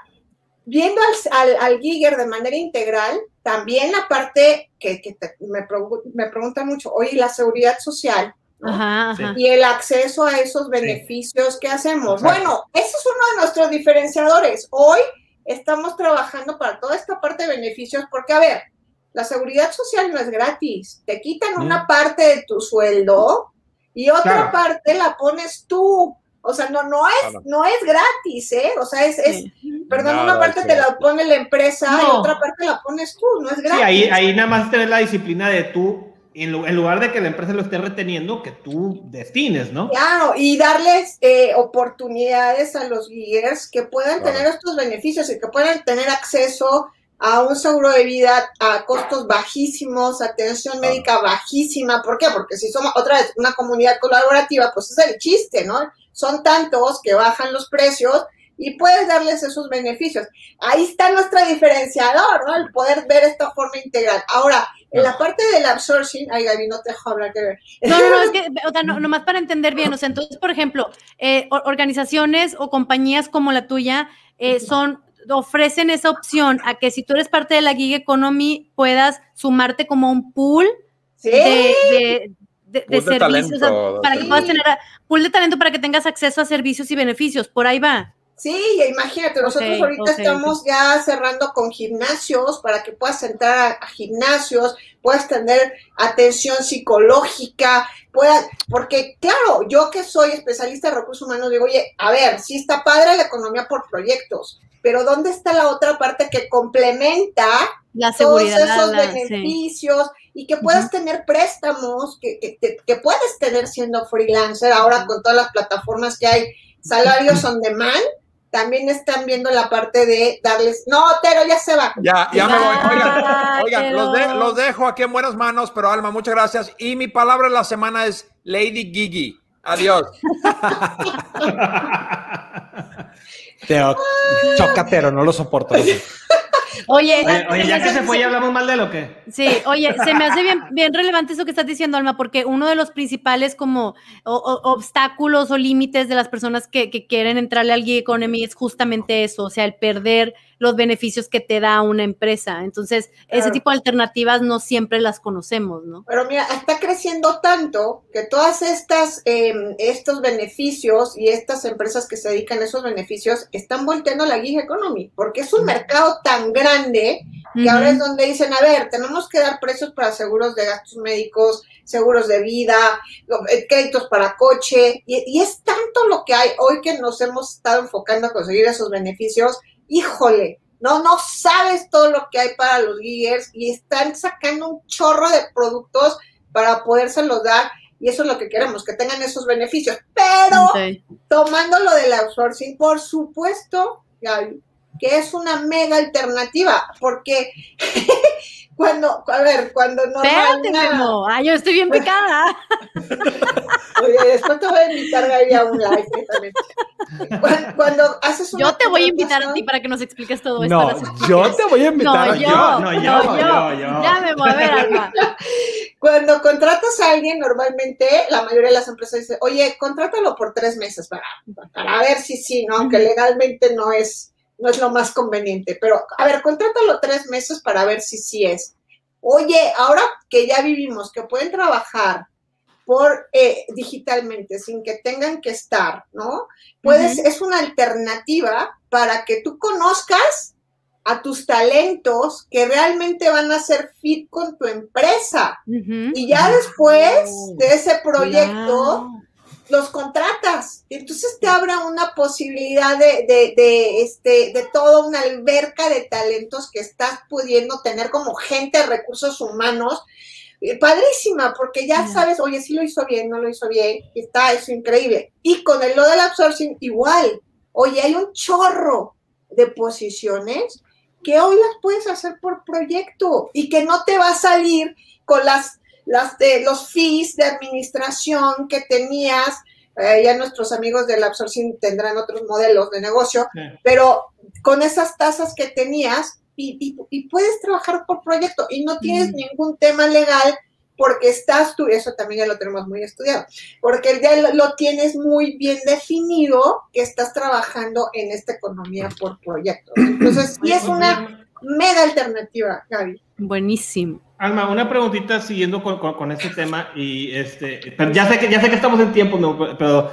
viendo 0.66 1.02
al, 1.32 1.56
al, 1.60 1.80
Giger 1.80 2.16
de 2.16 2.28
manera 2.28 2.56
integral, 2.56 3.20
también 3.44 3.92
la 3.92 4.08
parte 4.08 4.72
que, 4.80 5.02
me, 5.42 5.68
me, 6.14 6.30
pregunta 6.30 6.64
mucho, 6.64 6.94
oye, 6.94 7.16
la 7.18 7.30
seguridad 7.30 7.78
social 7.80 8.34
y 9.36 9.48
el 9.48 9.64
acceso 9.64 10.24
a 10.24 10.40
esos 10.40 10.70
beneficios 10.70 11.60
que 11.60 11.68
hacemos. 11.68 12.22
Bueno, 12.22 12.64
ese 12.74 12.88
es 12.88 13.06
uno 13.06 13.26
de 13.32 13.42
nuestros 13.42 13.70
diferenciadores. 13.70 14.68
Hoy 14.72 15.00
estamos 15.44 15.98
trabajando 15.98 16.58
para 16.58 16.80
toda 16.80 16.96
esta 16.96 17.20
parte 17.20 17.44
de 17.44 17.58
beneficios, 17.58 18.06
porque 18.10 18.32
a 18.32 18.40
ver, 18.40 18.64
la 19.12 19.26
seguridad 19.26 19.72
social 19.72 20.12
no 20.12 20.18
es 20.18 20.30
gratis. 20.30 21.04
Te 21.06 21.20
quitan 21.20 21.62
una 21.62 21.86
parte 21.86 22.24
de 22.24 22.46
tu 22.48 22.62
sueldo 22.62 23.52
y 23.94 24.10
otra 24.10 24.52
parte 24.52 24.94
la 24.94 25.18
pones 25.18 25.66
tú. 25.68 26.18
O 26.46 26.54
sea, 26.54 26.70
no, 26.70 26.84
no 26.84 27.08
es, 27.08 27.46
no 27.46 27.64
es 27.64 27.80
gratis, 27.82 28.52
¿eh? 28.52 28.72
O 28.80 28.86
sea, 28.86 29.06
es, 29.06 29.18
es 29.18 29.46
perdón, 29.90 30.20
una 30.20 30.38
parte 30.38 30.64
te 30.64 30.76
la 30.76 30.98
pone 31.00 31.24
la 31.24 31.36
empresa 31.36 31.88
y 32.02 32.06
otra 32.18 32.38
parte 32.38 32.66
la 32.66 32.82
pones 32.84 33.16
tú, 33.18 33.26
no 33.42 33.50
es 33.50 33.62
gratis. 33.62 33.78
Sí, 33.78 33.82
ahí, 33.82 34.10
ahí 34.12 34.36
nada 34.36 34.50
más 34.50 34.70
tener 34.70 34.90
la 34.90 34.98
disciplina 34.98 35.50
de 35.50 35.64
tú, 35.64 36.14
en, 36.34 36.76
lugar 36.76 37.00
de 37.00 37.14
que 37.14 37.22
la 37.22 37.30
empresa 37.30 37.54
lo 37.54 37.62
esté 37.62 37.78
reteniendo, 37.78 38.44
que 38.44 38.52
tú 38.52 39.04
destines, 39.06 39.72
¿no? 39.72 39.90
Claro, 39.90 40.34
y 40.36 40.58
darles 40.58 41.18
eh, 41.22 41.54
oportunidades 41.56 42.76
a 42.76 42.90
los 42.90 43.08
guías 43.08 43.70
que 43.70 43.84
puedan 43.84 44.22
tener 44.22 44.46
estos 44.48 44.76
beneficios 44.76 45.30
y 45.30 45.40
que 45.40 45.48
puedan 45.48 45.84
tener 45.86 46.10
acceso 46.10 46.88
a 47.20 47.42
un 47.42 47.56
seguro 47.56 47.90
de 47.90 48.04
vida 48.04 48.52
a 48.60 48.84
costos 48.86 49.28
bajísimos, 49.28 50.22
atención 50.22 50.82
médica 50.82 51.22
bajísima. 51.22 52.02
¿Por 52.02 52.18
qué? 52.18 52.28
Porque 52.34 52.58
si 52.58 52.70
somos 52.70 52.92
otra 52.96 53.16
vez 53.16 53.32
una 53.38 53.54
comunidad 53.54 53.98
colaborativa, 54.02 54.72
pues 54.74 54.92
es 54.92 54.98
el 55.08 55.18
chiste, 55.20 55.64
¿no? 55.64 55.80
Son 56.14 56.42
tantos 56.44 57.02
que 57.04 57.14
bajan 57.14 57.52
los 57.52 57.70
precios 57.70 58.26
y 58.58 58.78
puedes 58.78 59.08
darles 59.08 59.44
esos 59.44 59.68
beneficios. 59.70 60.28
Ahí 60.60 60.86
está 60.86 61.12
nuestro 61.12 61.46
diferenciador, 61.46 62.48
¿no? 62.48 62.56
El 62.56 62.72
poder 62.72 63.06
ver 63.08 63.24
esta 63.24 63.52
forma 63.52 63.78
integral. 63.84 64.24
Ahora, 64.28 64.68
en 64.92 65.04
la 65.04 65.18
parte 65.18 65.44
del 65.52 65.66
absorption, 65.66 66.28
ay 66.32 66.44
Gaby, 66.44 66.68
no 66.68 66.80
te 66.82 66.92
dejo 66.92 67.10
hablar 67.10 67.34
que 67.34 67.42
ver. 67.42 67.60
No, 67.82 68.00
no, 68.00 68.10
no, 68.10 68.22
es 68.22 68.30
que, 68.32 68.48
o 68.68 68.72
sea, 68.72 68.84
no, 68.84 69.00
nomás 69.02 69.24
para 69.24 69.40
entender 69.40 69.76
bien, 69.76 69.92
o 69.92 69.98
sea, 69.98 70.08
entonces, 70.08 70.38
por 70.38 70.52
ejemplo, 70.52 70.92
eh, 71.18 71.48
organizaciones 71.50 72.56
o 72.58 72.70
compañías 72.70 73.28
como 73.28 73.52
la 73.52 73.68
tuya 73.68 74.10
eh, 74.38 74.60
son 74.60 75.04
ofrecen 75.30 75.90
esa 75.90 76.10
opción 76.10 76.60
a 76.66 76.76
que 76.76 76.92
si 76.92 77.02
tú 77.02 77.14
eres 77.14 77.30
parte 77.30 77.56
de 77.56 77.62
la 77.62 77.74
gig 77.74 77.94
economy 77.94 78.72
puedas 78.76 79.22
sumarte 79.34 79.88
como 79.88 80.12
un 80.12 80.34
pool 80.34 80.68
de, 81.24 81.32
de, 81.32 82.32
de 82.82 83.02
servicios, 83.02 83.54
o 83.54 83.60
sea, 83.60 83.70
talento, 83.70 84.02
para 84.02 84.18
que 84.18 84.26
puedas 84.26 84.46
tener 84.46 84.64
pool 85.08 85.24
de 85.24 85.30
talento 85.30 85.58
para 85.58 85.72
que 85.72 85.80
tengas 85.80 86.06
acceso 86.06 86.42
a 86.42 86.46
servicios 86.46 86.90
y 86.92 86.96
beneficios. 86.96 87.48
Por 87.48 87.68
ahí 87.68 87.80
va. 87.80 88.14
Sí, 88.36 88.82
imagínate, 88.90 89.42
nosotros 89.42 89.70
ahorita 89.80 90.12
estamos 90.18 90.64
ya 90.66 91.02
cerrando 91.04 91.54
con 91.54 91.72
gimnasios 91.72 92.60
para 92.62 92.82
que 92.84 92.92
puedas 92.92 93.22
entrar 93.24 93.58
a, 93.58 93.72
a 93.74 93.88
gimnasios, 93.88 94.76
puedas 95.04 95.28
tener 95.28 95.74
atención 95.98 96.58
psicológica, 96.58 97.88
puedas, 98.12 98.48
porque 98.70 99.18
claro, 99.22 99.68
yo 99.70 99.90
que 99.92 100.04
soy 100.04 100.32
especialista 100.32 100.90
de 100.90 100.96
recursos 100.96 101.28
humanos, 101.28 101.52
digo, 101.52 101.66
oye, 101.66 101.94
a 101.98 102.12
ver, 102.12 102.40
sí 102.40 102.56
está 102.58 102.84
padre 102.84 103.16
la 103.16 103.24
economía 103.24 103.68
por 103.70 103.88
proyectos, 103.90 104.60
pero 104.82 105.04
¿dónde 105.04 105.30
está 105.30 105.54
la 105.54 105.70
otra 105.70 105.98
parte 105.98 106.28
que 106.32 106.50
complementa 106.50 107.48
La 107.94 108.12
todos 108.12 108.42
esos 108.42 108.92
la- 108.92 109.14
sí. 109.28 109.44
Y 110.34 110.48
que 110.48 110.58
puedas 110.58 110.90
tener 110.90 111.24
préstamos, 111.26 112.18
que, 112.20 112.40
que, 112.40 112.58
que- 112.58 112.78
que 112.86 112.96
puedes 112.98 113.38
tener 113.40 113.68
siendo 113.68 114.06
freelancer 114.08 114.72
ahora 114.72 115.06
con 115.06 115.22
todas 115.22 115.38
las 115.38 115.52
plataformas 115.52 116.18
que 116.18 116.28
hay, 116.28 116.54
salarios 116.82 117.44
on 117.44 117.62
demand, 117.62 118.02
también 118.50 118.88
están 118.90 119.26
viendo 119.26 119.50
la 119.50 119.70
parte 119.70 120.06
de 120.06 120.40
darles, 120.44 120.84
no, 120.88 121.04
Tero, 121.24 121.42
ya 121.48 121.58
se 121.58 121.76
va. 121.76 121.94
Ya, 122.04 122.30
ya 122.34 122.48
me 122.48 122.58
voy. 122.60 122.76
Oigan, 122.94 123.62
oigan 123.64 123.94
los, 123.96 124.14
de- 124.14 124.20
pero- 124.20 124.34
los 124.36 124.56
dejo 124.56 124.88
aquí 124.88 125.04
en 125.04 125.12
buenas 125.14 125.36
manos, 125.36 125.72
pero 125.72 125.90
Alma, 125.92 126.12
muchas 126.12 126.36
gracias. 126.36 126.72
Y 126.78 126.96
mi 126.96 127.08
palabra 127.08 127.48
de 127.48 127.54
la 127.54 127.64
semana 127.64 128.06
es 128.06 128.28
Lady 128.44 128.92
Gigi. 128.94 129.40
Adiós. 129.64 130.06
Teo, 133.68 133.96
chocatero, 134.58 135.12
no 135.12 135.24
lo 135.24 135.32
soporto. 135.34 135.76
Oye, 136.88 137.24
Oye, 137.26 137.48
oye, 137.50 137.68
ya 137.68 137.82
que 137.82 137.90
se 137.90 138.02
fue, 138.04 138.20
¿ya 138.20 138.26
hablamos 138.28 138.52
mal 138.52 138.68
de 138.68 138.76
lo 138.76 138.90
que? 138.92 139.10
Sí, 139.32 139.48
oye, 139.66 139.94
se 140.04 140.14
me 140.14 140.26
hace 140.26 140.42
bien, 140.44 140.60
bien 140.72 140.94
relevante 140.94 141.34
eso 141.34 141.46
que 141.46 141.52
estás 141.52 141.66
diciendo, 141.66 141.98
Alma, 141.98 142.18
porque 142.18 142.46
uno 142.46 142.68
de 142.68 142.76
los 142.76 142.92
principales 142.92 143.56
como 143.56 143.96
o- 144.24 144.34
o- 144.36 144.72
obstáculos 144.72 145.52
o 145.52 145.58
límites 145.58 146.08
de 146.10 146.16
las 146.16 146.28
personas 146.30 146.68
que, 146.68 146.90
que 146.90 147.08
quieren 147.08 147.38
entrarle 147.38 147.74
al 147.74 147.84
gig 147.84 147.98
economy 148.00 148.44
es 148.44 148.56
justamente 148.56 149.24
eso, 149.24 149.44
o 149.44 149.50
sea, 149.50 149.66
el 149.66 149.76
perder 149.76 150.34
los 150.60 150.76
beneficios 150.76 151.28
que 151.28 151.40
te 151.40 151.60
da 151.60 151.82
una 151.82 152.04
empresa. 152.04 152.64
Entonces, 152.64 153.10
ese 153.28 153.52
tipo 153.52 153.70
de 153.70 153.78
alternativas 153.78 154.42
no 154.42 154.60
siempre 154.60 155.00
las 155.00 155.20
conocemos, 155.20 155.86
¿no? 155.86 156.04
Pero 156.08 156.26
mira, 156.26 156.46
está 156.54 156.80
creciendo 156.80 157.40
tanto 157.42 158.04
que 158.14 158.24
todas 158.24 158.62
estas, 158.62 159.22
eh, 159.26 159.54
estos 159.80 160.22
beneficios 160.22 161.18
y 161.18 161.28
estas 161.30 161.66
empresas 161.66 162.08
que 162.08 162.18
se 162.18 162.30
dedican 162.30 162.60
a 162.60 162.66
esos 162.66 162.84
beneficios 162.84 163.48
están 163.52 163.86
volteando 163.86 164.24
a 164.24 164.28
la 164.28 164.40
gig 164.40 164.60
economy, 164.60 165.12
porque 165.16 165.42
es 165.42 165.54
un 165.54 165.66
mercado 165.66 166.20
tan 166.24 166.54
grande 166.54 167.26
que 167.54 167.70
ahora 167.70 167.92
es 167.92 168.00
donde 168.00 168.26
dicen, 168.26 168.52
a 168.52 168.62
ver, 168.62 168.90
tenemos 168.90 169.30
que 169.30 169.40
dar 169.40 169.60
precios 169.60 169.92
para 169.92 170.12
seguros 170.12 170.56
de 170.56 170.66
gastos 170.66 170.98
médicos, 170.98 171.62
seguros 171.84 172.28
de 172.28 172.42
vida, 172.42 172.76
eh, 173.50 173.68
créditos 173.68 174.08
para 174.08 174.36
coche, 174.38 175.04
y, 175.06 175.24
y 175.28 175.42
es 175.42 175.62
tanto 175.62 176.08
lo 176.08 176.24
que 176.26 176.34
hay 176.34 176.50
hoy 176.58 176.82
que 176.82 176.98
nos 176.98 177.22
hemos 177.22 177.56
estado 177.56 177.82
enfocando 177.82 178.28
a 178.28 178.34
conseguir 178.34 178.66
esos 178.66 178.90
beneficios, 178.90 179.60
híjole, 179.94 180.60
no, 180.80 181.02
no 181.02 181.18
sabes 181.18 181.90
todo 181.90 182.10
lo 182.10 182.28
que 182.32 182.40
hay 182.40 182.50
para 182.58 182.80
los 182.80 183.00
giggers 183.00 183.50
y 183.54 183.72
están 183.72 184.16
sacando 184.16 184.68
un 184.68 184.88
chorro 184.88 185.30
de 185.30 185.46
productos 185.54 186.18
para 186.52 186.84
podérselos 186.84 187.44
dar 187.44 187.72
y 188.00 188.10
eso 188.10 188.24
es 188.24 188.28
lo 188.28 188.38
que 188.38 188.50
queremos, 188.50 188.84
que 188.84 188.94
tengan 188.94 189.22
esos 189.22 189.46
beneficios, 189.46 189.98
pero 190.14 190.72
tomando 191.30 191.80
lo 191.80 191.94
del 191.94 192.12
outsourcing, 192.12 192.76
por 192.76 193.00
supuesto, 193.00 194.04
Gaby, 194.20 194.62
que 195.00 195.20
es 195.20 195.34
una 195.34 195.62
mega 195.62 195.98
alternativa, 195.98 196.86
porque 197.00 197.54
cuando, 198.76 199.24
a 199.26 199.42
ver, 199.42 199.72
cuando 199.72 200.06
no 200.08 200.22
Espérate, 200.22 200.70
Memo. 200.72 201.26
Ay, 201.28 201.46
yo 201.46 201.54
estoy 201.54 201.74
bien 201.74 201.90
picada. 201.90 202.58
Oye, 204.04 204.18
después 204.34 204.60
te 204.60 204.68
voy 204.68 204.78
a 204.78 204.92
invitar, 204.92 205.28
Gaby, 205.30 205.54
a 205.54 205.64
un 205.64 205.78
live 205.78 206.08
también. 206.30 206.54
Cuando, 207.40 207.76
cuando 207.76 208.20
haces 208.22 208.54
una 208.54 208.66
Yo 208.66 208.76
te 208.76 208.88
voy 208.88 209.04
a 209.04 209.08
invitar 209.08 209.44
a 209.44 209.54
ti 209.54 209.64
para 209.64 209.82
que 209.82 209.88
nos 209.88 210.02
expliques 210.02 210.42
todo 210.42 210.64
esto. 210.64 210.76
No, 210.76 210.90
a 210.90 211.28
yo 211.28 211.56
te 211.56 211.64
voy 211.66 211.82
a 211.86 211.88
invitar. 211.88 212.28
No, 212.28 212.34
a- 212.34 212.36
yo, 212.38 212.50
no, 212.50 212.80
no, 212.80 212.94
yo, 212.94 213.02
yo, 213.02 213.38
yo, 213.38 213.74
yo. 213.74 214.04
Ya, 214.04 214.20
Memo, 214.22 214.46
a 214.46 214.54
ver, 214.54 214.72
Alma. 214.72 215.14
Cuando 216.00 216.42
contratas 216.42 217.00
a 217.00 217.12
alguien, 217.12 217.40
normalmente 217.40 218.06
la 218.30 218.42
mayoría 218.44 218.68
de 218.70 218.74
las 218.74 218.88
empresas 218.88 219.22
dicen, 219.22 219.38
oye, 219.42 219.76
contrátalo 219.80 220.36
por 220.36 220.54
tres 220.54 220.76
meses 220.78 221.08
para, 221.08 221.24
para 221.74 222.00
ver 222.00 222.18
si 222.20 222.38
sí, 222.38 222.66
¿no? 222.66 222.76
Aunque 222.78 223.00
legalmente 223.00 223.74
no 223.74 223.92
es, 223.92 224.34
no 224.58 224.70
es 224.70 224.80
lo 224.80 224.90
más 224.90 225.12
conveniente. 225.14 225.78
Pero, 225.80 226.06
a 226.18 226.26
ver, 226.26 226.42
contrátalo 226.42 227.00
tres 227.00 227.28
meses 227.30 227.62
para 227.62 227.86
ver 227.86 228.02
si 228.02 228.18
sí 228.18 228.46
es. 228.46 228.76
Oye, 229.22 229.72
ahora 229.78 230.02
que 230.30 230.46
ya 230.46 230.62
vivimos, 230.62 231.10
que 231.12 231.24
pueden 231.24 231.52
trabajar 231.52 232.26
por 232.86 233.28
eh, 233.32 233.66
digitalmente, 233.76 234.60
sin 234.60 234.84
que 234.84 235.00
tengan 235.04 235.42
que 235.42 235.52
estar, 235.52 236.06
¿no? 236.14 236.48
Puedes, 236.82 237.18
es 237.18 237.42
una 237.42 237.60
alternativa 237.60 238.78
para 238.90 239.26
que 239.26 239.42
tú 239.42 239.58
conozcas 239.58 240.54
a 241.06 241.22
tus 241.22 241.46
talentos 241.46 242.48
que 242.50 242.66
realmente 242.66 243.30
van 243.30 243.52
a 243.52 243.60
ser 243.60 243.94
fit 244.02 244.30
con 244.30 244.58
tu 244.58 244.66
empresa. 244.66 245.60
Y 245.66 246.28
ya 246.28 246.50
después 246.50 247.30
de 247.58 247.68
ese 247.68 248.00
proyecto, 248.04 249.10
los 249.70 249.90
contratas. 249.90 250.86
Y 250.90 250.96
Entonces 250.96 251.38
te 251.40 251.48
abre 251.48 251.76
una 251.76 252.14
posibilidad 252.16 252.98
de, 252.98 253.26
de, 253.28 253.54
de, 253.56 254.02
este, 254.02 254.54
de 254.54 254.68
toda 254.72 255.06
una 255.06 255.22
alberca 255.22 255.90
de 255.90 256.02
talentos 256.02 256.70
que 256.72 256.80
estás 256.80 257.20
pudiendo 257.30 257.82
tener 257.82 258.10
como 258.10 258.34
gente 258.36 258.80
de 258.80 258.86
recursos 258.86 259.42
humanos. 259.42 260.04
Eh, 260.66 260.80
Padrísima, 260.80 261.54
porque 261.58 261.86
ya 261.86 262.08
sabes, 262.08 262.40
oye, 262.40 262.62
sí 262.62 262.74
lo 262.74 262.84
hizo 262.84 263.06
bien, 263.06 263.28
no 263.30 263.38
lo 263.42 263.50
hizo 263.50 263.68
bien, 263.68 264.00
está 264.16 264.54
eso 264.54 264.72
increíble. 264.72 265.34
Y 265.42 265.62
con 265.62 265.84
el 265.84 265.94
lo 265.94 266.08
del 266.08 266.22
outsourcing, 266.22 266.78
igual. 266.80 267.42
Oye, 267.74 268.00
hay 268.02 268.16
un 268.16 268.32
chorro 268.32 269.14
de 269.50 269.68
posiciones 269.68 270.82
que 271.22 271.38
hoy 271.40 271.56
las 271.56 271.76
puedes 271.82 272.08
hacer 272.08 272.36
por 272.42 272.64
proyecto 272.64 273.50
y 273.52 273.70
que 273.70 273.84
no 273.84 274.06
te 274.06 274.18
va 274.18 274.30
a 274.30 274.36
salir 274.36 274.96
con 275.26 275.44
las, 275.46 275.80
las 276.06 276.38
de 276.38 276.62
los 276.62 276.92
fees 276.92 277.36
de 277.36 277.44
administración 277.44 278.68
que 278.70 278.82
tenías. 278.88 279.58
Eh, 279.98 280.22
ya 280.24 280.38
nuestros 280.38 280.72
amigos 280.72 281.08
del 281.08 281.24
outsourcing 281.26 281.78
tendrán 281.80 282.18
otros 282.18 282.44
modelos 282.48 282.90
de 282.90 283.02
negocio, 283.02 283.48
Sí. 283.54 283.62
pero 283.84 284.28
con 284.62 284.82
esas 284.82 285.18
tasas 285.18 285.54
que 285.56 285.68
tenías 285.68 286.40
y, 286.56 286.78
y- 286.80 286.96
y 287.10 287.28
puedes 287.30 287.60
trabajar 287.62 288.04
por 288.08 288.22
proyecto 288.22 288.66
y 288.70 288.84
no 288.86 288.98
tienes 289.00 289.30
Mm. 289.32 289.36
ningún 289.36 289.78
tema 289.78 290.08
legal 290.08 290.56
porque 290.96 291.30
estás 291.30 291.76
tú, 291.76 291.88
eso 291.88 292.14
también 292.16 292.42
ya 292.42 292.48
lo 292.48 292.58
tenemos 292.60 292.88
muy 292.88 293.02
estudiado, 293.02 293.46
porque 293.82 294.20
ya 294.22 294.36
lo, 294.40 294.54
lo 294.54 294.76
tienes 294.76 295.16
muy 295.16 295.58
bien 295.58 295.80
definido 295.86 296.82
que 296.94 297.02
estás 297.02 297.34
trabajando 297.34 298.10
en 298.14 298.32
esta 298.32 298.54
economía 298.54 299.10
por 299.20 299.40
proyecto. 299.40 299.92
Entonces, 299.96 300.60
sí 300.64 300.72
es 300.72 300.84
una 300.84 301.48
mega 301.64 302.04
alternativa, 302.04 302.86
Gaby. 302.90 303.20
Buenísimo. 303.38 304.22
Alma, 304.38 304.70
una 304.70 304.88
preguntita 304.88 305.42
siguiendo 305.42 305.82
con, 305.82 305.98
con- 305.98 306.14
con 306.14 306.32
este 306.32 306.50
tema 306.50 306.90
y 306.96 307.32
este, 307.36 307.80
pero 307.98 308.12
ya 308.12 308.28
sé 308.30 308.38
que 308.38 308.50
ya 308.50 308.62
sé 308.62 308.70
que 308.70 308.76
estamos 308.76 309.00
en 309.00 309.12
tiempo, 309.14 309.38
no, 309.40 309.58
pero 309.78 310.12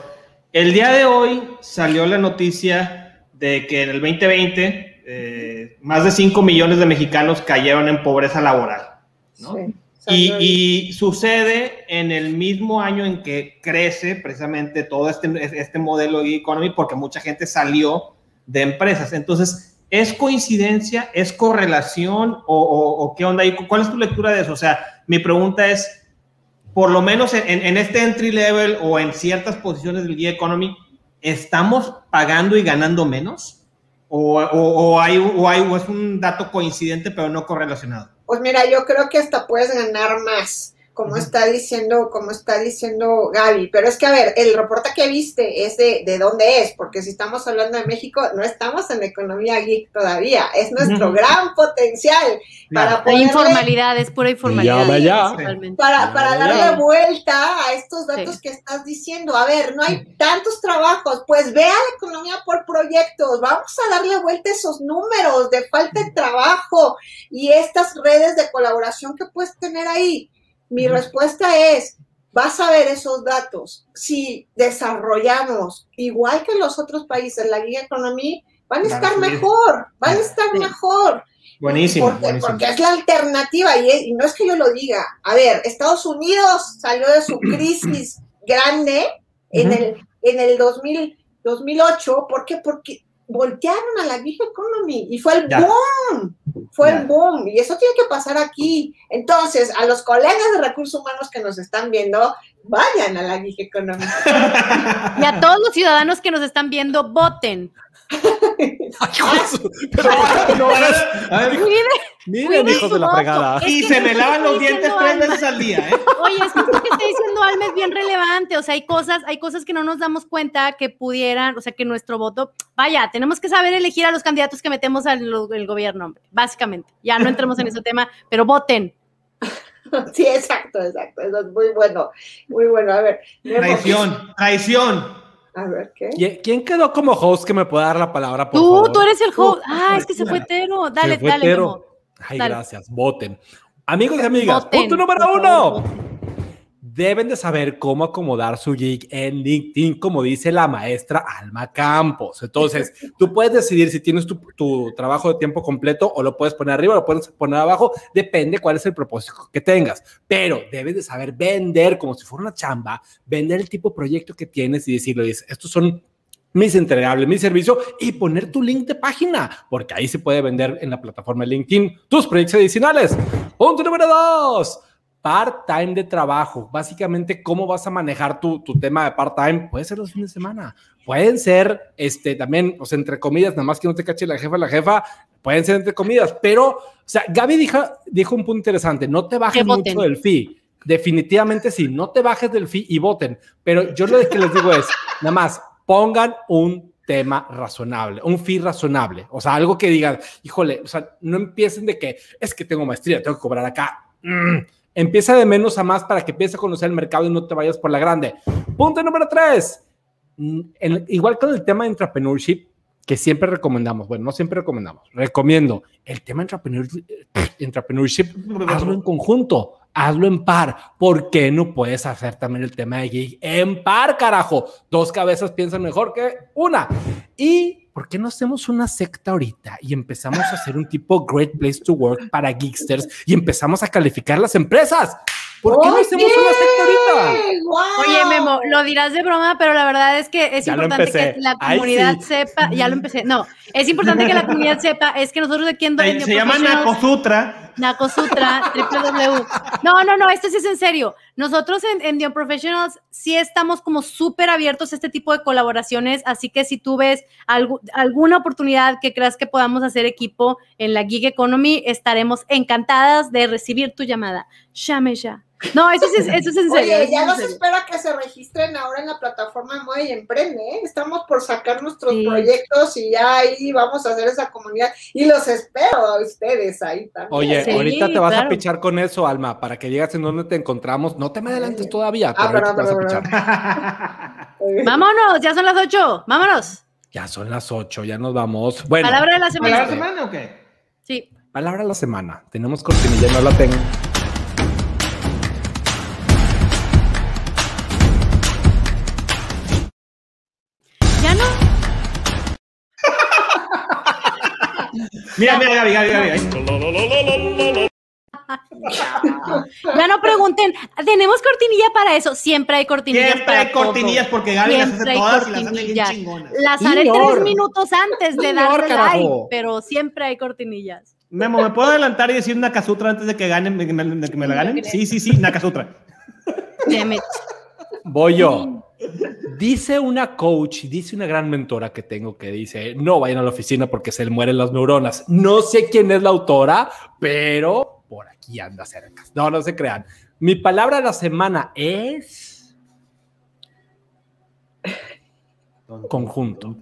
el 0.52 0.72
día 0.72 0.90
de 0.92 1.04
hoy 1.04 1.42
salió 1.60 2.06
la 2.06 2.16
noticia 2.16 3.26
de 3.34 3.66
que 3.66 3.82
en 3.82 3.90
el 3.90 4.00
2020 4.00 5.02
eh, 5.06 5.39
más 5.82 6.04
de 6.04 6.10
5 6.10 6.42
millones 6.42 6.78
de 6.78 6.86
mexicanos 6.86 7.40
cayeron 7.42 7.88
en 7.88 8.02
pobreza 8.02 8.40
laboral. 8.40 8.82
¿no? 9.38 9.54
Sí, 9.98 10.32
Y, 10.40 10.92
sucede 10.94 11.84
en 11.88 12.10
el 12.10 12.34
mismo 12.36 12.80
año 12.80 13.04
en 13.04 13.22
que 13.22 13.58
crece 13.62 14.14
precisamente 14.16 14.82
todo 14.82 15.08
este, 15.10 15.28
este 15.58 15.78
modelo 15.78 16.20
de 16.22 16.36
economy 16.36 16.70
porque 16.70 16.94
mucha 16.96 17.20
gente 17.20 17.46
salió 17.46 18.14
de 18.46 18.62
empresas. 18.62 19.12
Entonces, 19.12 19.78
¿es 19.90 20.12
coincidencia? 20.14 21.10
¿Es 21.14 21.32
correlación? 21.32 22.38
¿O, 22.46 22.58
o- 22.62 23.04
o 23.04 23.14
qué 23.14 23.24
onda? 23.24 23.44
¿Y 23.44 23.54
¿Cuál 23.54 23.82
es 23.82 23.90
tu 23.90 23.98
lectura 23.98 24.30
de 24.32 24.40
eso? 24.40 24.52
O 24.52 24.56
sea, 24.56 24.78
mi 25.06 25.18
pregunta 25.18 25.66
es, 25.70 26.02
por 26.74 26.90
lo 26.90 27.02
menos 27.02 27.34
en, 27.34 27.46
en- 27.48 27.66
en 27.66 27.76
este 27.76 28.02
entry 28.02 28.32
level 28.32 28.78
o 28.82 28.98
en 28.98 29.12
ciertas 29.12 29.56
posiciones 29.56 30.04
del 30.04 30.24
economy, 30.26 30.76
¿estamos 31.20 31.92
pagando 32.10 32.56
y 32.56 32.62
ganando 32.62 33.04
menos? 33.04 33.59
¿O, 34.12 34.40
o- 34.42 35.00
hay, 35.00 35.18
o 35.18 35.48
hay- 35.48 35.60
o 35.60 35.76
es 35.76 35.88
un 35.88 36.20
dato 36.20 36.50
coincidente 36.50 37.12
pero 37.12 37.28
no 37.28 37.46
correlacionado? 37.46 38.10
Pues 38.26 38.40
mira, 38.40 38.68
yo 38.68 38.84
creo 38.84 39.08
que 39.08 39.18
hasta 39.18 39.46
puedes 39.46 39.72
ganar 39.72 40.18
más, 40.20 40.74
como 41.00 41.16
está 41.16 41.46
diciendo, 41.46 42.10
como 42.10 42.30
está 42.30 42.58
diciendo 42.58 43.30
Gaby. 43.32 43.68
Pero 43.68 43.88
es 43.88 43.96
que, 43.96 44.04
a 44.04 44.10
ver, 44.10 44.34
el 44.36 44.52
reporte 44.54 44.90
que 44.94 45.08
viste 45.08 45.64
es 45.64 45.78
de, 45.78 46.02
de 46.04 46.18
dónde 46.18 46.60
es, 46.60 46.72
porque 46.76 47.00
si 47.02 47.08
estamos 47.08 47.48
hablando 47.48 47.78
de 47.78 47.86
México, 47.86 48.20
no 48.34 48.42
estamos 48.42 48.90
en 48.90 49.02
economía 49.02 49.58
geek 49.60 49.90
todavía. 49.92 50.44
Es 50.54 50.70
nuestro 50.72 51.10
gran 51.12 51.54
potencial 51.54 52.38
para 52.74 52.98
Hay 52.98 53.02
poder 53.04 53.20
informalidad, 53.22 53.96
es 53.96 54.10
pura 54.10 54.28
informalidad. 54.28 54.86
Ya, 54.86 54.98
ya. 54.98 55.36
para, 55.76 56.12
para 56.12 56.32
Ya. 56.32 56.38
darle 56.38 56.76
vuelta 56.82 57.66
a 57.66 57.72
estos 57.72 58.06
datos 58.06 58.34
Sí. 58.34 58.40
que 58.42 58.48
estás 58.50 58.84
diciendo. 58.84 59.34
A 59.34 59.46
ver, 59.46 59.74
no 59.74 59.82
hay 59.82 60.04
tantos 60.18 60.60
trabajos, 60.60 61.24
pues 61.26 61.54
vea 61.54 61.68
la 61.72 61.96
economía 61.96 62.34
por 62.44 62.66
proyectos, 62.66 63.40
vamos 63.40 63.74
a 63.86 63.94
darle 63.96 64.18
vuelta 64.20 64.50
a 64.50 64.52
esos 64.52 64.82
números 64.82 65.48
de 65.50 65.66
falta 65.68 66.02
de 66.04 66.10
trabajo 66.10 66.96
y 67.30 67.50
estas 67.52 67.94
redes 68.04 68.36
de 68.36 68.50
colaboración 68.50 69.16
que 69.16 69.24
puedes 69.26 69.56
tener 69.58 69.88
ahí. 69.88 70.30
Mi 70.70 70.88
respuesta 70.88 71.56
es, 71.56 71.98
vas 72.32 72.58
a 72.60 72.70
ver 72.70 72.88
esos 72.88 73.24
datos. 73.24 73.86
Si 73.94 74.48
desarrollamos 74.54 75.88
igual 75.96 76.42
que 76.44 76.54
los 76.56 76.78
otros 76.78 77.06
países 77.06 77.48
la 77.50 77.60
gig 77.62 77.78
economy, 77.78 78.44
van 78.68 78.84
a 78.84 78.88
estar 78.94 79.18
mejor, 79.18 79.86
van 79.98 80.16
a 80.16 80.20
estar 80.20 80.52
mejor. 80.58 81.24
Buenísimo, 81.60 82.06
Porque, 82.06 82.20
buenísimo. 82.22 82.48
porque 82.48 82.64
es 82.66 82.78
la 82.80 82.92
alternativa 82.92 83.76
y, 83.78 83.90
es- 83.90 84.02
y 84.02 84.12
no 84.14 84.24
es 84.24 84.32
que 84.32 84.46
yo 84.46 84.56
lo 84.56 84.72
diga. 84.72 85.04
A 85.24 85.34
ver, 85.34 85.60
Estados 85.64 86.06
Unidos 86.06 86.78
salió 86.80 87.06
de 87.10 87.20
su 87.20 87.38
crisis 87.40 88.18
grande 88.46 89.06
en 89.50 89.68
Ujú. 89.70 89.78
el, 89.82 90.06
en 90.22 90.40
el 90.40 90.56
2000, 90.56 91.18
2008. 91.44 92.26
¿Por 92.28 92.44
qué? 92.46 92.58
Porque 92.64 93.04
voltearon 93.30 93.98
a 94.02 94.06
la 94.06 94.22
gig 94.22 94.38
economy 94.42 95.08
y 95.10 95.18
fue 95.18 95.34
el 95.38 95.48
Ya. 95.48 95.60
boom. 95.60 96.36
Fue 96.72 96.88
Ya. 96.90 97.00
el 97.00 97.06
boom. 97.06 97.48
Y 97.48 97.58
eso 97.58 97.76
tiene 97.76 97.94
que 97.96 98.04
pasar 98.08 98.36
aquí. 98.38 98.94
Entonces, 99.08 99.72
a 99.76 99.86
los 99.86 100.02
colegas 100.02 100.34
de 100.54 100.60
recursos 100.62 101.00
humanos 101.00 101.30
que 101.30 101.40
nos 101.40 101.58
están 101.58 101.90
viendo, 101.90 102.34
vayan 102.64 103.16
a 103.16 103.22
la 103.22 103.40
gig 103.40 103.56
economy. 103.58 104.04
Y 105.20 105.24
a 105.24 105.38
todos 105.40 105.58
los 105.60 105.72
ciudadanos 105.74 106.20
que 106.20 106.30
nos 106.30 106.40
están 106.42 106.70
viendo, 106.70 107.08
voten. 107.10 107.72
Pero 108.10 110.10
¿por 110.10 110.46
qué 110.46 110.54
no 110.56 110.70
es? 110.72 110.96
A 111.30 111.46
ver, 111.46 111.60
Cuide- 111.60 111.84
Miren, 112.26 112.46
cuiden 112.46 112.68
hijos 112.68 112.88
su 112.88 112.94
de 112.94 113.00
la 113.00 113.10
fregada. 113.10 113.60
Y 113.66 113.82
se 113.84 114.00
me 114.00 114.14
lavan 114.14 114.42
los 114.42 114.58
dientes 114.60 114.92
tres 114.98 115.18
veces 115.18 115.42
al 115.42 115.58
día, 115.58 115.78
¿eh? 115.88 115.94
Oye, 116.20 116.34
es 116.44 116.52
que 116.52 116.60
esto 116.60 116.82
que 116.82 116.88
está 116.88 117.06
diciendo 117.06 117.42
Alma 117.42 117.66
es 117.66 117.74
bien 117.74 117.90
relevante. 117.90 118.58
O 118.58 118.62
sea, 118.62 118.74
hay 118.74 118.84
cosas, 118.84 119.22
hay 119.26 119.38
cosas 119.38 119.64
que 119.64 119.72
no 119.72 119.84
nos 119.84 119.98
damos 119.98 120.26
cuenta 120.26 120.72
que 120.72 120.90
pudieran, 120.90 121.56
o 121.56 121.60
sea, 121.60 121.72
que 121.72 121.84
nuestro 121.84 122.18
voto, 122.18 122.52
vaya, 122.76 123.08
tenemos 123.12 123.40
que 123.40 123.48
saber 123.48 123.72
elegir 123.72 124.04
a 124.04 124.10
los 124.10 124.22
candidatos 124.22 124.60
que 124.60 124.70
metemos 124.70 125.06
al 125.06 125.20
el 125.22 125.66
gobierno, 125.66 126.06
hombre, 126.06 126.22
básicamente. 126.30 126.92
Ya 127.02 127.18
no 127.18 127.28
entremos 127.28 127.58
en 127.58 127.68
ese 127.68 127.80
tema, 127.80 128.08
pero 128.28 128.44
voten. 128.44 128.94
Sí, 130.14 130.24
exacto, 130.24 130.78
exacto. 130.80 131.20
Eso 131.22 131.40
es 131.40 131.46
muy 131.46 131.70
bueno. 131.74 132.10
Muy 132.46 132.66
bueno. 132.66 132.92
A 132.92 133.00
ver. 133.00 133.20
Traición, 133.42 134.32
traición. 134.36 135.20
A 135.54 135.64
ver, 135.64 135.92
¿qué? 135.94 136.10
¿Quién- 136.10 136.40
¿Quién 136.42 136.64
quedó 136.64 136.92
como 136.92 137.12
host 137.12 137.44
que 137.44 137.52
me 137.52 137.64
pueda 137.64 137.86
dar 137.86 137.98
la 137.98 138.12
palabra, 138.12 138.50
por 138.50 138.60
Tú, 138.60 138.66
favor? 138.74 138.92
tú 138.92 139.00
eres 139.00 139.20
el 139.20 139.30
host. 139.36 139.62
Ah, 139.66 139.94
es 139.98 140.06
que 140.06 140.14
se 140.14 140.24
fue 140.26 140.40
Tero. 140.42 140.90
Dale, 140.90 141.14
Se 141.14 141.20
fue 141.20 141.28
dale, 141.30 141.44
Tero. 141.46 141.86
Ay, 142.28 142.38
Dale. 142.38 142.54
gracias. 142.54 142.88
Voten. 142.88 143.38
Amigos 143.86 144.18
y 144.22 144.26
amigas, 144.26 144.64
Voten, 144.64 144.80
punto 144.80 144.96
número 144.96 145.34
uno. 145.34 145.70
voten. 145.72 146.09
Deben 146.92 147.28
de 147.28 147.36
saber 147.36 147.78
cómo 147.78 148.02
acomodar 148.02 148.58
su 148.58 148.74
gig 148.74 149.06
en 149.10 149.44
LinkedIn, 149.44 150.00
como 150.00 150.24
dice 150.24 150.50
la 150.50 150.66
maestra 150.66 151.24
Alma 151.40 151.70
Campos. 151.70 152.42
Entonces, 152.42 152.92
tú 153.18 153.32
puedes 153.32 153.52
decidir 153.52 153.90
si 153.90 154.00
tienes 154.00 154.26
tu, 154.26 154.40
tu 154.56 154.92
trabajo 154.96 155.32
de 155.32 155.38
tiempo 155.38 155.62
completo 155.62 156.12
o 156.12 156.20
lo 156.20 156.36
puedes 156.36 156.54
poner 156.54 156.74
arriba 156.74 156.94
o 156.94 156.96
lo 156.96 157.04
puedes 157.04 157.28
poner 157.28 157.60
abajo, 157.60 157.92
depende 158.12 158.58
cuál 158.58 158.74
es 158.74 158.86
el 158.86 158.94
propósito 158.94 159.48
que 159.52 159.60
tengas. 159.60 160.02
Pero 160.26 160.62
debes 160.72 160.96
de 160.96 161.02
saber 161.02 161.32
vender 161.32 161.96
como 161.96 162.14
si 162.14 162.26
fuera 162.26 162.42
una 162.42 162.54
chamba, 162.54 163.00
vender 163.24 163.60
el 163.60 163.68
tipo 163.68 163.90
de 163.90 163.94
proyecto 163.94 164.34
que 164.34 164.46
tienes 164.46 164.88
y 164.88 164.94
decirle, 164.94 165.24
dices, 165.24 165.46
estos 165.48 165.70
son 165.70 166.02
mis 166.52 166.74
entregables, 166.74 167.28
mi 167.28 167.38
servicio 167.38 167.78
y 168.00 168.10
poner 168.10 168.50
tu 168.50 168.62
link 168.62 168.88
de 168.88 168.96
página, 168.96 169.64
porque 169.70 169.94
ahí 169.94 170.08
se 170.08 170.18
puede 170.18 170.42
vender 170.42 170.78
en 170.80 170.90
la 170.90 171.00
plataforma 171.00 171.44
de 171.44 171.50
LinkedIn 171.50 172.00
tus 172.08 172.26
proyectos 172.26 172.56
adicionales. 172.56 173.16
Punto 173.56 173.84
número 173.84 174.08
dos 174.08 174.80
part-time 175.22 175.94
de 175.94 176.04
trabajo. 176.04 176.68
Básicamente, 176.72 177.42
cómo 177.42 177.66
vas 177.66 177.86
a 177.86 177.90
manejar 177.90 178.40
tu, 178.40 178.60
tu 178.60 178.78
tema 178.78 179.04
de 179.04 179.12
part-time. 179.12 179.68
Puede 179.70 179.84
ser 179.84 179.98
los 179.98 180.12
fines 180.12 180.30
de 180.30 180.34
semana. 180.34 180.74
Pueden 181.04 181.38
ser, 181.38 181.92
este, 181.96 182.34
también, 182.34 182.76
o 182.78 182.86
sea, 182.86 182.96
entre 182.96 183.18
comillas, 183.18 183.52
nada 183.52 183.64
más 183.64 183.80
que 183.80 183.88
no 183.88 183.94
te 183.94 184.04
cache 184.04 184.26
la 184.26 184.38
jefa, 184.38 184.58
la 184.58 184.68
jefa, 184.68 185.04
pueden 185.42 185.64
ser 185.64 185.76
entre 185.76 185.94
comillas. 185.94 186.34
Pero, 186.40 186.68
o 186.68 186.82
sea, 187.04 187.24
Gaby 187.28 187.56
dijo, 187.56 187.78
dijo 188.06 188.34
un 188.34 188.44
punto 188.44 188.58
interesante, 188.58 189.08
no 189.08 189.26
te 189.26 189.38
bajes 189.38 189.64
mucho 189.64 190.00
del 190.00 190.16
fee. 190.16 190.56
Definitivamente 190.84 191.70
sí, 191.70 191.88
no 191.88 192.10
te 192.10 192.22
bajes 192.22 192.50
del 192.52 192.68
fee 192.68 192.86
y 192.88 192.98
voten. 192.98 193.38
Pero 193.62 193.94
yo 193.94 194.06
lo 194.06 194.18
que 194.28 194.38
les 194.38 194.54
digo 194.54 194.72
es, 194.72 194.86
nada 195.20 195.32
más, 195.32 195.62
pongan 195.84 196.34
un 196.48 196.90
tema 197.06 197.46
razonable, 197.50 198.20
un 198.22 198.38
fee 198.38 198.60
razonable. 198.60 199.26
O 199.30 199.40
sea, 199.40 199.54
algo 199.54 199.76
que 199.76 199.90
digan, 199.90 200.20
híjole, 200.44 200.80
o 200.84 200.86
sea, 200.86 201.16
no 201.22 201.36
empiecen 201.36 201.84
de 201.84 201.98
que 201.98 202.18
es 202.38 202.54
que 202.54 202.64
tengo 202.64 202.86
maestría, 202.86 203.20
tengo 203.20 203.36
que 203.36 203.42
cobrar 203.42 203.64
acá. 203.66 204.04
Mm. 204.22 204.58
Empieza 204.94 205.36
de 205.36 205.46
menos 205.46 205.78
a 205.78 205.84
más 205.84 206.04
para 206.04 206.24
que 206.24 206.32
empieces 206.32 206.56
a 206.56 206.58
conocer 206.58 206.88
el 206.90 206.96
mercado 206.96 207.24
y 207.24 207.30
no 207.30 207.46
te 207.46 207.54
vayas 207.54 207.78
por 207.78 207.90
la 207.90 207.98
grande. 207.98 208.34
Punto 208.76 209.02
número 209.02 209.28
tres. 209.28 209.84
Mm, 210.36 210.60
en- 210.80 211.04
igual 211.08 211.38
con 211.38 211.50
el 211.50 211.64
tema 211.64 211.84
de 211.84 211.90
entrepreneurship, 211.90 212.66
que 213.06 213.16
siempre 213.16 213.48
recomendamos, 213.50 214.06
bueno, 214.08 214.24
no 214.26 214.32
siempre 214.32 214.60
recomendamos, 214.60 215.02
recomiendo 215.12 215.82
el 216.04 216.22
tema 216.22 216.44
de 216.44 216.48
entrepreneur- 216.56 217.04
entrepreneurship, 217.58 218.26
hazlo 218.68 218.92
en 218.92 219.02
conjunto, 219.02 219.74
hazlo 219.94 220.26
en 220.26 220.44
par. 220.44 220.76
¿Por 220.98 221.30
qué 221.30 221.50
no 221.50 221.74
puedes 221.74 222.06
hacer 222.06 222.36
también 222.36 222.62
el 222.64 222.72
tema 222.74 222.98
de 222.98 223.08
gig 223.08 223.38
en 223.40 223.82
par, 223.82 224.16
carajo? 224.16 224.66
Dos 224.90 225.12
cabezas 225.12 225.52
piensan 225.52 225.82
mejor 225.82 226.12
que 226.14 226.34
una. 226.54 226.88
Y 227.36 227.88
¿por 227.92 228.08
qué 228.08 228.18
no 228.18 228.28
hacemos 228.28 228.68
una 228.68 228.86
secta 228.88 229.32
ahorita 229.32 229.78
y 229.80 229.92
empezamos 229.92 230.38
a 230.40 230.52
hacer 230.54 230.76
un 230.76 230.88
tipo 230.88 231.24
Great 231.26 231.52
Place 231.58 231.80
to 231.84 231.92
Work 231.94 232.30
para 232.30 232.52
geeksters 232.52 233.08
y 233.26 233.34
empezamos 233.34 233.82
a 233.82 233.88
calificar 233.88 234.38
las 234.38 234.54
empresas? 234.54 235.16
¿Por 235.62 235.78
qué 235.82 235.88
no 235.88 235.96
hacemos 235.98 236.24
una 236.24 236.52
secta 236.52 236.82
ahorita? 237.26 237.42
¡Oye! 237.42 237.60
¡Guau! 237.62 237.84
Oye, 238.08 238.24
Memo, 238.30 238.60
lo 238.70 238.82
dirás 238.82 239.12
de 239.12 239.22
broma, 239.22 239.56
pero 239.58 239.74
la 239.74 239.84
verdad 239.84 240.18
es 240.18 240.30
que 240.30 240.56
es 240.56 240.64
Ya 240.64 240.72
importante 240.72 241.12
que 241.12 241.34
la 241.38 241.54
Ay, 241.60 241.76
comunidad 241.76 242.14
sí. 242.20 242.22
sepa, 242.22 242.70
ya 242.72 242.88
lo 242.88 242.94
empecé, 242.94 243.24
no, 243.24 243.46
es 243.74 243.86
importante 243.86 244.26
que 244.26 244.32
la 244.32 244.46
comunidad 244.46 244.78
sepa, 244.78 245.10
es 245.10 245.32
que 245.32 245.40
nosotros 245.42 245.68
aquí 245.68 245.84
en 245.84 245.98
Se, 245.98 246.20
se 246.20 246.34
llama 246.34 246.54
Professionals- 246.54 246.84
Nakosutra. 247.76 248.72
Www. 248.74 249.46
No, 249.82 250.04
no, 250.04 250.16
no, 250.16 250.28
esto 250.30 250.48
sí 250.48 250.56
es 250.56 250.64
en 250.64 250.76
serio. 250.76 251.14
Nosotros 251.36 251.82
en, 251.84 252.02
en 252.02 252.18
The 252.18 252.26
Unprofessionals 252.26 252.98
sí 253.10 253.36
estamos 253.36 253.80
como 253.82 254.02
súper 254.02 254.50
abiertos 254.50 254.92
a 254.92 254.96
este 254.96 255.08
tipo 255.08 255.32
de 255.32 255.42
colaboraciones, 255.42 256.22
así 256.26 256.50
que 256.50 256.64
si 256.64 256.78
tú 256.78 256.96
ves 256.96 257.24
algu- 257.46 257.80
alguna 257.92 258.36
oportunidad 258.38 258.98
que 259.00 259.14
creas 259.14 259.36
que 259.36 259.46
podamos 259.46 259.82
hacer 259.82 260.06
equipo 260.06 260.58
en 260.78 260.94
la 260.94 261.04
Gig 261.04 261.26
Economy, 261.26 261.82
estaremos 261.86 262.44
encantadas 262.48 263.32
de 263.32 263.46
recibir 263.46 263.94
tu 263.94 264.02
llamada. 264.04 264.46
Llame 264.72 265.14
ya. 265.14 265.44
No, 265.74 265.90
eso 265.90 266.06
sí 266.08 266.22
es, 266.22 266.26
eso 266.28 266.50
es 266.50 266.56
en 266.56 266.70
serio. 266.70 266.96
Oye, 266.96 267.10
ya 267.10 267.26
los 267.26 267.36
serio. 267.36 267.50
espero 267.52 267.76
a 267.76 267.84
que 267.84 267.98
se 267.98 268.12
registren 268.16 268.76
ahora 268.76 269.00
en 269.00 269.06
la 269.08 269.18
plataforma 269.18 269.74
de 269.74 269.80
Mueve 269.82 270.04
y 270.04 270.12
Emprende. 270.12 270.56
¿eh? 270.62 270.80
Estamos 270.82 271.22
por 271.28 271.42
sacar 271.42 271.82
nuestros 271.82 272.12
Sí. 272.12 272.24
proyectos 272.26 272.96
y 272.96 273.10
ya 273.10 273.36
ahí 273.38 273.70
vamos 273.72 274.06
a 274.06 274.10
hacer 274.12 274.26
esa 274.28 274.50
comunidad. 274.50 274.90
Y 275.12 275.26
los 275.26 275.46
espero 275.48 275.98
a 275.98 276.20
ustedes 276.22 276.80
ahí 276.82 277.08
también. 277.10 277.28
Oye, 277.32 277.64
Sí, 277.64 277.70
ahorita 277.72 278.08
te 278.08 278.18
vas 278.18 278.32
claro. 278.32 278.46
a 278.46 278.48
pichar 278.50 278.80
con 278.80 278.98
eso, 278.98 279.26
Alma, 279.26 279.60
para 279.60 279.78
que 279.78 279.88
digas 279.88 280.14
en 280.14 280.22
dónde 280.22 280.44
te 280.44 280.54
encontramos. 280.56 281.16
No 281.18 281.30
te 281.32 281.42
me 281.42 281.50
adelantes 281.50 281.88
todavía, 281.90 282.30
Ah, 282.36 282.48
pero 282.52 282.66
ahorita 282.66 282.76
perdón, 282.76 282.98
te 282.98 283.04
vas 283.04 283.14
a 283.16 283.20
perdón, 283.20 283.22
pichar. 283.24 284.84
Vámonos, 284.84 285.40
ya 285.42 285.54
son 285.54 285.64
las 285.66 285.76
ocho. 285.76 286.24
Vámonos. 286.26 286.84
Ya 287.12 287.26
son 287.26 287.50
las 287.50 287.72
8, 287.72 288.04
ya 288.04 288.18
nos 288.18 288.32
vamos. 288.32 288.86
Bueno, 288.88 289.08
Palabra 289.08 289.32
de 289.34 289.38
la 289.40 289.46
¿Para 289.46 289.52
semana. 289.52 289.78
la 289.80 289.88
semana 289.88 290.24
o 290.24 290.30
qué? 290.30 290.60
Sí. 291.02 291.28
palabra 291.52 291.82
de 291.82 291.88
la 291.88 291.94
semana. 291.94 292.44
Tenemos 292.52 292.84
cortinilla, 292.84 293.32
no 293.32 293.40
la 293.40 293.50
tengo. 293.58 293.74
Mira, 305.40 305.58
mira, 305.58 305.74
Gaby, 305.74 305.92
Gaby, 305.92 306.08
Gaby. 306.10 306.40
Ya 309.96 310.06
no 310.08 310.20
pregunten, 310.20 310.72
tenemos 311.04 311.40
cortinilla 311.42 311.84
para 311.94 312.16
eso. 312.16 312.34
Siempre 312.34 312.76
hay 312.76 312.86
cortinillas 312.86 313.26
Siempre 313.26 313.46
para 313.46 313.60
hay 313.60 313.70
cortinillas 313.72 314.24
todo. 314.28 314.38
porque 314.38 314.54
Gaby 314.54 314.72
las 314.72 314.80
hace 314.88 314.90
Siempre 314.92 315.10
hay 315.12 315.18
todas 315.18 315.48
y 315.48 315.50
las 315.50 315.60
hace 315.60 315.60
bien 315.60 315.64
cortinillas. 315.76 316.10
chingonas. 316.10 316.52
Las 316.60 316.84
haré 316.84 317.00
Señor. 317.02 317.32
tres 317.32 317.44
minutos 317.44 317.90
antes 317.92 318.36
de 318.36 318.42
Señor, 318.42 318.54
darle 318.54 318.88
carajo. 318.88 319.16
like, 319.18 319.46
pero 319.50 319.80
siempre 319.82 320.24
hay 320.24 320.36
cortinillas. 320.36 321.16
Memo, 321.30 321.62
¿me 321.62 321.70
puedo 321.70 321.90
adelantar 321.90 322.30
y 322.30 322.34
decir 322.34 322.56
Nakasutra 322.56 323.10
antes 323.10 323.26
de 323.26 323.36
que 323.36 323.46
ganen, 323.48 323.78
de 323.78 323.86
que 323.86 323.92
me, 323.92 324.04
de 324.04 324.28
que 324.28 324.36
me 324.36 324.48
la 324.48 324.54
ganen? 324.56 324.82
Sí, 324.84 325.06
sí, 325.06 325.20
sí, 325.20 325.36
Nakasutra. 325.36 325.88
Voy 328.04 328.36
yo. 328.36 328.79
Dice 329.58 329.98
una 329.98 330.36
coach, 330.36 330.84
dice 330.84 331.16
una 331.16 331.26
gran 331.26 331.48
mentora 331.50 331.92
que 331.92 332.02
tengo 332.02 332.36
que 332.36 332.50
dice, 332.50 332.94
no 332.94 333.20
vayan 333.20 333.38
a 333.38 333.42
la 333.42 333.50
oficina 333.50 333.86
porque 333.86 334.12
se 334.12 334.24
le 334.24 334.30
mueren 334.30 334.58
las 334.58 334.72
neuronas. 334.72 335.24
No 335.28 335.62
sé 335.62 335.88
quién 335.90 336.10
es 336.10 336.22
la 336.22 336.30
autora, 336.30 336.90
pero 337.18 338.04
por 338.08 338.28
aquí 338.28 338.60
anda 338.60 338.84
cerca. 338.84 339.24
No, 339.34 339.50
no 339.50 339.62
se 339.62 339.74
crean. 339.74 340.04
Mi 340.38 340.54
palabra 340.54 340.98
de 340.98 341.04
la 341.04 341.12
semana 341.12 341.72
es 341.74 342.76
conjunto. 346.08 346.76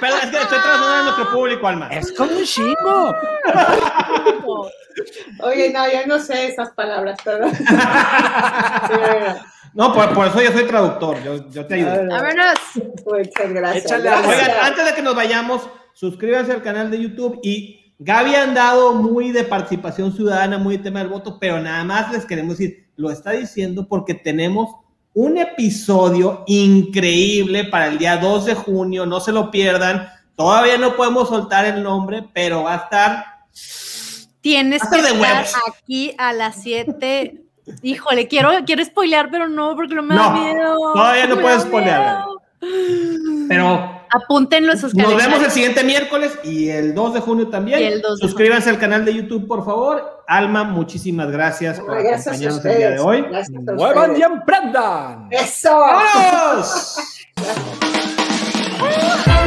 Pero 0.00 0.14
es 0.14 0.20
que 0.20 0.36
estoy 0.36 0.48
tratando 0.48 0.88
de 0.96 1.02
nuestro 1.04 1.30
público, 1.32 1.66
Alma. 1.66 1.88
Es 1.88 2.12
como 2.12 2.30
un 2.32 2.44
chingo. 2.44 3.14
Oye, 5.42 5.72
no, 5.72 5.90
yo 5.90 6.06
no 6.06 6.18
sé 6.18 6.48
esas 6.48 6.70
palabras, 6.72 7.18
perdón. 7.24 7.52
No, 9.72 9.94
por, 9.94 10.12
por 10.14 10.26
eso 10.26 10.42
yo 10.42 10.50
soy 10.50 10.64
traductor, 10.66 11.22
yo, 11.22 11.48
yo 11.50 11.64
te 11.66 11.74
ayudo. 11.74 12.08
vámonos. 12.08 12.58
Muchas 13.06 13.52
gracias. 13.52 13.84
Échale, 13.84 14.02
gracias. 14.02 14.48
Oigan, 14.48 14.64
antes 14.64 14.84
de 14.84 14.94
que 14.94 15.02
nos 15.02 15.14
vayamos, 15.14 15.62
suscríbanse 15.94 16.52
al 16.52 16.62
canal 16.62 16.90
de 16.90 17.00
YouTube 17.00 17.38
y 17.42 17.94
Gaby 18.00 18.34
ha 18.34 18.42
andado 18.42 18.94
muy 18.94 19.30
de 19.30 19.44
participación 19.44 20.12
ciudadana, 20.12 20.58
muy 20.58 20.76
de 20.76 20.82
tema 20.82 20.98
del 21.00 21.08
voto, 21.08 21.38
pero 21.38 21.60
nada 21.60 21.84
más 21.84 22.10
les 22.12 22.26
queremos 22.26 22.58
decir, 22.58 22.88
lo 22.96 23.10
está 23.10 23.30
diciendo 23.30 23.86
porque 23.88 24.14
tenemos 24.14 24.74
un 25.14 25.38
episodio 25.38 26.44
increíble 26.46 27.64
para 27.64 27.88
el 27.88 27.98
día 27.98 28.16
2 28.16 28.44
de 28.46 28.54
junio, 28.54 29.06
no 29.06 29.20
se 29.20 29.32
lo 29.32 29.50
pierdan. 29.50 30.08
Todavía 30.36 30.78
no 30.78 30.96
podemos 30.96 31.28
soltar 31.28 31.64
el 31.66 31.82
nombre, 31.82 32.24
pero 32.32 32.62
va 32.64 32.74
a 32.74 32.76
estar 32.76 33.24
Tienes 34.40 34.80
que 34.88 34.96
estar 34.98 35.12
huevos. 35.20 35.54
aquí 35.68 36.14
a 36.16 36.32
las 36.32 36.62
7. 36.62 37.42
Híjole, 37.82 38.26
quiero, 38.26 38.50
quiero 38.64 38.84
spoilear, 38.84 39.30
pero 39.30 39.48
no, 39.48 39.74
porque 39.76 39.94
no 39.94 40.02
me 40.02 40.14
da 40.14 40.30
No, 40.30 40.40
miedo. 40.40 40.76
todavía 40.94 41.26
no 41.26 41.36
Me 41.36 41.42
puedes 41.42 41.58
da 41.62 41.66
spoilear. 41.66 42.24
pero 43.48 43.99
Apúntenlo 44.10 44.72
a 44.72 44.76
sus 44.76 44.94
Nos 44.94 45.16
vemos 45.16 45.42
el 45.42 45.50
siguiente 45.50 45.84
miércoles 45.84 46.32
y 46.42 46.68
el 46.68 46.94
2 46.94 47.14
de 47.14 47.20
junio 47.20 47.48
también. 47.48 47.80
Y 47.80 47.84
el 47.84 48.02
2 48.02 48.18
de 48.18 48.26
Suscríbanse 48.26 48.64
junio. 48.64 48.74
al 48.74 48.80
canal 48.80 49.04
de 49.04 49.14
YouTube, 49.14 49.46
por 49.46 49.64
favor. 49.64 50.24
Alma, 50.26 50.64
muchísimas 50.64 51.30
gracias 51.30 51.80
por 51.80 52.02
gracias 52.02 52.26
acompañarnos 52.26 52.64
el 52.64 52.76
día 52.76 52.90
de 52.90 52.98
hoy. 52.98 53.24
¡Muevan 53.76 54.18
y 54.18 54.22
emprendan! 54.22 55.28
¡Eso! 55.30 55.78
¡Vámonos! 55.78 56.96